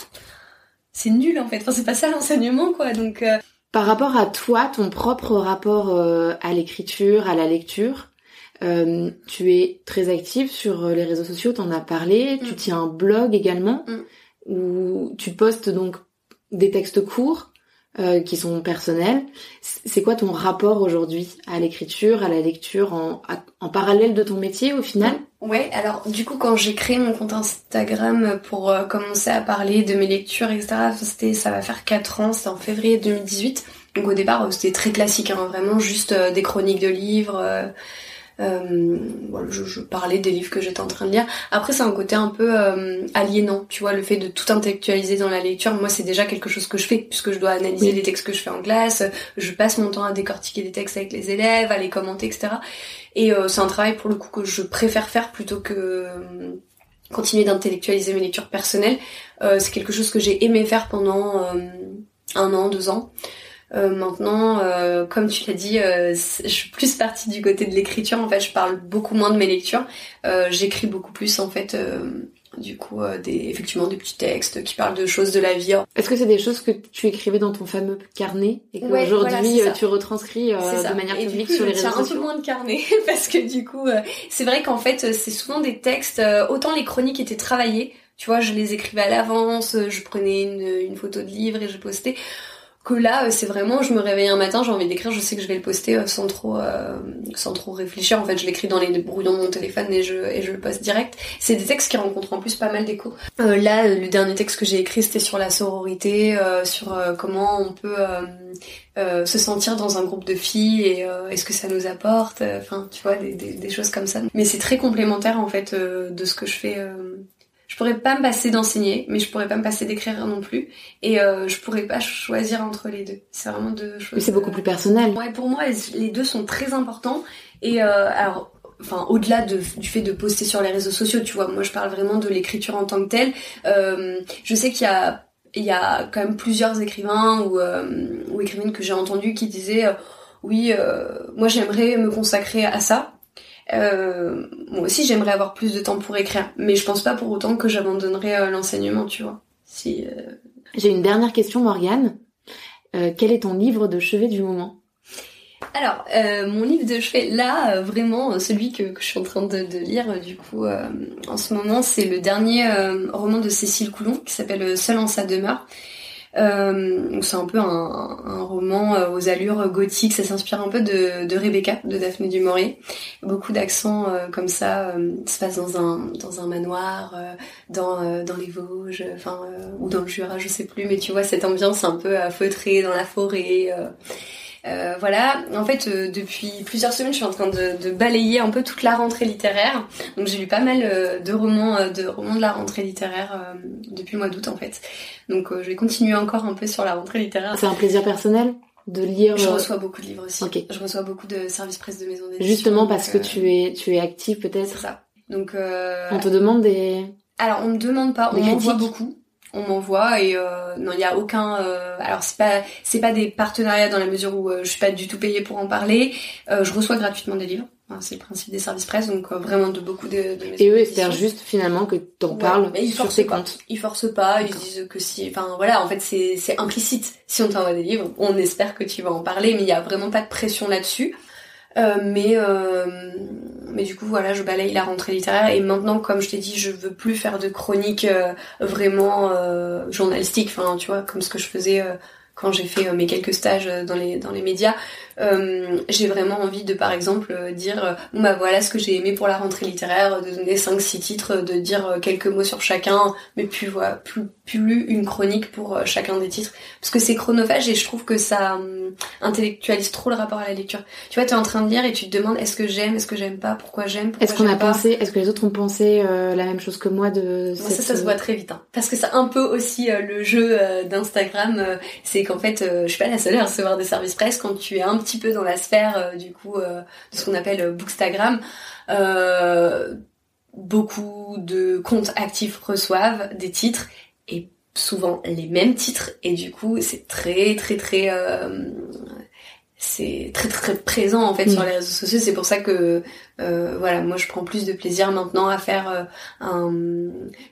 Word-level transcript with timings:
c'est 0.95 1.09
nul 1.09 1.37
en 1.37 1.47
fait. 1.47 1.57
Enfin, 1.57 1.73
c'est 1.73 1.83
pas 1.83 1.93
ça 1.93 2.09
l'enseignement 2.09 2.71
quoi. 2.73 2.93
Donc 2.93 3.21
euh, 3.21 3.37
par 3.71 3.85
rapport 3.85 4.15
à 4.15 4.25
toi, 4.25 4.71
ton 4.73 4.89
propre 4.89 5.35
rapport 5.35 5.89
euh, 5.93 6.33
à 6.41 6.53
l'écriture, 6.53 7.29
à 7.29 7.35
la 7.35 7.47
lecture, 7.47 8.11
euh, 8.63 9.11
tu 9.27 9.53
es 9.53 9.81
très 9.85 10.07
active 10.09 10.49
sur 10.49 10.87
les 10.87 11.03
réseaux 11.03 11.25
sociaux, 11.25 11.51
t'en 11.51 11.69
as 11.69 11.81
parlé, 11.81 12.39
tu 12.39 12.53
mm. 12.53 12.55
tiens 12.55 12.81
un 12.83 12.87
blog 12.87 13.35
également 13.35 13.85
mm. 13.87 14.53
où 14.53 15.15
tu 15.17 15.31
postes 15.31 15.69
donc 15.69 15.97
des 16.51 16.71
textes 16.71 17.05
courts 17.05 17.51
qui 18.25 18.35
sont 18.35 18.61
personnels. 18.61 19.23
C'est 19.61 20.03
quoi 20.03 20.15
ton 20.15 20.33
rapport 20.33 20.81
aujourd'hui 20.81 21.29
à 21.47 21.61
l'écriture, 21.61 22.23
à 22.23 22.27
la 22.27 22.41
lecture 22.41 22.91
en, 22.91 23.21
en 23.61 23.69
parallèle 23.69 24.13
de 24.13 24.21
ton 24.21 24.35
métier 24.35 24.73
au 24.73 24.81
final? 24.81 25.15
Ouais, 25.45 25.69
alors 25.73 26.01
du 26.07 26.25
coup 26.25 26.37
quand 26.37 26.55
j'ai 26.55 26.73
créé 26.73 26.97
mon 26.97 27.13
compte 27.13 27.31
Instagram 27.31 28.39
pour 28.49 28.71
euh, 28.71 28.83
commencer 28.85 29.29
à 29.29 29.41
parler 29.41 29.83
de 29.83 29.93
mes 29.93 30.07
lectures, 30.07 30.49
etc., 30.49 30.75
c'était 30.99 31.33
ça 31.35 31.51
va 31.51 31.61
faire 31.61 31.83
4 31.83 32.19
ans, 32.21 32.33
c'était 32.33 32.47
en 32.47 32.57
février 32.57 32.97
2018. 32.97 33.63
Donc 33.93 34.07
au 34.07 34.13
départ 34.15 34.41
euh, 34.41 34.51
c'était 34.51 34.71
très 34.71 34.91
classique, 34.91 35.29
hein, 35.29 35.45
vraiment 35.47 35.77
juste 35.77 36.13
euh, 36.13 36.31
des 36.31 36.41
chroniques 36.41 36.81
de 36.81 36.87
livres. 36.87 37.71
Euh, 38.39 38.97
voilà, 39.29 39.47
je, 39.49 39.63
je, 39.63 39.79
parlais 39.79 40.19
des 40.19 40.31
livres 40.31 40.49
que 40.49 40.59
j'étais 40.59 40.81
en 40.81 40.87
train 40.87 41.05
de 41.05 41.11
lire. 41.11 41.25
Après, 41.51 41.71
c'est 41.73 41.83
un 41.83 41.91
côté 41.91 42.15
un 42.15 42.27
peu 42.27 42.53
aliénant, 43.13 43.65
tu 43.69 43.81
vois, 43.81 43.93
le 43.93 44.01
fait 44.01 44.17
de 44.17 44.27
tout 44.27 44.51
intellectualiser 44.51 45.17
dans 45.17 45.29
la 45.29 45.39
lecture. 45.39 45.73
Moi, 45.73 45.89
c'est 45.89 46.03
déjà 46.03 46.25
quelque 46.25 46.49
chose 46.49 46.67
que 46.67 46.77
je 46.77 46.85
fais, 46.87 46.97
puisque 46.97 47.31
je 47.31 47.39
dois 47.39 47.51
analyser 47.51 47.91
les 47.91 48.01
textes 48.01 48.25
que 48.25 48.33
je 48.33 48.39
fais 48.39 48.49
en 48.49 48.61
classe. 48.61 49.03
Je 49.37 49.51
passe 49.51 49.77
mon 49.77 49.89
temps 49.89 50.03
à 50.03 50.11
décortiquer 50.11 50.63
des 50.63 50.71
textes 50.71 50.97
avec 50.97 51.13
les 51.13 51.31
élèves, 51.31 51.71
à 51.71 51.77
les 51.77 51.89
commenter, 51.89 52.25
etc. 52.27 52.55
Et 53.15 53.31
euh, 53.31 53.47
c'est 53.47 53.61
un 53.61 53.67
travail 53.67 53.95
pour 53.95 54.09
le 54.09 54.15
coup 54.15 54.29
que 54.29 54.45
je 54.45 54.61
préfère 54.61 55.09
faire 55.09 55.31
plutôt 55.31 55.61
que 55.61 55.73
euh, 55.73 56.53
continuer 57.11 57.45
d'intellectualiser 57.45 58.13
mes 58.13 58.19
lectures 58.19 58.49
personnelles. 58.49 58.97
Euh, 59.41 59.59
c'est 59.59 59.71
quelque 59.71 59.93
chose 59.93 60.11
que 60.11 60.19
j'ai 60.19 60.43
aimé 60.43 60.65
faire 60.65 60.89
pendant 60.89 61.45
un 62.35 62.53
an, 62.53 62.69
deux 62.69 62.89
ans. 62.89 63.13
Maintenant, 63.75 64.61
comme 65.09 65.27
tu 65.27 65.49
l'as 65.49 65.55
dit, 65.55 65.77
je 65.77 66.47
suis 66.47 66.69
plus 66.69 66.95
partie 66.95 67.29
du 67.29 67.41
côté 67.41 67.65
de 67.65 67.75
l'écriture. 67.75 68.19
En 68.19 68.29
fait, 68.29 68.39
je 68.39 68.51
parle 68.51 68.79
beaucoup 68.79 69.15
moins 69.15 69.31
de 69.31 69.37
mes 69.37 69.47
lectures. 69.47 69.85
J'écris 70.49 70.87
beaucoup 70.87 71.11
plus 71.11 71.39
en 71.39 71.49
fait 71.49 71.75
du 72.57 72.77
coup 72.77 73.01
euh, 73.01 73.17
des 73.17 73.49
effectivement 73.49 73.87
des 73.87 73.97
petits 73.97 74.17
textes 74.17 74.63
qui 74.63 74.75
parlent 74.75 74.95
de 74.95 75.05
choses 75.05 75.31
de 75.31 75.39
la 75.39 75.53
vie. 75.53 75.73
Est-ce 75.95 76.09
que 76.09 76.15
c'est 76.15 76.25
des 76.25 76.37
choses 76.37 76.61
que 76.61 76.71
tu 76.71 77.07
écrivais 77.07 77.39
dans 77.39 77.51
ton 77.51 77.65
fameux 77.65 77.99
carnet 78.15 78.61
et 78.73 78.81
qu'aujourd'hui 78.81 79.61
euh, 79.61 79.71
tu 79.73 79.85
retranscris 79.85 80.53
euh, 80.53 80.57
de 80.57 80.93
manière 80.93 81.17
publique 81.17 81.51
sur 81.51 81.65
les 81.65 81.73
réseaux 81.73 81.89
sociaux 81.89 82.03
un 82.03 82.15
peu 82.15 82.21
moins 82.21 82.37
de 82.37 82.45
carnet 82.45 82.79
parce 83.05 83.27
que 83.27 83.37
du 83.37 83.65
coup 83.65 83.87
c'est 84.29 84.45
vrai 84.45 84.63
qu'en 84.63 84.77
fait 84.77 85.13
c'est 85.13 85.31
souvent 85.31 85.59
des 85.59 85.79
textes 85.79 86.21
autant 86.49 86.75
les 86.75 86.85
chroniques 86.85 87.19
étaient 87.19 87.35
travaillées, 87.35 87.93
tu 88.17 88.27
vois, 88.27 88.39
je 88.39 88.53
les 88.53 88.73
écrivais 88.73 89.01
à 89.01 89.09
l'avance, 89.09 89.75
je 89.89 90.01
prenais 90.03 90.43
une, 90.43 90.89
une 90.91 90.95
photo 90.95 91.21
de 91.21 91.27
livre 91.27 91.61
et 91.61 91.67
je 91.67 91.77
postais 91.77 92.15
que 92.85 92.93
là 92.93 93.25
euh, 93.25 93.31
c'est 93.31 93.47
vraiment 93.47 93.81
je 93.81 93.93
me 93.93 93.99
réveille 93.99 94.29
un 94.29 94.37
matin 94.37 94.63
j'ai 94.63 94.71
envie 94.71 94.87
d'écrire 94.87 95.11
je 95.11 95.19
sais 95.19 95.35
que 95.35 95.41
je 95.41 95.47
vais 95.47 95.55
le 95.55 95.61
poster 95.61 95.97
euh, 95.97 96.05
sans 96.05 96.27
trop 96.27 96.57
euh, 96.57 96.97
sans 97.33 97.51
trop 97.51 97.71
réfléchir. 97.71 98.21
En 98.21 98.25
fait 98.25 98.37
je 98.37 98.45
l'écris 98.45 98.67
dans 98.67 98.79
les 98.79 98.99
brouillons 98.99 99.33
de 99.33 99.37
mon 99.39 99.49
téléphone 99.49 99.91
et 99.91 100.03
je 100.03 100.13
et 100.13 100.43
je 100.43 100.51
le 100.51 100.59
poste 100.59 100.83
direct. 100.83 101.17
C'est 101.39 101.55
des 101.55 101.65
textes 101.65 101.89
qui 101.89 101.97
rencontrent 101.97 102.31
en 102.33 102.39
plus 102.39 102.55
pas 102.55 102.71
mal 102.71 102.85
d'écho 102.85 103.13
euh, 103.41 103.57
là 103.57 103.87
le 103.87 104.07
dernier 104.07 104.35
texte 104.35 104.59
que 104.59 104.65
j'ai 104.65 104.79
écrit 104.79 105.01
c'était 105.01 105.19
sur 105.19 105.37
la 105.39 105.49
sororité 105.49 106.37
sur 106.63 106.95
comment 107.17 107.59
on 107.59 107.73
peut 107.73 107.95
se 108.95 109.37
sentir 109.39 109.75
dans 109.75 109.97
un 109.97 110.03
groupe 110.03 110.23
de 110.23 110.35
filles 110.35 110.81
et 110.81 111.07
est-ce 111.31 111.43
que 111.43 111.53
ça 111.53 111.67
nous 111.67 111.87
apporte 111.87 112.43
enfin 112.59 112.87
tu 112.91 113.01
vois 113.01 113.15
des, 113.15 113.69
choses 113.69 113.89
comme 113.89 114.05
ça. 114.05 114.21
Mais 114.35 114.45
c'est 114.45 114.59
très 114.59 114.77
complémentaire 114.77 115.39
en 115.39 115.47
fait 115.47 115.73
de 115.73 116.25
ce 116.25 116.35
que 116.35 116.45
je 116.45 116.53
fais 116.53 116.77
je 117.67 117.75
pourrais 117.77 117.97
pas 117.97 118.17
me 118.17 118.21
passer 118.21 118.51
d'enseigner, 118.51 119.05
mais 119.09 119.19
je 119.19 119.29
pourrais 119.29 119.47
pas 119.47 119.55
me 119.55 119.63
passer 119.63 119.85
d'écrire 119.85 120.25
non 120.27 120.41
plus. 120.41 120.69
Et 121.01 121.19
euh, 121.19 121.47
je 121.47 121.59
pourrais 121.59 121.83
pas 121.83 121.99
choisir 121.99 122.61
entre 122.61 122.89
les 122.89 123.03
deux. 123.03 123.21
C'est 123.31 123.49
vraiment 123.49 123.71
deux 123.71 123.99
choses. 123.99 124.13
Mais 124.13 124.19
c'est 124.19 124.31
beaucoup 124.31 124.51
plus 124.51 124.63
personnel. 124.63 125.11
Ouais, 125.11 125.31
pour 125.31 125.49
moi, 125.49 125.63
les 125.93 126.09
deux 126.09 126.23
sont 126.23 126.45
très 126.45 126.73
importants. 126.73 127.23
Et 127.61 127.81
euh, 127.81 128.09
alors, 128.09 128.51
enfin, 128.81 129.05
au-delà 129.09 129.41
de, 129.41 129.59
du 129.77 129.87
fait 129.87 130.01
de 130.01 130.11
poster 130.11 130.45
sur 130.45 130.61
les 130.61 130.71
réseaux 130.71 130.91
sociaux, 130.91 131.21
tu 131.21 131.33
vois, 131.33 131.47
moi, 131.47 131.63
je 131.63 131.71
parle 131.71 131.89
vraiment 131.89 132.15
de 132.15 132.27
l'écriture 132.27 132.75
en 132.75 132.85
tant 132.85 133.03
que 133.03 133.09
telle. 133.09 133.33
Euh, 133.65 134.19
je 134.43 134.55
sais 134.55 134.71
qu'il 134.71 134.83
y 134.83 134.89
a 134.89 135.25
il 135.55 135.63
y 135.63 135.71
a 135.71 136.03
quand 136.11 136.19
même 136.19 136.35
plusieurs 136.35 136.81
écrivains 136.81 137.41
ou, 137.41 137.59
euh, 137.59 138.23
ou 138.29 138.41
écrivaines 138.41 138.73
que 138.73 138.83
j'ai 138.83 138.93
entendues 138.93 139.33
qui 139.33 139.47
disaient 139.47 139.85
euh, 139.85 139.93
oui, 140.43 140.73
euh, 140.77 141.17
moi 141.35 141.47
j'aimerais 141.47 141.97
me 141.97 142.11
consacrer 142.11 142.65
à 142.65 142.79
ça, 142.79 143.13
euh, 143.73 144.45
moi 144.69 144.81
aussi, 144.81 145.05
j'aimerais 145.05 145.31
avoir 145.31 145.53
plus 145.53 145.73
de 145.73 145.79
temps 145.79 145.97
pour 145.97 146.15
écrire, 146.17 146.51
mais 146.57 146.75
je 146.75 146.85
pense 146.85 147.01
pas 147.01 147.15
pour 147.15 147.31
autant 147.31 147.57
que 147.57 147.67
j'abandonnerai 147.67 148.35
euh, 148.35 148.49
l'enseignement, 148.49 149.05
tu 149.05 149.23
vois. 149.23 149.41
Si. 149.65 150.05
Euh, 150.05 150.33
J'ai 150.75 150.89
une 150.89 151.01
dernière 151.01 151.33
question, 151.33 151.61
Morgane. 151.61 152.17
quel 152.93 153.31
est 153.31 153.43
ton 153.43 153.55
livre 153.55 153.87
de 153.87 153.99
chevet 153.99 154.27
du 154.27 154.41
moment? 154.41 154.81
Alors, 155.73 156.05
mon 156.47 156.63
livre 156.63 156.85
de 156.85 157.01
chevet, 157.01 157.29
là, 157.29 157.81
vraiment, 157.81 158.39
celui 158.39 158.71
que, 158.71 158.93
je 158.97 159.03
suis 159.03 159.19
en 159.19 159.23
train 159.23 159.41
de, 159.41 159.77
lire, 159.79 160.21
du 160.21 160.37
coup, 160.37 160.65
en 160.65 161.37
ce 161.37 161.53
moment, 161.53 161.81
c'est 161.81 162.05
le 162.05 162.19
dernier 162.19 162.65
roman 163.11 163.39
de 163.39 163.49
Cécile 163.49 163.91
Coulon, 163.91 164.17
qui 164.25 164.33
s'appelle 164.33 164.77
Seul 164.77 164.97
en 164.97 165.07
sa 165.07 165.25
demeure. 165.25 165.65
Euh, 166.37 167.21
c'est 167.21 167.37
un 167.37 167.45
peu 167.45 167.59
un, 167.59 168.43
roman 168.43 168.95
euh, 168.95 169.09
aux 169.09 169.29
allures 169.29 169.69
gothiques. 169.69 170.13
Ça 170.13 170.23
s'inspire 170.23 170.61
un 170.61 170.69
peu 170.69 170.81
de, 170.81 171.37
Rebecca, 171.37 171.79
de 171.83 171.97
Daphné 171.97 172.27
du 172.27 172.41
Maurier. 172.41 172.79
Beaucoup 173.23 173.53
d'accents 173.53 174.09
euh, 174.09 174.27
comme 174.27 174.47
ça. 174.47 174.93
ça 175.25 175.33
se 175.33 175.39
passe 175.39 175.55
dans 175.55 175.79
un 175.79 176.11
dans 176.19 176.41
un 176.41 176.47
manoir, 176.47 177.15
dans 177.69 178.23
dans 178.23 178.37
les 178.37 178.49
Vosges, 178.49 179.05
enfin 179.15 179.39
ou 179.79 179.89
dans 179.89 180.01
le 180.01 180.07
Jura, 180.07 180.37
je 180.37 180.47
sais 180.47 180.65
plus. 180.65 180.85
Mais 180.85 180.97
tu 180.97 181.11
vois 181.11 181.23
cette 181.23 181.45
ambiance 181.45 181.83
un 181.83 181.95
peu 181.95 182.15
feutrée 182.31 182.81
dans 182.81 182.93
la 182.93 183.05
forêt. 183.05 183.69
Euh, 184.67 184.95
voilà, 184.99 185.43
en 185.53 185.63
fait, 185.63 185.87
euh, 185.87 186.09
depuis 186.09 186.51
plusieurs 186.65 186.91
semaines, 186.91 187.13
je 187.13 187.17
suis 187.17 187.25
en 187.25 187.31
train 187.31 187.47
de, 187.47 187.81
de, 187.81 187.91
balayer 187.91 188.39
un 188.39 188.49
peu 188.49 188.63
toute 188.63 188.81
la 188.81 188.95
rentrée 188.95 189.25
littéraire. 189.25 189.87
Donc 190.17 190.27
j'ai 190.27 190.39
lu 190.39 190.47
pas 190.47 190.59
mal 190.59 190.81
euh, 190.83 191.19
de 191.19 191.33
romans, 191.33 191.77
de 191.89 192.07
romans 192.07 192.35
de 192.35 192.41
la 192.41 192.51
rentrée 192.51 192.83
littéraire 192.83 193.55
depuis 193.63 194.13
le 194.13 194.19
mois 194.19 194.29
d'août 194.29 194.47
en 194.47 194.57
fait. 194.57 194.81
Donc 195.29 195.49
je 195.51 195.67
vais 195.67 195.75
continuer 195.75 196.15
encore 196.15 196.45
un 196.45 196.55
peu 196.55 196.65
sur 196.65 196.83
la 196.83 196.95
rentrée 196.95 197.19
littéraire. 197.19 197.55
C'est 197.59 197.67
un 197.67 197.75
plaisir 197.75 198.03
personnel 198.03 198.55
de 198.87 199.03
lire. 199.03 199.37
Je 199.37 199.47
reçois 199.47 199.77
beaucoup 199.77 200.01
de 200.01 200.07
livres 200.07 200.25
aussi. 200.25 200.43
Je 200.69 200.79
reçois 200.79 201.03
beaucoup 201.03 201.27
de 201.27 201.47
services 201.47 201.77
presse 201.77 201.99
de 201.99 202.07
maison 202.07 202.25
d'édition. 202.25 202.47
Justement 202.47 202.87
parce 202.87 203.09
que 203.09 203.19
tu 203.19 203.51
es 203.51 203.73
tu 203.73 203.95
es 203.95 203.99
active 203.99 204.39
peut-être. 204.39 204.79
ça. 204.79 205.03
Donc 205.29 205.55
on 206.11 206.19
te 206.19 206.29
demande 206.29 206.61
des. 206.61 207.05
Alors 207.37 207.59
on 207.63 207.69
me 207.69 207.77
demande 207.77 208.15
pas, 208.15 208.31
on 208.33 208.41
m'envoie 208.41 208.73
beaucoup 208.73 209.15
on 209.53 209.61
m'envoie 209.67 210.21
et 210.21 210.35
euh, 210.35 210.75
non 210.77 210.91
il 210.93 210.99
y 210.99 211.03
a 211.03 211.17
aucun 211.17 211.57
euh, 211.61 211.97
alors 211.99 212.23
c'est 212.23 212.37
pas 212.37 212.61
c'est 212.83 212.99
pas 212.99 213.11
des 213.13 213.27
partenariats 213.27 213.89
dans 213.89 213.99
la 213.99 214.05
mesure 214.05 214.35
où 214.37 214.49
euh, 214.49 214.59
je 214.63 214.69
suis 214.69 214.79
pas 214.79 214.91
du 214.91 215.07
tout 215.07 215.17
payée 215.17 215.41
pour 215.41 215.57
en 215.57 215.67
parler. 215.67 216.13
Je 216.49 216.71
reçois 216.73 216.97
gratuitement 216.97 217.35
des 217.35 217.45
livres. 217.45 217.65
C'est 217.99 218.15
le 218.15 218.19
principe 218.19 218.51
des 218.51 218.59
services 218.59 218.85
presse 218.85 219.07
donc 219.07 219.31
vraiment 219.31 219.69
de 219.69 219.79
beaucoup 219.79 220.07
de, 220.07 220.17
de 220.17 220.61
et 220.61 220.69
eux 220.69 220.79
espèrent 220.79 221.11
juste 221.11 221.39
finalement 221.39 221.85
que 221.85 221.95
t'en 221.95 222.35
parles 222.35 222.71
ils 222.79 222.91
sur 222.93 223.07
tes 223.07 223.25
comptes. 223.25 223.59
Ils 223.69 223.77
forcent 223.77 224.11
pas 224.11 224.41
ils 224.41 224.55
disent 224.55 224.87
que 224.89 224.99
si 224.99 225.27
enfin 225.29 225.53
voilà 225.57 225.83
en 225.83 225.87
fait 225.87 226.01
c'est 226.01 226.35
c'est 226.37 226.59
implicite. 226.59 227.13
Si 227.27 227.43
on 227.43 227.47
t'envoie 227.49 227.73
des 227.73 227.83
livres 227.83 228.11
on 228.17 228.35
espère 228.37 228.75
que 228.75 228.83
tu 228.83 229.01
vas 229.01 229.11
en 229.11 229.21
parler 229.21 229.53
mais 229.53 229.61
il 229.61 229.67
y 229.67 229.71
a 229.71 229.81
vraiment 229.81 230.09
pas 230.09 230.21
de 230.21 230.27
pression 230.27 230.67
là-dessus. 230.67 231.15
euh, 231.15 231.24
mais 231.75 232.37
euh, 232.37 232.85
mais 233.67 233.83
du 233.83 233.95
coup 233.95 234.05
voilà 234.05 234.33
je 234.33 234.43
balaye 234.43 234.73
la 234.73 234.83
rentrée 234.83 235.13
littéraire. 235.13 235.49
Et 235.49 235.59
maintenant 235.59 235.99
comme 235.99 236.21
je 236.21 236.29
t'ai 236.29 236.37
dit 236.37 236.57
je 236.57 236.71
veux 236.71 236.91
plus 236.91 237.15
faire 237.15 237.39
de 237.39 237.49
chroniques 237.49 238.05
euh, 238.05 238.33
vraiment 238.59 239.31
journalistiques 239.91 240.53
enfin 240.55 240.77
tu 240.77 240.87
vois 240.87 241.01
comme 241.01 241.21
ce 241.21 241.29
que 241.29 241.37
je 241.37 241.47
faisais 241.47 241.83
quand 242.35 242.51
j'ai 242.51 242.65
fait 242.65 242.91
mes 242.91 243.07
quelques 243.07 243.33
stages 243.33 243.69
dans 243.85 243.95
les 243.95 244.17
dans 244.17 244.31
les 244.31 244.41
médias 244.41 244.75
euh, 245.19 245.79
j'ai 245.87 246.07
vraiment 246.07 246.41
envie 246.41 246.63
de 246.63 246.73
par 246.73 246.91
exemple 246.91 247.31
euh, 247.31 247.51
dire 247.51 247.83
euh, 247.83 247.93
bon 248.13 248.21
bah 248.21 248.33
voilà 248.33 248.61
ce 248.61 248.69
que 248.69 248.77
j'ai 248.77 248.95
aimé 248.95 249.13
pour 249.13 249.27
la 249.27 249.37
rentrée 249.37 249.65
littéraire, 249.65 250.21
de 250.21 250.29
donner 250.29 250.57
5 250.57 250.81
six 250.81 250.99
titres, 250.99 251.37
de 251.37 251.53
dire 251.53 251.99
quelques 252.01 252.27
mots 252.27 252.43
sur 252.43 252.61
chacun, 252.61 253.13
mais 253.37 253.45
plus 253.45 253.67
voilà, 253.67 253.93
plus 253.93 254.23
plus 254.45 254.85
une 254.87 255.05
chronique 255.05 255.51
pour 255.51 255.85
chacun 255.85 256.19
des 256.19 256.29
titres 256.29 256.51
parce 256.81 256.91
que 256.91 256.99
c'est 256.99 257.15
chronophage 257.15 257.69
et 257.69 257.75
je 257.75 257.83
trouve 257.83 258.03
que 258.03 258.17
ça 258.17 258.59
intellectualise 259.21 259.91
trop 259.91 260.09
le 260.09 260.15
rapport 260.15 260.37
à 260.37 260.47
la 260.47 260.53
lecture. 260.53 260.81
Tu 261.09 261.19
vois, 261.19 261.25
tu 261.25 261.33
es 261.33 261.37
en 261.37 261.41
train 261.41 261.61
de 261.61 261.69
lire 261.69 261.83
et 261.83 261.93
tu 261.93 262.09
te 262.09 262.17
demandes 262.17 262.37
est-ce 262.37 262.55
que 262.55 262.67
j'aime, 262.67 262.95
est-ce 262.95 263.07
que 263.07 263.15
j'aime 263.15 263.39
pas, 263.39 263.55
pourquoi 263.55 263.87
j'aime, 263.87 264.11
Est-ce 264.19 264.35
qu'on 264.35 264.47
a 264.47 264.55
pensé, 264.55 264.97
est-ce 264.99 265.11
que 265.11 265.19
les 265.19 265.29
autres 265.29 265.45
ont 265.45 265.49
pensé 265.49 266.03
la 266.03 266.43
même 266.43 266.59
chose 266.59 266.77
que 266.77 266.89
moi 266.89 267.09
de 267.09 267.53
cette... 267.55 267.71
ça 267.71 267.81
ça 267.81 267.95
se 267.95 268.03
voit 268.03 268.15
très 268.15 268.35
vite 268.35 268.51
hein. 268.51 268.61
parce 268.73 268.89
que 268.89 268.95
c'est 268.95 269.11
un 269.13 269.27
peu 269.27 269.43
aussi 269.43 269.87
le 269.89 270.23
jeu 270.23 270.59
d'Instagram, 270.89 271.79
c'est 272.03 272.23
qu'en 272.25 272.39
fait 272.39 272.63
je 272.83 272.87
suis 272.87 272.97
pas 272.97 273.07
la 273.07 273.17
seule 273.17 273.37
à 273.37 273.45
recevoir 273.45 273.77
des 273.77 273.83
services 273.83 274.15
presse 274.15 274.37
quand 274.37 274.55
tu 274.55 274.77
es 274.77 274.81
un 274.81 274.97
petit 274.97 275.19
peu 275.19 275.31
dans 275.31 275.43
la 275.43 275.57
sphère 275.57 275.97
euh, 275.97 276.15
du 276.15 276.33
coup 276.33 276.55
euh, 276.55 276.81
de 276.81 277.17
ce 277.17 277.25
qu'on 277.25 277.33
appelle 277.33 277.61
euh, 277.61 277.71
Bookstagram. 277.71 278.39
beaucoup 280.53 281.35
de 281.37 281.77
comptes 281.79 282.11
actifs 282.15 282.57
reçoivent 282.57 283.35
des 283.37 283.51
titres 283.51 283.87
et 284.27 284.49
souvent 284.73 285.21
les 285.25 285.47
mêmes 285.47 285.75
titres 285.75 286.11
et 286.23 286.33
du 286.33 286.51
coup 286.51 286.81
c'est 286.81 287.07
très 287.07 287.55
très 287.55 287.77
très 287.77 288.09
c'est 289.77 290.31
très 290.33 290.47
très 290.47 290.73
présent 290.73 291.23
en 291.23 291.33
fait 291.33 291.49
sur 291.49 291.61
les 291.63 291.73
réseaux 291.73 291.91
sociaux. 291.91 292.19
C'est 292.21 292.33
pour 292.33 292.45
ça 292.45 292.59
que 292.59 293.03
euh, 293.41 293.75
voilà, 293.77 294.01
moi 294.01 294.15
je 294.15 294.25
prends 294.27 294.45
plus 294.45 294.65
de 294.65 294.71
plaisir 294.71 295.11
maintenant 295.11 295.49
à 295.49 295.57
faire 295.57 295.89
euh, 295.89 296.03
un, 296.39 296.71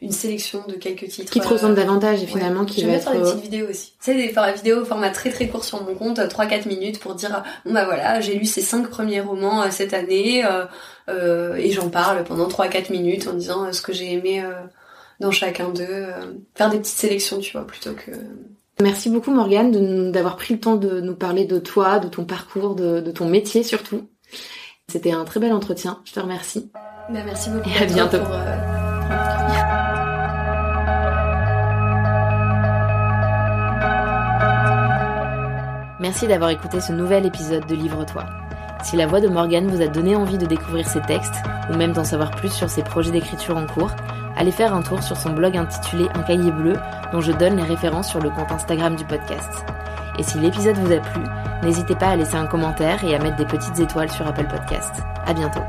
une 0.02 0.12
sélection 0.12 0.64
de 0.66 0.76
quelques 0.76 1.10
titres 1.10 1.34
qui 1.34 1.42
te 1.42 1.48
ressemblent 1.48 1.74
euh, 1.74 1.84
davantage 1.84 2.24
et 2.24 2.26
finalement 2.26 2.64
qui 2.64 2.86
va 2.86 2.94
être. 2.94 3.04
faire 3.04 3.14
des 3.14 3.20
petites 3.20 3.42
vidéos 3.42 3.70
aussi. 3.70 3.92
Tu 4.02 4.12
sais, 4.12 4.16
des 4.16 4.34
vidéos 4.56 4.86
format 4.86 5.10
très 5.10 5.32
très 5.32 5.50
court 5.50 5.66
sur 5.66 5.84
mon 5.84 5.96
compte, 5.96 6.20
3-4 6.20 6.70
minutes 6.70 7.00
pour 7.00 7.16
dire 7.16 7.44
bon 7.66 7.74
bah 7.74 7.84
voilà, 7.84 8.22
j'ai 8.22 8.36
lu 8.36 8.46
ces 8.46 8.62
cinq 8.62 8.90
premiers 8.90 9.20
romans 9.20 9.70
cette 9.70 9.94
année 9.94 10.46
et 11.10 11.72
j'en 11.72 11.90
parle 11.90 12.24
pendant 12.24 12.48
3-4 12.48 12.90
minutes 12.90 13.28
en 13.28 13.34
disant 13.34 13.74
ce 13.74 13.82
que 13.82 13.92
j'ai 13.92 14.14
aimé 14.14 14.42
dans 15.20 15.32
chacun 15.32 15.70
d'eux. 15.70 16.08
faire 16.56 16.70
des 16.70 16.80
petites 16.80 16.98
sélections, 16.98 17.40
tu 17.40 17.52
vois, 17.52 17.68
plutôt 17.68 17.92
que 17.94 18.12
Merci 18.82 19.10
beaucoup 19.10 19.32
Morgane 19.32 20.12
d'avoir 20.12 20.36
pris 20.36 20.56
le 20.56 20.60
temps 20.60 20.76
de 20.76 21.00
nous 21.00 21.16
parler 21.16 21.46
de 21.46 21.60
toi, 21.60 22.00
de 22.00 22.08
ton 22.08 22.26
parcours, 22.26 22.76
de, 22.76 23.00
ton 23.12 23.28
métier 23.28 23.64
surtout. 23.64 24.10
C'était 24.88 25.12
un 25.12 25.24
très 25.26 25.40
bel 25.40 25.54
entretien, 25.54 26.02
je 26.06 26.12
te 26.12 26.20
remercie. 26.20 26.72
Bah, 27.10 27.20
merci 27.26 27.50
beaucoup. 27.50 27.70
Et 27.70 27.84
à 27.84 27.86
bientôt. 27.86 28.18
Euh, 28.18 28.58
merci 36.00 36.28
d'avoir 36.28 36.50
écouté 36.50 36.82
ce 36.82 36.92
nouvel 36.92 37.26
épisode 37.26 37.66
de 37.68 37.76
Livre-toi. 37.76 38.26
Si 38.84 38.98
la 38.98 39.08
voix 39.08 39.22
de 39.22 39.30
Morgane 39.30 39.68
vous 39.68 39.82
a 39.82 39.88
donné 39.88 40.16
envie 40.16 40.38
de 40.38 40.46
découvrir 40.46 40.88
ses 40.88 41.02
textes, 41.02 41.36
ou 41.70 41.76
même 41.76 41.94
d'en 41.94 42.04
savoir 42.04 42.32
plus 42.32 42.52
sur 42.52 42.70
ses 42.70 42.84
projets 42.84 43.12
d'écriture 43.12 43.56
en 43.56 43.66
cours, 43.66 43.92
allez 44.36 44.52
faire 44.52 44.74
un 44.74 44.82
tour 44.82 45.02
sur 45.04 45.18
son 45.18 45.32
blog 45.32 45.58
intitulé 45.58 46.08
Un 46.14 46.24
cahier 46.24 46.52
bleu, 46.52 46.76
dont 47.12 47.22
je 47.22 47.32
donne 47.32 47.58
les 47.58 47.64
références 47.64 48.10
sur 48.10 48.20
le 48.20 48.30
compte 48.30 48.52
Instagram 48.52 48.96
du 48.96 49.06
podcast. 49.06 49.66
Et 50.18 50.24
si 50.24 50.38
l'épisode 50.40 50.78
vous 50.78 50.92
a 50.92 51.00
plu, 51.00 51.22
n'hésitez 51.64 51.96
pas 51.96 52.10
à 52.10 52.16
laisser 52.16 52.36
un 52.36 52.48
commentaire 52.48 53.04
et 53.04 53.16
à 53.16 53.20
mettre 53.20 53.38
des 53.38 53.46
petites 53.46 53.80
étoiles 53.80 54.12
sur 54.12 54.28
Apple 54.28 54.48
Podcast. 54.48 55.02
À 55.26 55.34
bientôt. 55.34 55.64